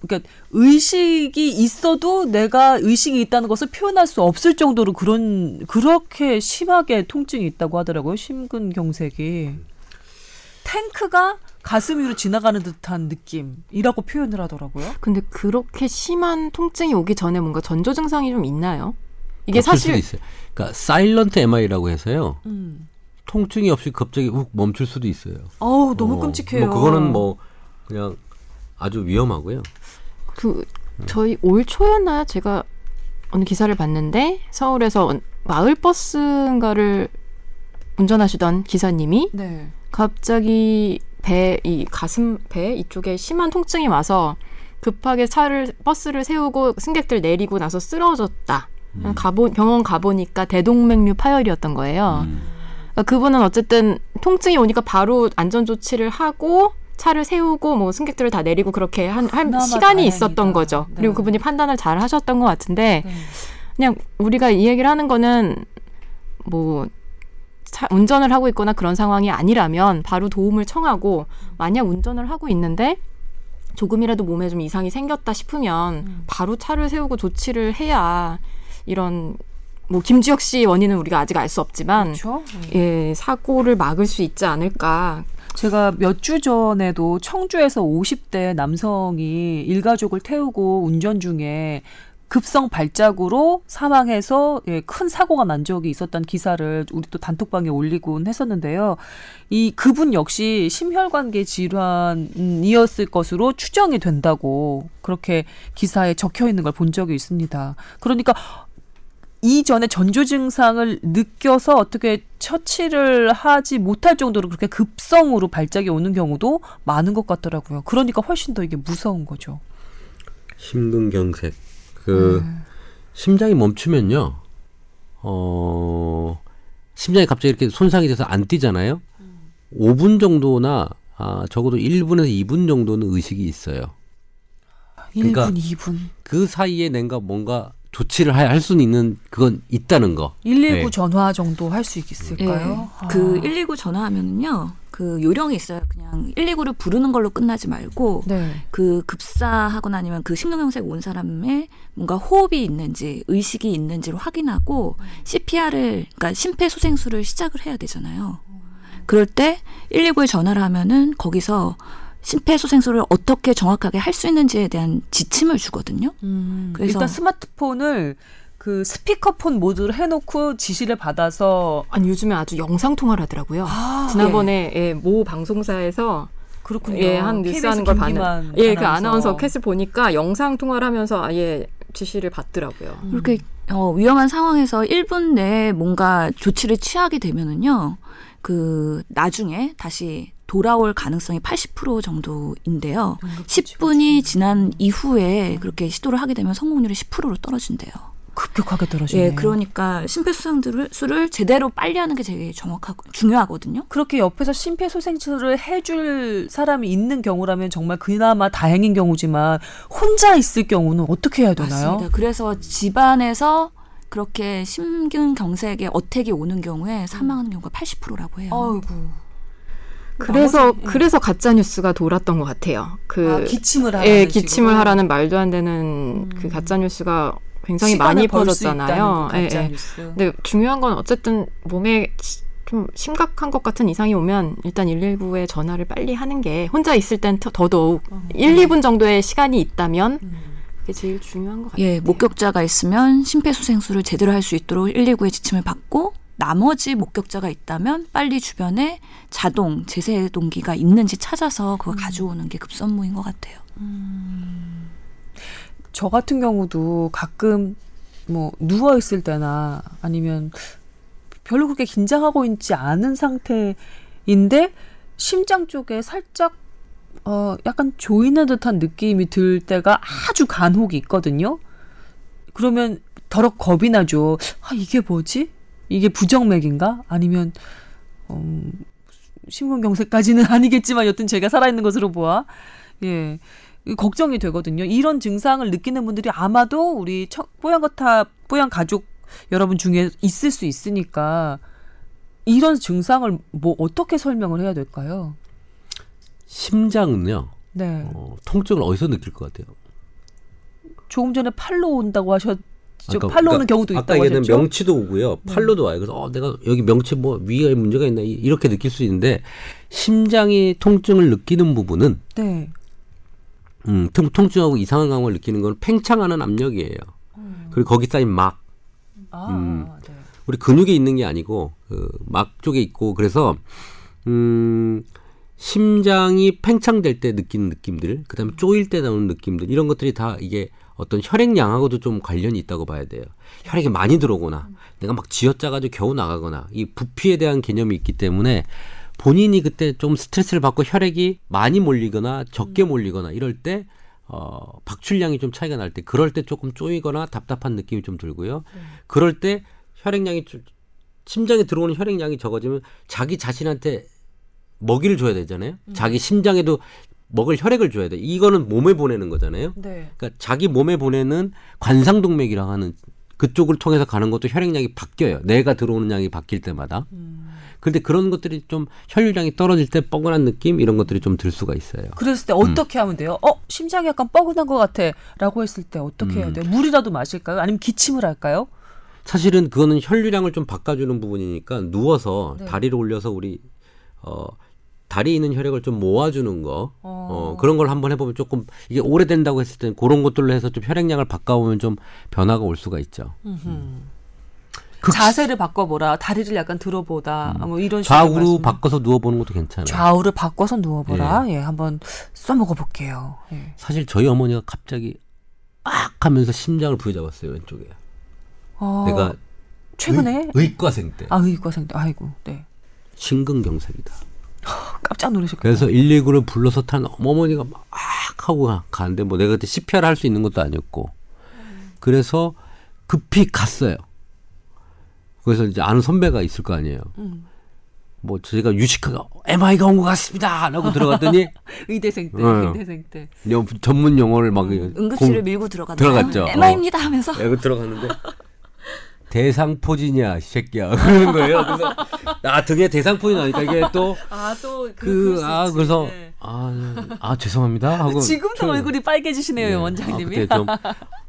[0.02, 7.46] 그러니까, 의식이 있어도 내가 의식이 있다는 것을 표현할 수 없을 정도로 그런 그렇게 심하게 통증이
[7.46, 8.16] 있다고 하더라고요.
[8.16, 9.52] 심근경색이.
[10.64, 14.94] 탱크가 가슴 위로 지나가는 듯한 느낌이라고 표현을 하더라고요.
[15.00, 18.96] 근데 그렇게 심한 통증이 오기 전에 뭔가 전조 증상이 좀 있나요?
[19.46, 20.22] 이게 수도 사실 있어요.
[20.54, 22.38] 그러니까 사일런트 MI라고 해서요.
[22.46, 22.88] 음.
[23.26, 25.36] 통증이 없이 갑자기 훅 멈출 수도 있어요.
[25.60, 26.68] 어우 너무 어, 끔찍해요.
[26.68, 27.38] 뭐 그거는 뭐
[27.86, 28.16] 그냥
[28.84, 29.64] 아주 위험하고요.
[30.36, 30.66] 그
[31.06, 32.26] 저희 올 초였나요?
[32.26, 32.64] 제가
[33.32, 37.08] 어느 기사를 봤는데 서울에서 마을 버스인가를
[37.98, 39.72] 운전하시던 기사님이 네.
[39.92, 44.36] 갑자기 배 이 가슴 배 이쪽에 심한 통증이 와서
[44.82, 48.68] 급하게 차를 버스를 세우고 승객들 내리고 나서 쓰러졌다.
[48.96, 49.14] 음.
[49.16, 52.24] 가보 병원 가보니까 대동맥류 파열이었던 거예요.
[52.26, 52.42] 음.
[52.92, 58.72] 그러니까 그분은 어쨌든 통증이 오니까 바로 안전 조치를 하고 차를 세우고 뭐 승객들을 다 내리고
[58.72, 60.16] 그렇게 한, 한 시간이 다행이다.
[60.16, 60.86] 있었던 거죠.
[60.90, 60.96] 네.
[60.98, 63.12] 그리고 그분이 판단을 잘 하셨던 것 같은데 네.
[63.76, 65.56] 그냥 우리가 이 얘기를 하는 거는
[66.46, 66.88] 뭐
[67.66, 71.26] 차, 운전을 하고 있거나 그런 상황이 아니라면 바로 도움을 청하고
[71.58, 72.98] 만약 운전을 하고 있는데
[73.76, 76.24] 조금이라도 몸에 좀 이상이 생겼다 싶으면 음.
[76.28, 78.38] 바로 차를 세우고 조치를 해야
[78.86, 79.36] 이런
[79.88, 82.44] 뭐 김주혁 씨 원인은 우리가 아직 알 수 없지만 그렇죠.
[82.76, 85.24] 예, 사고를 막을 수 있지 않을까.
[85.56, 91.82] 제가 몇 주 전에도 청주에서 50대 남성이 일가족을 태우고 운전 중에
[92.30, 98.96] 급성 발작으로 사망해서 예, 큰 사고가 난 적이 있었다는 기사를 우리 또 단톡방에 올리곤 했었는데요.
[99.52, 105.46] 이 그분 역시 심혈관계 질환이었을 것으로 추정이 된다고 그렇게
[105.76, 107.76] 기사에 적혀 있는 걸 본 적이 있습니다.
[108.00, 108.34] 그러니까
[109.44, 117.14] 이전에 전조 증상을 느껴서 어떻게 처치를 하지 못할 정도로 그렇게 급성으로 발작이 오는 경우도 많은
[117.14, 117.82] 것 같더라고요.
[117.82, 119.60] 그러니까 훨씬 더 이게 무서운 거죠.
[120.56, 121.54] 심근경색.
[121.94, 122.64] 그 음.
[123.14, 124.36] 심장이 멈추면요.
[125.24, 126.42] 어
[126.96, 129.02] 심장이 갑자기 이렇게 손상이 돼서 안 뛰잖아요.
[129.78, 130.88] 5분 정도나
[131.18, 133.94] 아 적어도 1분에서 2분 정도는 의식이 있어요.
[135.14, 135.98] 1분, 그러니까 2분.
[136.24, 140.36] 그 사이에 내가 뭔가 조치를 할 수는 있는 그건 있다는 거.
[140.44, 140.90] 119 네.
[140.90, 142.90] 전화 정도 할 수 있을까요?
[143.00, 143.08] 아.
[143.08, 144.72] 그119 전화하면은요.
[144.90, 145.82] 그 요령이 있어요.
[145.90, 148.52] 그냥 119를 부르는 걸로 끝나지 말고 네.
[148.70, 156.34] 그 급사하거나 아니면 그 심근경색 온 사람의 뭔가 호흡이 있는지 의식이 있는지를 확인하고 CPR을 그러니까
[156.34, 158.40] 심폐소생술을 시작을 해야 되잖아요.
[159.06, 159.60] 그럴 때
[159.92, 161.76] 119에 전화를 하면은 거기서
[162.24, 166.12] 심폐소생술을 어떻게 정확하게 할 수 있는지에 대한 지침을 주거든요.
[166.24, 168.16] 음, 그래서- 일단 스마트폰을
[168.58, 173.66] 그 스피커폰 모드로 해놓고 지시를 받아서 아니 요즘에 아주 영상 통화를 하더라고요.
[173.68, 176.30] 아, 지난번에 예, 모 방송사에서
[176.62, 177.00] 그렇군요.
[177.00, 178.54] 예, 한 뉴스 하는 걸 봤는.
[178.58, 182.98] 예, 그 아나운서 캐스 보니까 영상 통화를 하면서 아예 지시를 받더라고요.
[183.04, 183.12] 음.
[183.12, 183.40] 그렇게
[183.72, 187.98] 어, 위험한 상황에서 1분 내에 뭔가 조치를 취하게 되면은요,
[188.42, 193.18] 그 나중에 다시 돌아올 가능성이 80% 정도인데요.
[193.24, 197.92] 음, 10분이 지난 이후에 그렇게 시도를 하게 되면 성공률이 10%로 떨어진대요.
[198.36, 199.26] 급격하게 떨어지네요.
[199.26, 203.86] 예, 그러니까 심폐소생술을 제대로 빨리 하는 게 되게 정확하고 중요하거든요.
[203.88, 209.58] 그렇게 옆에서 심폐소생술을 해줄 사람이 있는 경우라면 정말 그나마 다행인 경우지만
[209.90, 211.94] 혼자 있을 경우는 어떻게 해야 되나요?
[211.94, 212.16] 맞습니다.
[212.16, 213.72] 그래서 집안에서
[214.10, 218.52] 그렇게 심근경색에 어택이 오는 경우에 사망하는 경우가 80%라고 해요.
[218.54, 219.24] 아이고.
[220.26, 220.86] 그래서 나머지, 예.
[220.88, 222.98] 그래서 가짜 뉴스가 돌았던 것 같아요.
[223.08, 224.76] 그 아, 기침을 하라는 예, 기침을 식으로.
[224.80, 225.72] 하라는 말도 안 되는
[226.26, 226.30] 음.
[226.36, 229.30] 그 가짜 뉴스가 굉장히 많이 퍼졌잖아요.
[229.32, 229.70] 그 가짜 예, 예.
[229.70, 229.96] 뉴스.
[229.98, 235.86] 근데 중요한 건 어쨌든 몸에 시- 좀 심각한 것 같은 이상이 오면 일단 119에 전화를
[235.86, 238.28] 빨리 하는 게 혼자 있을 땐 더- 더더욱 음.
[238.34, 240.32] 1, 2분 정도의 시간이 있다면 음.
[240.80, 241.86] 그게 제일 중요한 것 같아요.
[241.86, 248.40] 예, 목격자가 있으면 심폐소생술을 제대로 할 수 있도록 119의 지침을 받고 나머지 목격자가 있다면 빨리
[248.40, 253.60] 주변에 자동 제세 동기가 있는지 찾아서 그걸 가져오는 게 급선무인 것 같아요.
[255.92, 257.76] 저 같은 경우도 가끔
[258.28, 260.52] 뭐 누워 있을 때나 아니면
[261.44, 264.74] 별로 그렇게 긴장하고 있지 않은 상태인데
[265.18, 266.54] 심장 쪽에 살짝
[267.26, 271.60] 어 약간 조이는 듯한 느낌이 들 때가 아주 간혹 있거든요.
[272.54, 274.38] 그러면 더럽 겁이 나죠.
[274.62, 275.50] 아 이게 뭐지?
[275.94, 277.04] 이게 부정맥인가?
[277.08, 277.54] 아니면
[278.32, 278.72] 음,
[279.48, 282.46] 심근경색까지는 아니겠지만 여튼 제가 살아있는 것으로 보아
[283.04, 283.38] 예이
[283.96, 284.86] 걱정이 되거든요.
[284.86, 289.06] 이런 증상을 느끼는 분들이 아마도 우리 처, 뽀얀거탑 뽀얀 가족
[289.52, 291.60] 여러분 중에 있을 수 있으니까
[292.46, 295.36] 이런 증상을 뭐 어떻게 설명을 해야 될까요?
[296.48, 297.50] 심장은요.
[297.74, 298.04] 네.
[298.14, 299.76] 어, 통증을 어디서 느낄 것 같아요?
[301.08, 302.73] 조금 전에 팔로 온다고 하셨죠.
[303.10, 304.58] 아까- 팔로 오는 그러니까 경우도 아까 있다고 얘는 하셨죠.
[304.58, 305.36] 명치도 오고요.
[305.48, 306.00] 팔로도 와요.
[306.00, 309.42] 그래서 어, 내가 여기 명치 뭐 위에 문제가 있나 이- 이렇게 느낄 수 있는데
[309.90, 312.70] 심장이 통증을 느끼는 부분은 네.
[313.88, 316.96] 음, 통, 통증하고 이상한 감을 느끼는 건 팽창하는 압력이에요.
[317.72, 318.62] 그리고 거기 쌓인 막
[319.32, 319.86] 아, 음.
[320.08, 320.14] 네.
[320.46, 323.58] 우리 근육에 있는 게 아니고 그막 쪽에 있고 그래서
[324.28, 325.02] 음
[325.58, 331.22] 심장이 팽창될 때 느끼는 느낌들 그다음에 쪼일 때 나오는 느낌들 이런 것들이 다 이게 어떤
[331.24, 333.24] 혈액량하고도 좀 관련이 있다고 봐야 돼요.
[333.66, 334.70] 혈액이 많이 들어오거나
[335.00, 338.64] 내가 막 쥐어짜가지고 겨우 나가거나 이 부피에 대한 개념이 있기 때문에
[339.18, 343.86] 본인이 그때 좀 스트레스를 받고 혈액이 많이 몰리거나 적게 몰리거나 이럴 때
[344.28, 348.64] 어, 박출량이 좀 차이가 날 때 그럴 때 조금 쪼이거나 답답한 느낌이 좀 들고요.
[349.08, 349.64] 그럴 때
[349.96, 350.64] 혈액량이 좀-
[351.26, 354.06] 심장에 들어오는 혈액량이 적어지면 자기 자신한테
[354.80, 355.76] 먹이를 줘야 되잖아요.
[355.94, 356.80] 자기 심장에도
[357.34, 358.16] 먹을 혈액을 줘야 돼.
[358.16, 359.74] 이거는 몸에 보내는 거잖아요.
[359.76, 360.10] 네.
[360.18, 362.94] 그러니까 자기 몸에 보내는 관상동맥이라고 하는
[363.38, 365.40] 그쪽을 통해서 가는 것도 혈액량이 바뀌어요.
[365.44, 367.08] 내가 들어오는 양이 바뀔 때마다.
[367.80, 372.04] 근데 그런 것들이 좀 혈류량이 떨어질 때 뻐근한 느낌 이런 것들이 좀 들 수가 있어요.
[372.16, 373.38] 그랬을 때 어떻게 하면 돼요?
[373.42, 376.54] 어 심장이 약간 뻐근한 것 같아라고 했을 때 어떻게 해야 음.
[376.54, 376.64] 돼요?
[376.70, 377.60] 물이라도 마실까요?
[377.60, 378.68] 아니면 기침을 할까요?
[379.26, 382.66] 사실은 그거는 혈류량을 좀 바꿔주는 부분이니까 누워서 네.
[382.66, 383.60] 다리를 올려서 우리
[384.22, 384.46] 어
[385.14, 387.28] 다리에 있는 혈액을 좀 모아주는 거, 어.
[387.30, 391.26] 어, 그런 걸 한번 해보면 조금 이게 오래된다고 했을 때는 그런 것들로 해서 좀 혈액량을
[391.26, 391.96] 바꿔보면 좀
[392.32, 393.36] 변화가 올 수가 있죠.
[395.14, 398.28] 자세를 바꿔보라, 다리를 약간 들어보다, 뭐 이런 식으로 음.
[398.28, 399.86] 좌우로 말씀- 바꿔서 누워보는 것도 괜찮아요.
[399.86, 401.48] 좌우를 바꿔서 누워보라.
[401.50, 402.00] 예, 한번
[402.34, 403.38] 써먹어 볼게요.
[403.52, 403.74] 예.
[403.78, 405.20] 사실 저희 어머니가 갑자기
[405.84, 407.84] 악 하면서 심장을 부여잡았어요 왼쪽에.
[408.80, 409.34] 어, 내가
[409.98, 412.66] 최근에 의, 의과생 때 아 의과생 때 아이고 네
[413.16, 414.14] 심근경색이다.
[415.04, 415.62] 깜짝 놀라셨겠다.
[415.62, 417.86] 그래서 119를 불러서 탄 어머니가 막
[418.38, 421.10] 하고 가- 가는데 뭐 내가 그때 CPR 할 수 있는 것도 아니었고
[422.00, 422.54] 그래서
[423.08, 423.96] 급히 갔어요.
[425.44, 427.00] 그래서 이제 아는 선배가 있을 거 아니에요.
[427.18, 427.46] 음.
[428.22, 430.70] 뭐 제가 유식하게 MI가 온 것 같습니다.
[430.70, 431.48] 라고 들어갔더니
[431.90, 432.68] 의대생 때, 어.
[432.74, 433.28] 의대생 때.
[433.50, 436.46] 영- 전문 용어를 막 응급실을 공- 밀고 들어가다 들어갔죠.
[436.50, 438.08] 에마입니다 하면서 여기 들어갔는데
[439.34, 441.66] 대상포진이야 이 새끼야 그러는 거예요.
[441.66, 441.96] 그래서
[442.44, 446.08] 아 등에 대상포진 나니까 이게 또 아 또 그아 그래서
[446.40, 446.72] 아,
[447.20, 449.74] 아 죄송합니다 하고 지금도 좀- 얼굴이 빨개지시네요, 네.
[449.76, 450.24] 원장님이.
[450.38, 450.68] 아, 그때 좀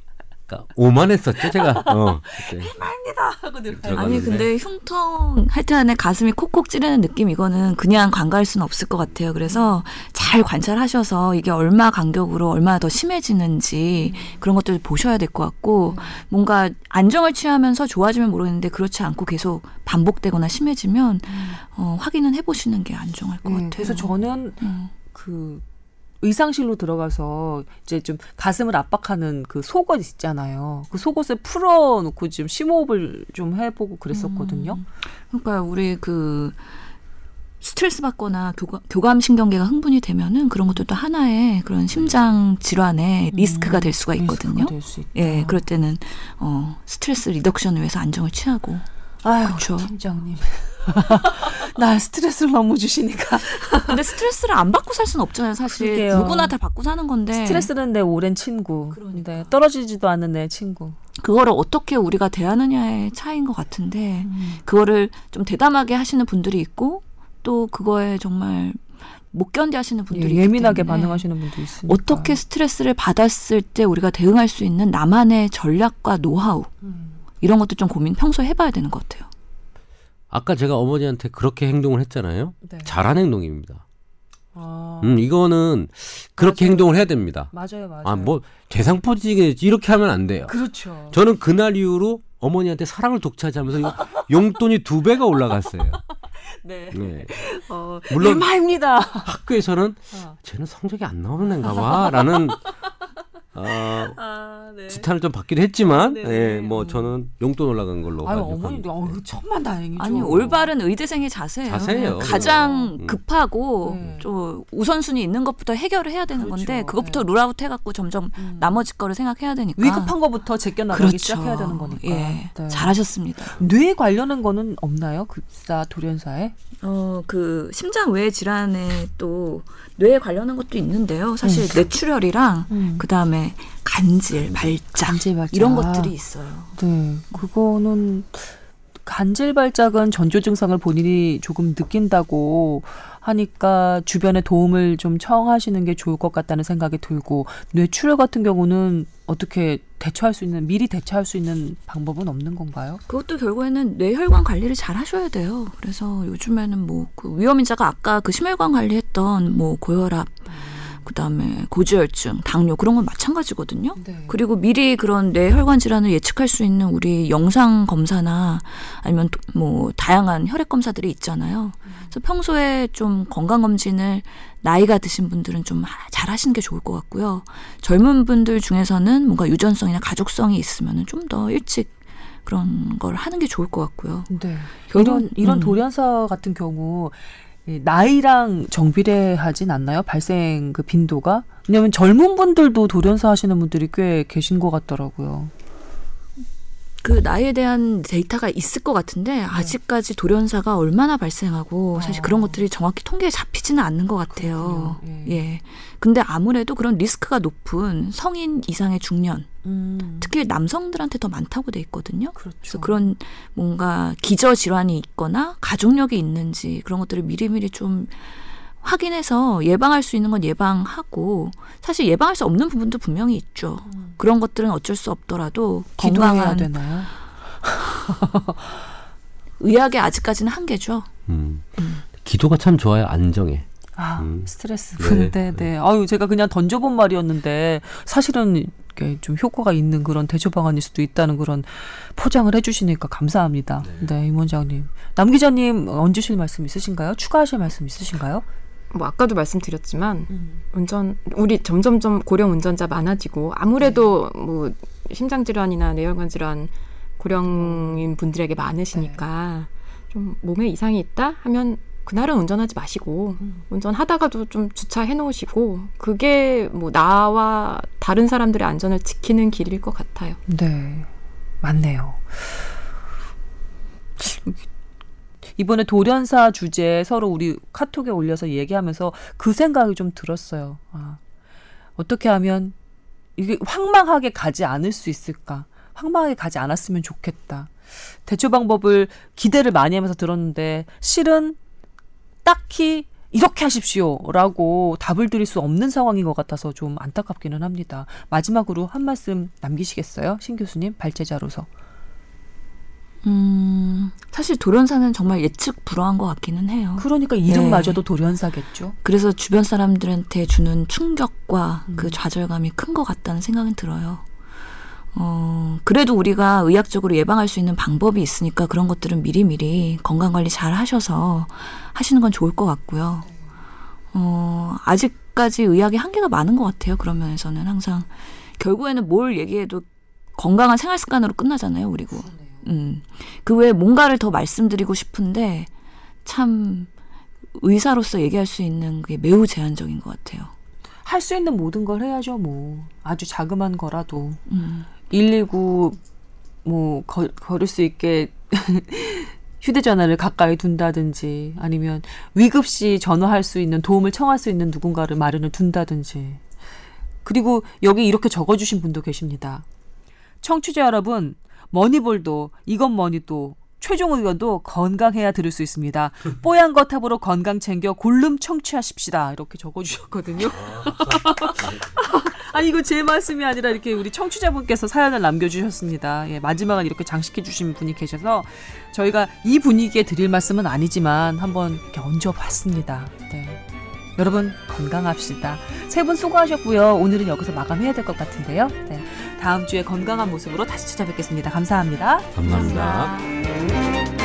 [0.46, 1.82] 그러니까 오만했었죠 제가.
[1.86, 2.20] 어,
[2.50, 2.62] 그때.
[3.40, 3.80] 하고 들어가요.
[3.82, 4.20] 들어가- 아니.
[4.20, 9.32] 근데 흉통 하여튼 안에 가슴이 콕콕 찌르는 느낌 이거는 그냥 간과할 수는 없을 것 같아요.
[9.32, 9.82] 그래서
[10.12, 15.96] 잘 관찰하셔서 이게 얼마 간격으로 얼마나 더 심해지는지 그런 것들 보셔야 될 것 같고
[16.28, 21.20] 뭔가 안정을 취하면서 좋아지면 모르겠는데 그렇지 않고 계속 반복되거나 심해지면
[21.76, 23.70] 어, 확인은 해보시는 게 안정할 것 네, 같아요.
[23.70, 24.88] 그래서 저는 음.
[25.12, 25.60] 그
[26.24, 30.84] 의상실로 들어가서 이제 좀 가슴을 압박하는 그 속옷 있잖아요.
[30.90, 34.78] 그 속옷을 풀어놓고 좀 심호흡을 좀 해보고 그랬었거든요.
[35.28, 36.52] 그러니까 우리 그
[37.60, 43.92] 스트레스 받거나 교감, 교감 신경계가 흥분이 되면은 그런 것도 하나의 그런 심장 질환의 리스크가 될
[43.92, 44.66] 수가 있거든요.
[44.66, 45.10] 될수 있다.
[45.16, 45.96] 예, 그럴 때는
[46.40, 48.76] 어 stress reduction을 위해서 안정을 취하고
[49.22, 49.78] 아유, 그쵸.
[49.78, 50.36] 팀장님.
[51.78, 53.38] 나 스트레스를 너무 주시니까
[53.86, 55.86] 근데 스트레스를 안 받고 살 수는 없잖아요, 사실.
[55.86, 56.18] 그러게요.
[56.18, 57.32] 누구나 다 받고 사는 건데.
[57.32, 58.90] 스트레스는 내 오랜 친구.
[58.94, 59.32] 그러니까.
[59.32, 60.92] 네, 떨어지지도 않는 내 친구.
[61.22, 64.26] 그거를 어떻게 우리가 대하느냐의 차이인 것 같은데
[64.64, 67.02] 그거를 좀 대담하게 하시는 분들이 있고
[67.44, 68.72] 또 그거에 정말
[69.30, 71.92] 못 견뎌 하시는 분들이 예, 때문에 반응하시는 분도 있으니까.
[71.92, 77.14] 어떻게 스트레스를 받았을 때 우리가 대응할 수 있는 나만의 전략과 노하우 음.
[77.40, 79.28] 이런 것도 좀 고민 평소에 해봐야 되는 것 같아요.
[80.34, 82.54] 아까 제가 어머니한테 그렇게 행동을 했잖아요.
[82.68, 82.78] 네.
[82.84, 83.86] 잘한 행동입니다.
[84.54, 85.86] 아, 음, 이거는
[86.34, 86.70] 그렇게 맞아요.
[86.72, 87.48] 행동을 해야 됩니다.
[87.52, 88.02] 맞아요, 맞아요.
[88.04, 90.48] 아, 뭐 대상포지게 이렇게 하면 안 돼요.
[90.48, 91.08] 그렇죠.
[91.12, 93.92] 저는 그날 이후로 어머니한테 사랑을 독차지하면서 용-
[94.30, 95.82] 용돈이 두 배가 올라갔어요.
[96.64, 96.90] 네.
[96.92, 97.24] 네.
[97.68, 98.98] 어, 물론- 물론입니다.
[98.98, 100.36] 학교에서는 어.
[100.42, 102.48] 쟤는 성적이 안 나오는 애인가 봐라는
[103.56, 103.64] 어,
[104.16, 104.88] 아, 네.
[104.88, 106.24] 지탄을 좀 받기도 했지만 네.
[106.56, 108.40] 예, 뭐 저는 용돈 올라간 걸로 아유.
[108.40, 110.02] 어머니도 어우, 천만 다행이죠.
[110.02, 111.70] 아니 올바른 의대생의 자세예요.
[111.70, 112.18] 자세예요.
[112.18, 113.06] 가장 음.
[113.06, 114.18] 급하고 네.
[114.20, 116.56] 좀 우선순위 있는 것부터 해결을 해야 되는 그렇죠.
[116.66, 117.26] 건데 그것부터 네.
[117.28, 118.56] 룰아웃 해갖고 점점 음.
[118.58, 121.18] 나머지 거를 생각해야 되니까 위급한 거부터 제껴 나가기 그렇죠.
[121.18, 122.00] 시작해야 되는 거니까.
[122.04, 122.68] 예, 네.
[122.68, 123.44] 잘하셨습니다.
[123.60, 125.26] 뇌에 관련한 거는 없나요?
[125.26, 126.52] 급사 돌연사에?
[126.82, 129.62] 어, 그 심장 외 질환에 또
[129.96, 131.36] 뇌에 관련한 것도 있는데요.
[131.36, 132.94] 사실 뇌출혈이랑 음.
[132.98, 135.54] 그 다음에 간질, 발작 간질 발작.
[135.54, 136.46] 이런 것들이 있어요.
[136.80, 138.24] 네, 그거는
[139.04, 142.82] 간질 발작은 전조 증상을 본인이 조금 느낀다고
[143.24, 149.78] 하니까 주변에 도움을 좀 청하시는 게 좋을 것 같다는 생각이 들고 뇌출혈 같은 경우는 어떻게
[149.98, 152.98] 대처할 수 있는 미리 대처할 수 있는 방법은 없는 건가요?
[153.06, 155.66] 그것도 결국에는 뇌혈관 관리를 잘 하셔야 돼요.
[155.80, 160.26] 그래서 요즘에는 뭐 그 위험 인자가 아까 그 심혈관 관리했던 뭐 고혈압,
[161.04, 163.94] 그다음에 고지혈증, 당뇨 그런 건 마찬가지거든요.
[164.04, 164.24] 네.
[164.28, 168.58] 그리고 미리 그런 뇌혈관 질환을 예측할 수 있는 우리 영상 검사나
[169.02, 171.72] 아니면 도- 뭐 다양한 혈액 검사들이 있잖아요.
[172.10, 174.22] 그래서 평소에 좀 건강 검진을
[174.62, 177.42] 나이가 드신 분들은 좀 잘 하시는 게 좋을 것 같고요.
[177.82, 181.92] 젊은 분들 중에서는 뭔가 유전성이나 가족성이 있으면은 좀 더 일찍
[182.44, 184.24] 그런 걸 하는 게 좋을 것 같고요.
[184.28, 184.56] 네.
[184.90, 185.60] 결국은, 이런 이런 음.
[185.60, 187.10] 돌연사 같은 경우 이
[187.66, 190.02] 나이랑 정비례하진 않나요?
[190.02, 191.44] 발생 그 빈도가?
[191.68, 195.48] 왜냐면 젊은 분들도 돌연사 하시는 분들이 꽤 계신 것 같더라고요.
[197.04, 202.22] 그 나이에 대한 데이터가 있을 것 같은데 아직까지 돌연사가 얼마나 발생하고 사실 어.
[202.22, 204.98] 그런 것들이 정확히 통계에 잡히지는 않는 것 같아요.
[205.06, 205.26] 예.
[205.28, 205.60] 예.
[205.98, 210.16] 근데 아무래도 그런 리스크가 높은 성인 이상의 중년, 음.
[210.20, 212.32] 특히 남성들한테 더 많다고 돼 있거든요.
[212.32, 212.56] 그렇죠.
[212.58, 213.16] 그래서 그런
[213.52, 218.06] 뭔가 기저 질환이 있거나 가족력이 있는지 그런 것들을 미리미리 좀
[218.84, 223.78] 확인해서 예방할 수 있는 건 예방하고 사실 예방할 수 없는 부분도 분명히 있죠.
[224.16, 227.02] 그런 것들은 어쩔 수 없더라도 기도해야 건강한 되나요?
[229.60, 231.02] 의학의 아직까지는 한계죠.
[231.30, 231.62] 음.
[232.24, 233.06] 기도가 참 좋아요.
[233.06, 233.64] 안정해.
[233.96, 234.44] 아, 음.
[234.46, 235.04] 스트레스 네.
[235.04, 235.78] 푸는데, 네.
[235.78, 241.36] 아유, 제가 그냥 던져본 말이었는데, 사실은 이게 좀 효과가 있는 그런 대처 방안일 수도 있다는
[241.36, 241.62] 그런
[242.16, 243.84] 포장을 해주시니까 감사합니다.
[244.08, 244.88] 네, 임 원장님.
[245.14, 247.14] 남 기자님, 얹으실 말씀 있으신가요?
[247.14, 248.42] 추가하실 말씀 있으신가요?
[248.94, 250.26] 뭐 아까도 말씀드렸지만
[250.72, 254.70] 운전 우리 점점점 고령 운전자 많아지고 아무래도 뭐
[255.12, 256.68] 심장 질환이나 뇌혈관 질환
[257.18, 259.66] 고령인 분들에게 많으시니까
[260.08, 263.36] 좀 몸에 이상이 있다 하면 그날은 운전하지 마시고
[263.70, 270.36] 운전하다가도 좀 주차해 놓으시고 그게 뭐 나와 다른 사람들의 안전을 지키는 길일 것 같아요.
[270.46, 271.04] 네,
[271.62, 272.14] 맞네요.
[275.56, 280.78] 이번에 돌연사 주제 서로 우리 카톡에 올려서 얘기하면서 그 생각이 좀 들었어요.
[280.92, 281.18] 아,
[281.96, 282.72] 어떻게 하면
[283.36, 285.66] 이게 황망하게 가지 않을 수 있을까?
[285.94, 287.68] 황망하게 가지 않았으면 좋겠다.
[288.26, 291.56] 대처 방법을 기대를 많이 하면서 들었는데 실은
[292.42, 298.06] 딱히 이렇게 하십시오라고 답을 드릴 수 없는 상황인 것 같아서 좀 안타깝기는 합니다.
[298.30, 301.66] 마지막으로 한 말씀 남기시겠어요, 신 교수님 발제자로서.
[303.26, 306.96] 음, 사실 돌연사는 정말 예측 불허한 것 같기는 해요.
[307.00, 308.92] 그러니까 이름마저도 돌연사겠죠.
[309.02, 311.96] 그래서 주변 사람들한테 주는 충격과 음.
[311.96, 314.20] 그 좌절감이 큰 것 같다는 생각은 들어요.
[315.16, 321.46] 어, 그래도 우리가 의학적으로 예방할 수 있는 방법이 있으니까 그런 것들은 미리미리 건강관리 잘 하셔서
[321.92, 323.22] 하시는 건 좋을 것 같고요.
[324.12, 326.96] 어, 아직까지 의학의 한계가 많은 것 같아요.
[326.96, 328.02] 그런 면에서는 항상.
[328.58, 329.82] 결국에는 뭘 얘기해도
[330.36, 332.18] 건강한 생활 습관으로 끝나잖아요, 우리고.
[332.66, 333.02] 음.
[333.44, 335.66] 그 외에 뭔가를 더 말씀드리고 싶은데
[336.24, 336.86] 참
[337.62, 340.54] 의사로서 얘기할 수 있는 게 매우 제한적인 것 같아요.
[341.04, 342.84] 할 수 있는 모든 걸 해야죠, 뭐.
[343.02, 344.32] 아주 자그만 거라도.
[344.50, 344.84] 음.
[345.10, 345.92] 119,
[346.64, 348.32] 뭐, 걸, 걸을 수 있게
[349.60, 352.02] 휴대전화를 가까이 둔다든지 아니면
[352.34, 356.36] 위급 시 전화할 수 있는 도움을 청할 수 있는 누군가를 마련을 둔다든지.
[357.22, 359.64] 그리고 여기 이렇게 적어주신 분도 계십니다.
[360.40, 361.36] 청취자 여러분,
[361.74, 366.12] 머니볼도 이건 머니도 최종 의견도 건강해야 들을 수 있습니다.
[366.40, 369.32] 뽀얀 거탑으로 건강 챙겨 골룸 청취하십시다.
[369.32, 370.48] 이렇게 적어주셨거든요.
[372.54, 376.30] 아니 이거 제 말씀이 아니라 이렇게 우리 청취자분께서 사연을 남겨주셨습니다.
[376.30, 378.44] 예, 마지막은 이렇게 장식해 주신 분이 계셔서
[378.92, 383.08] 저희가 이 분위기에 드릴 말씀은 아니지만 한번 이렇게 얹어봤습니다.
[383.32, 383.73] 네.
[384.18, 385.56] 여러분 건강합시다.
[385.88, 386.96] 세 분 수고하셨고요.
[386.96, 388.68] 오늘은 여기서 마감해야 될 것 같은데요.
[388.88, 389.02] 네.
[389.40, 391.50] 다음 주에 건강한 모습으로 다시 찾아뵙겠습니다.
[391.50, 392.20] 감사합니다.
[392.34, 394.23] 감사합니다.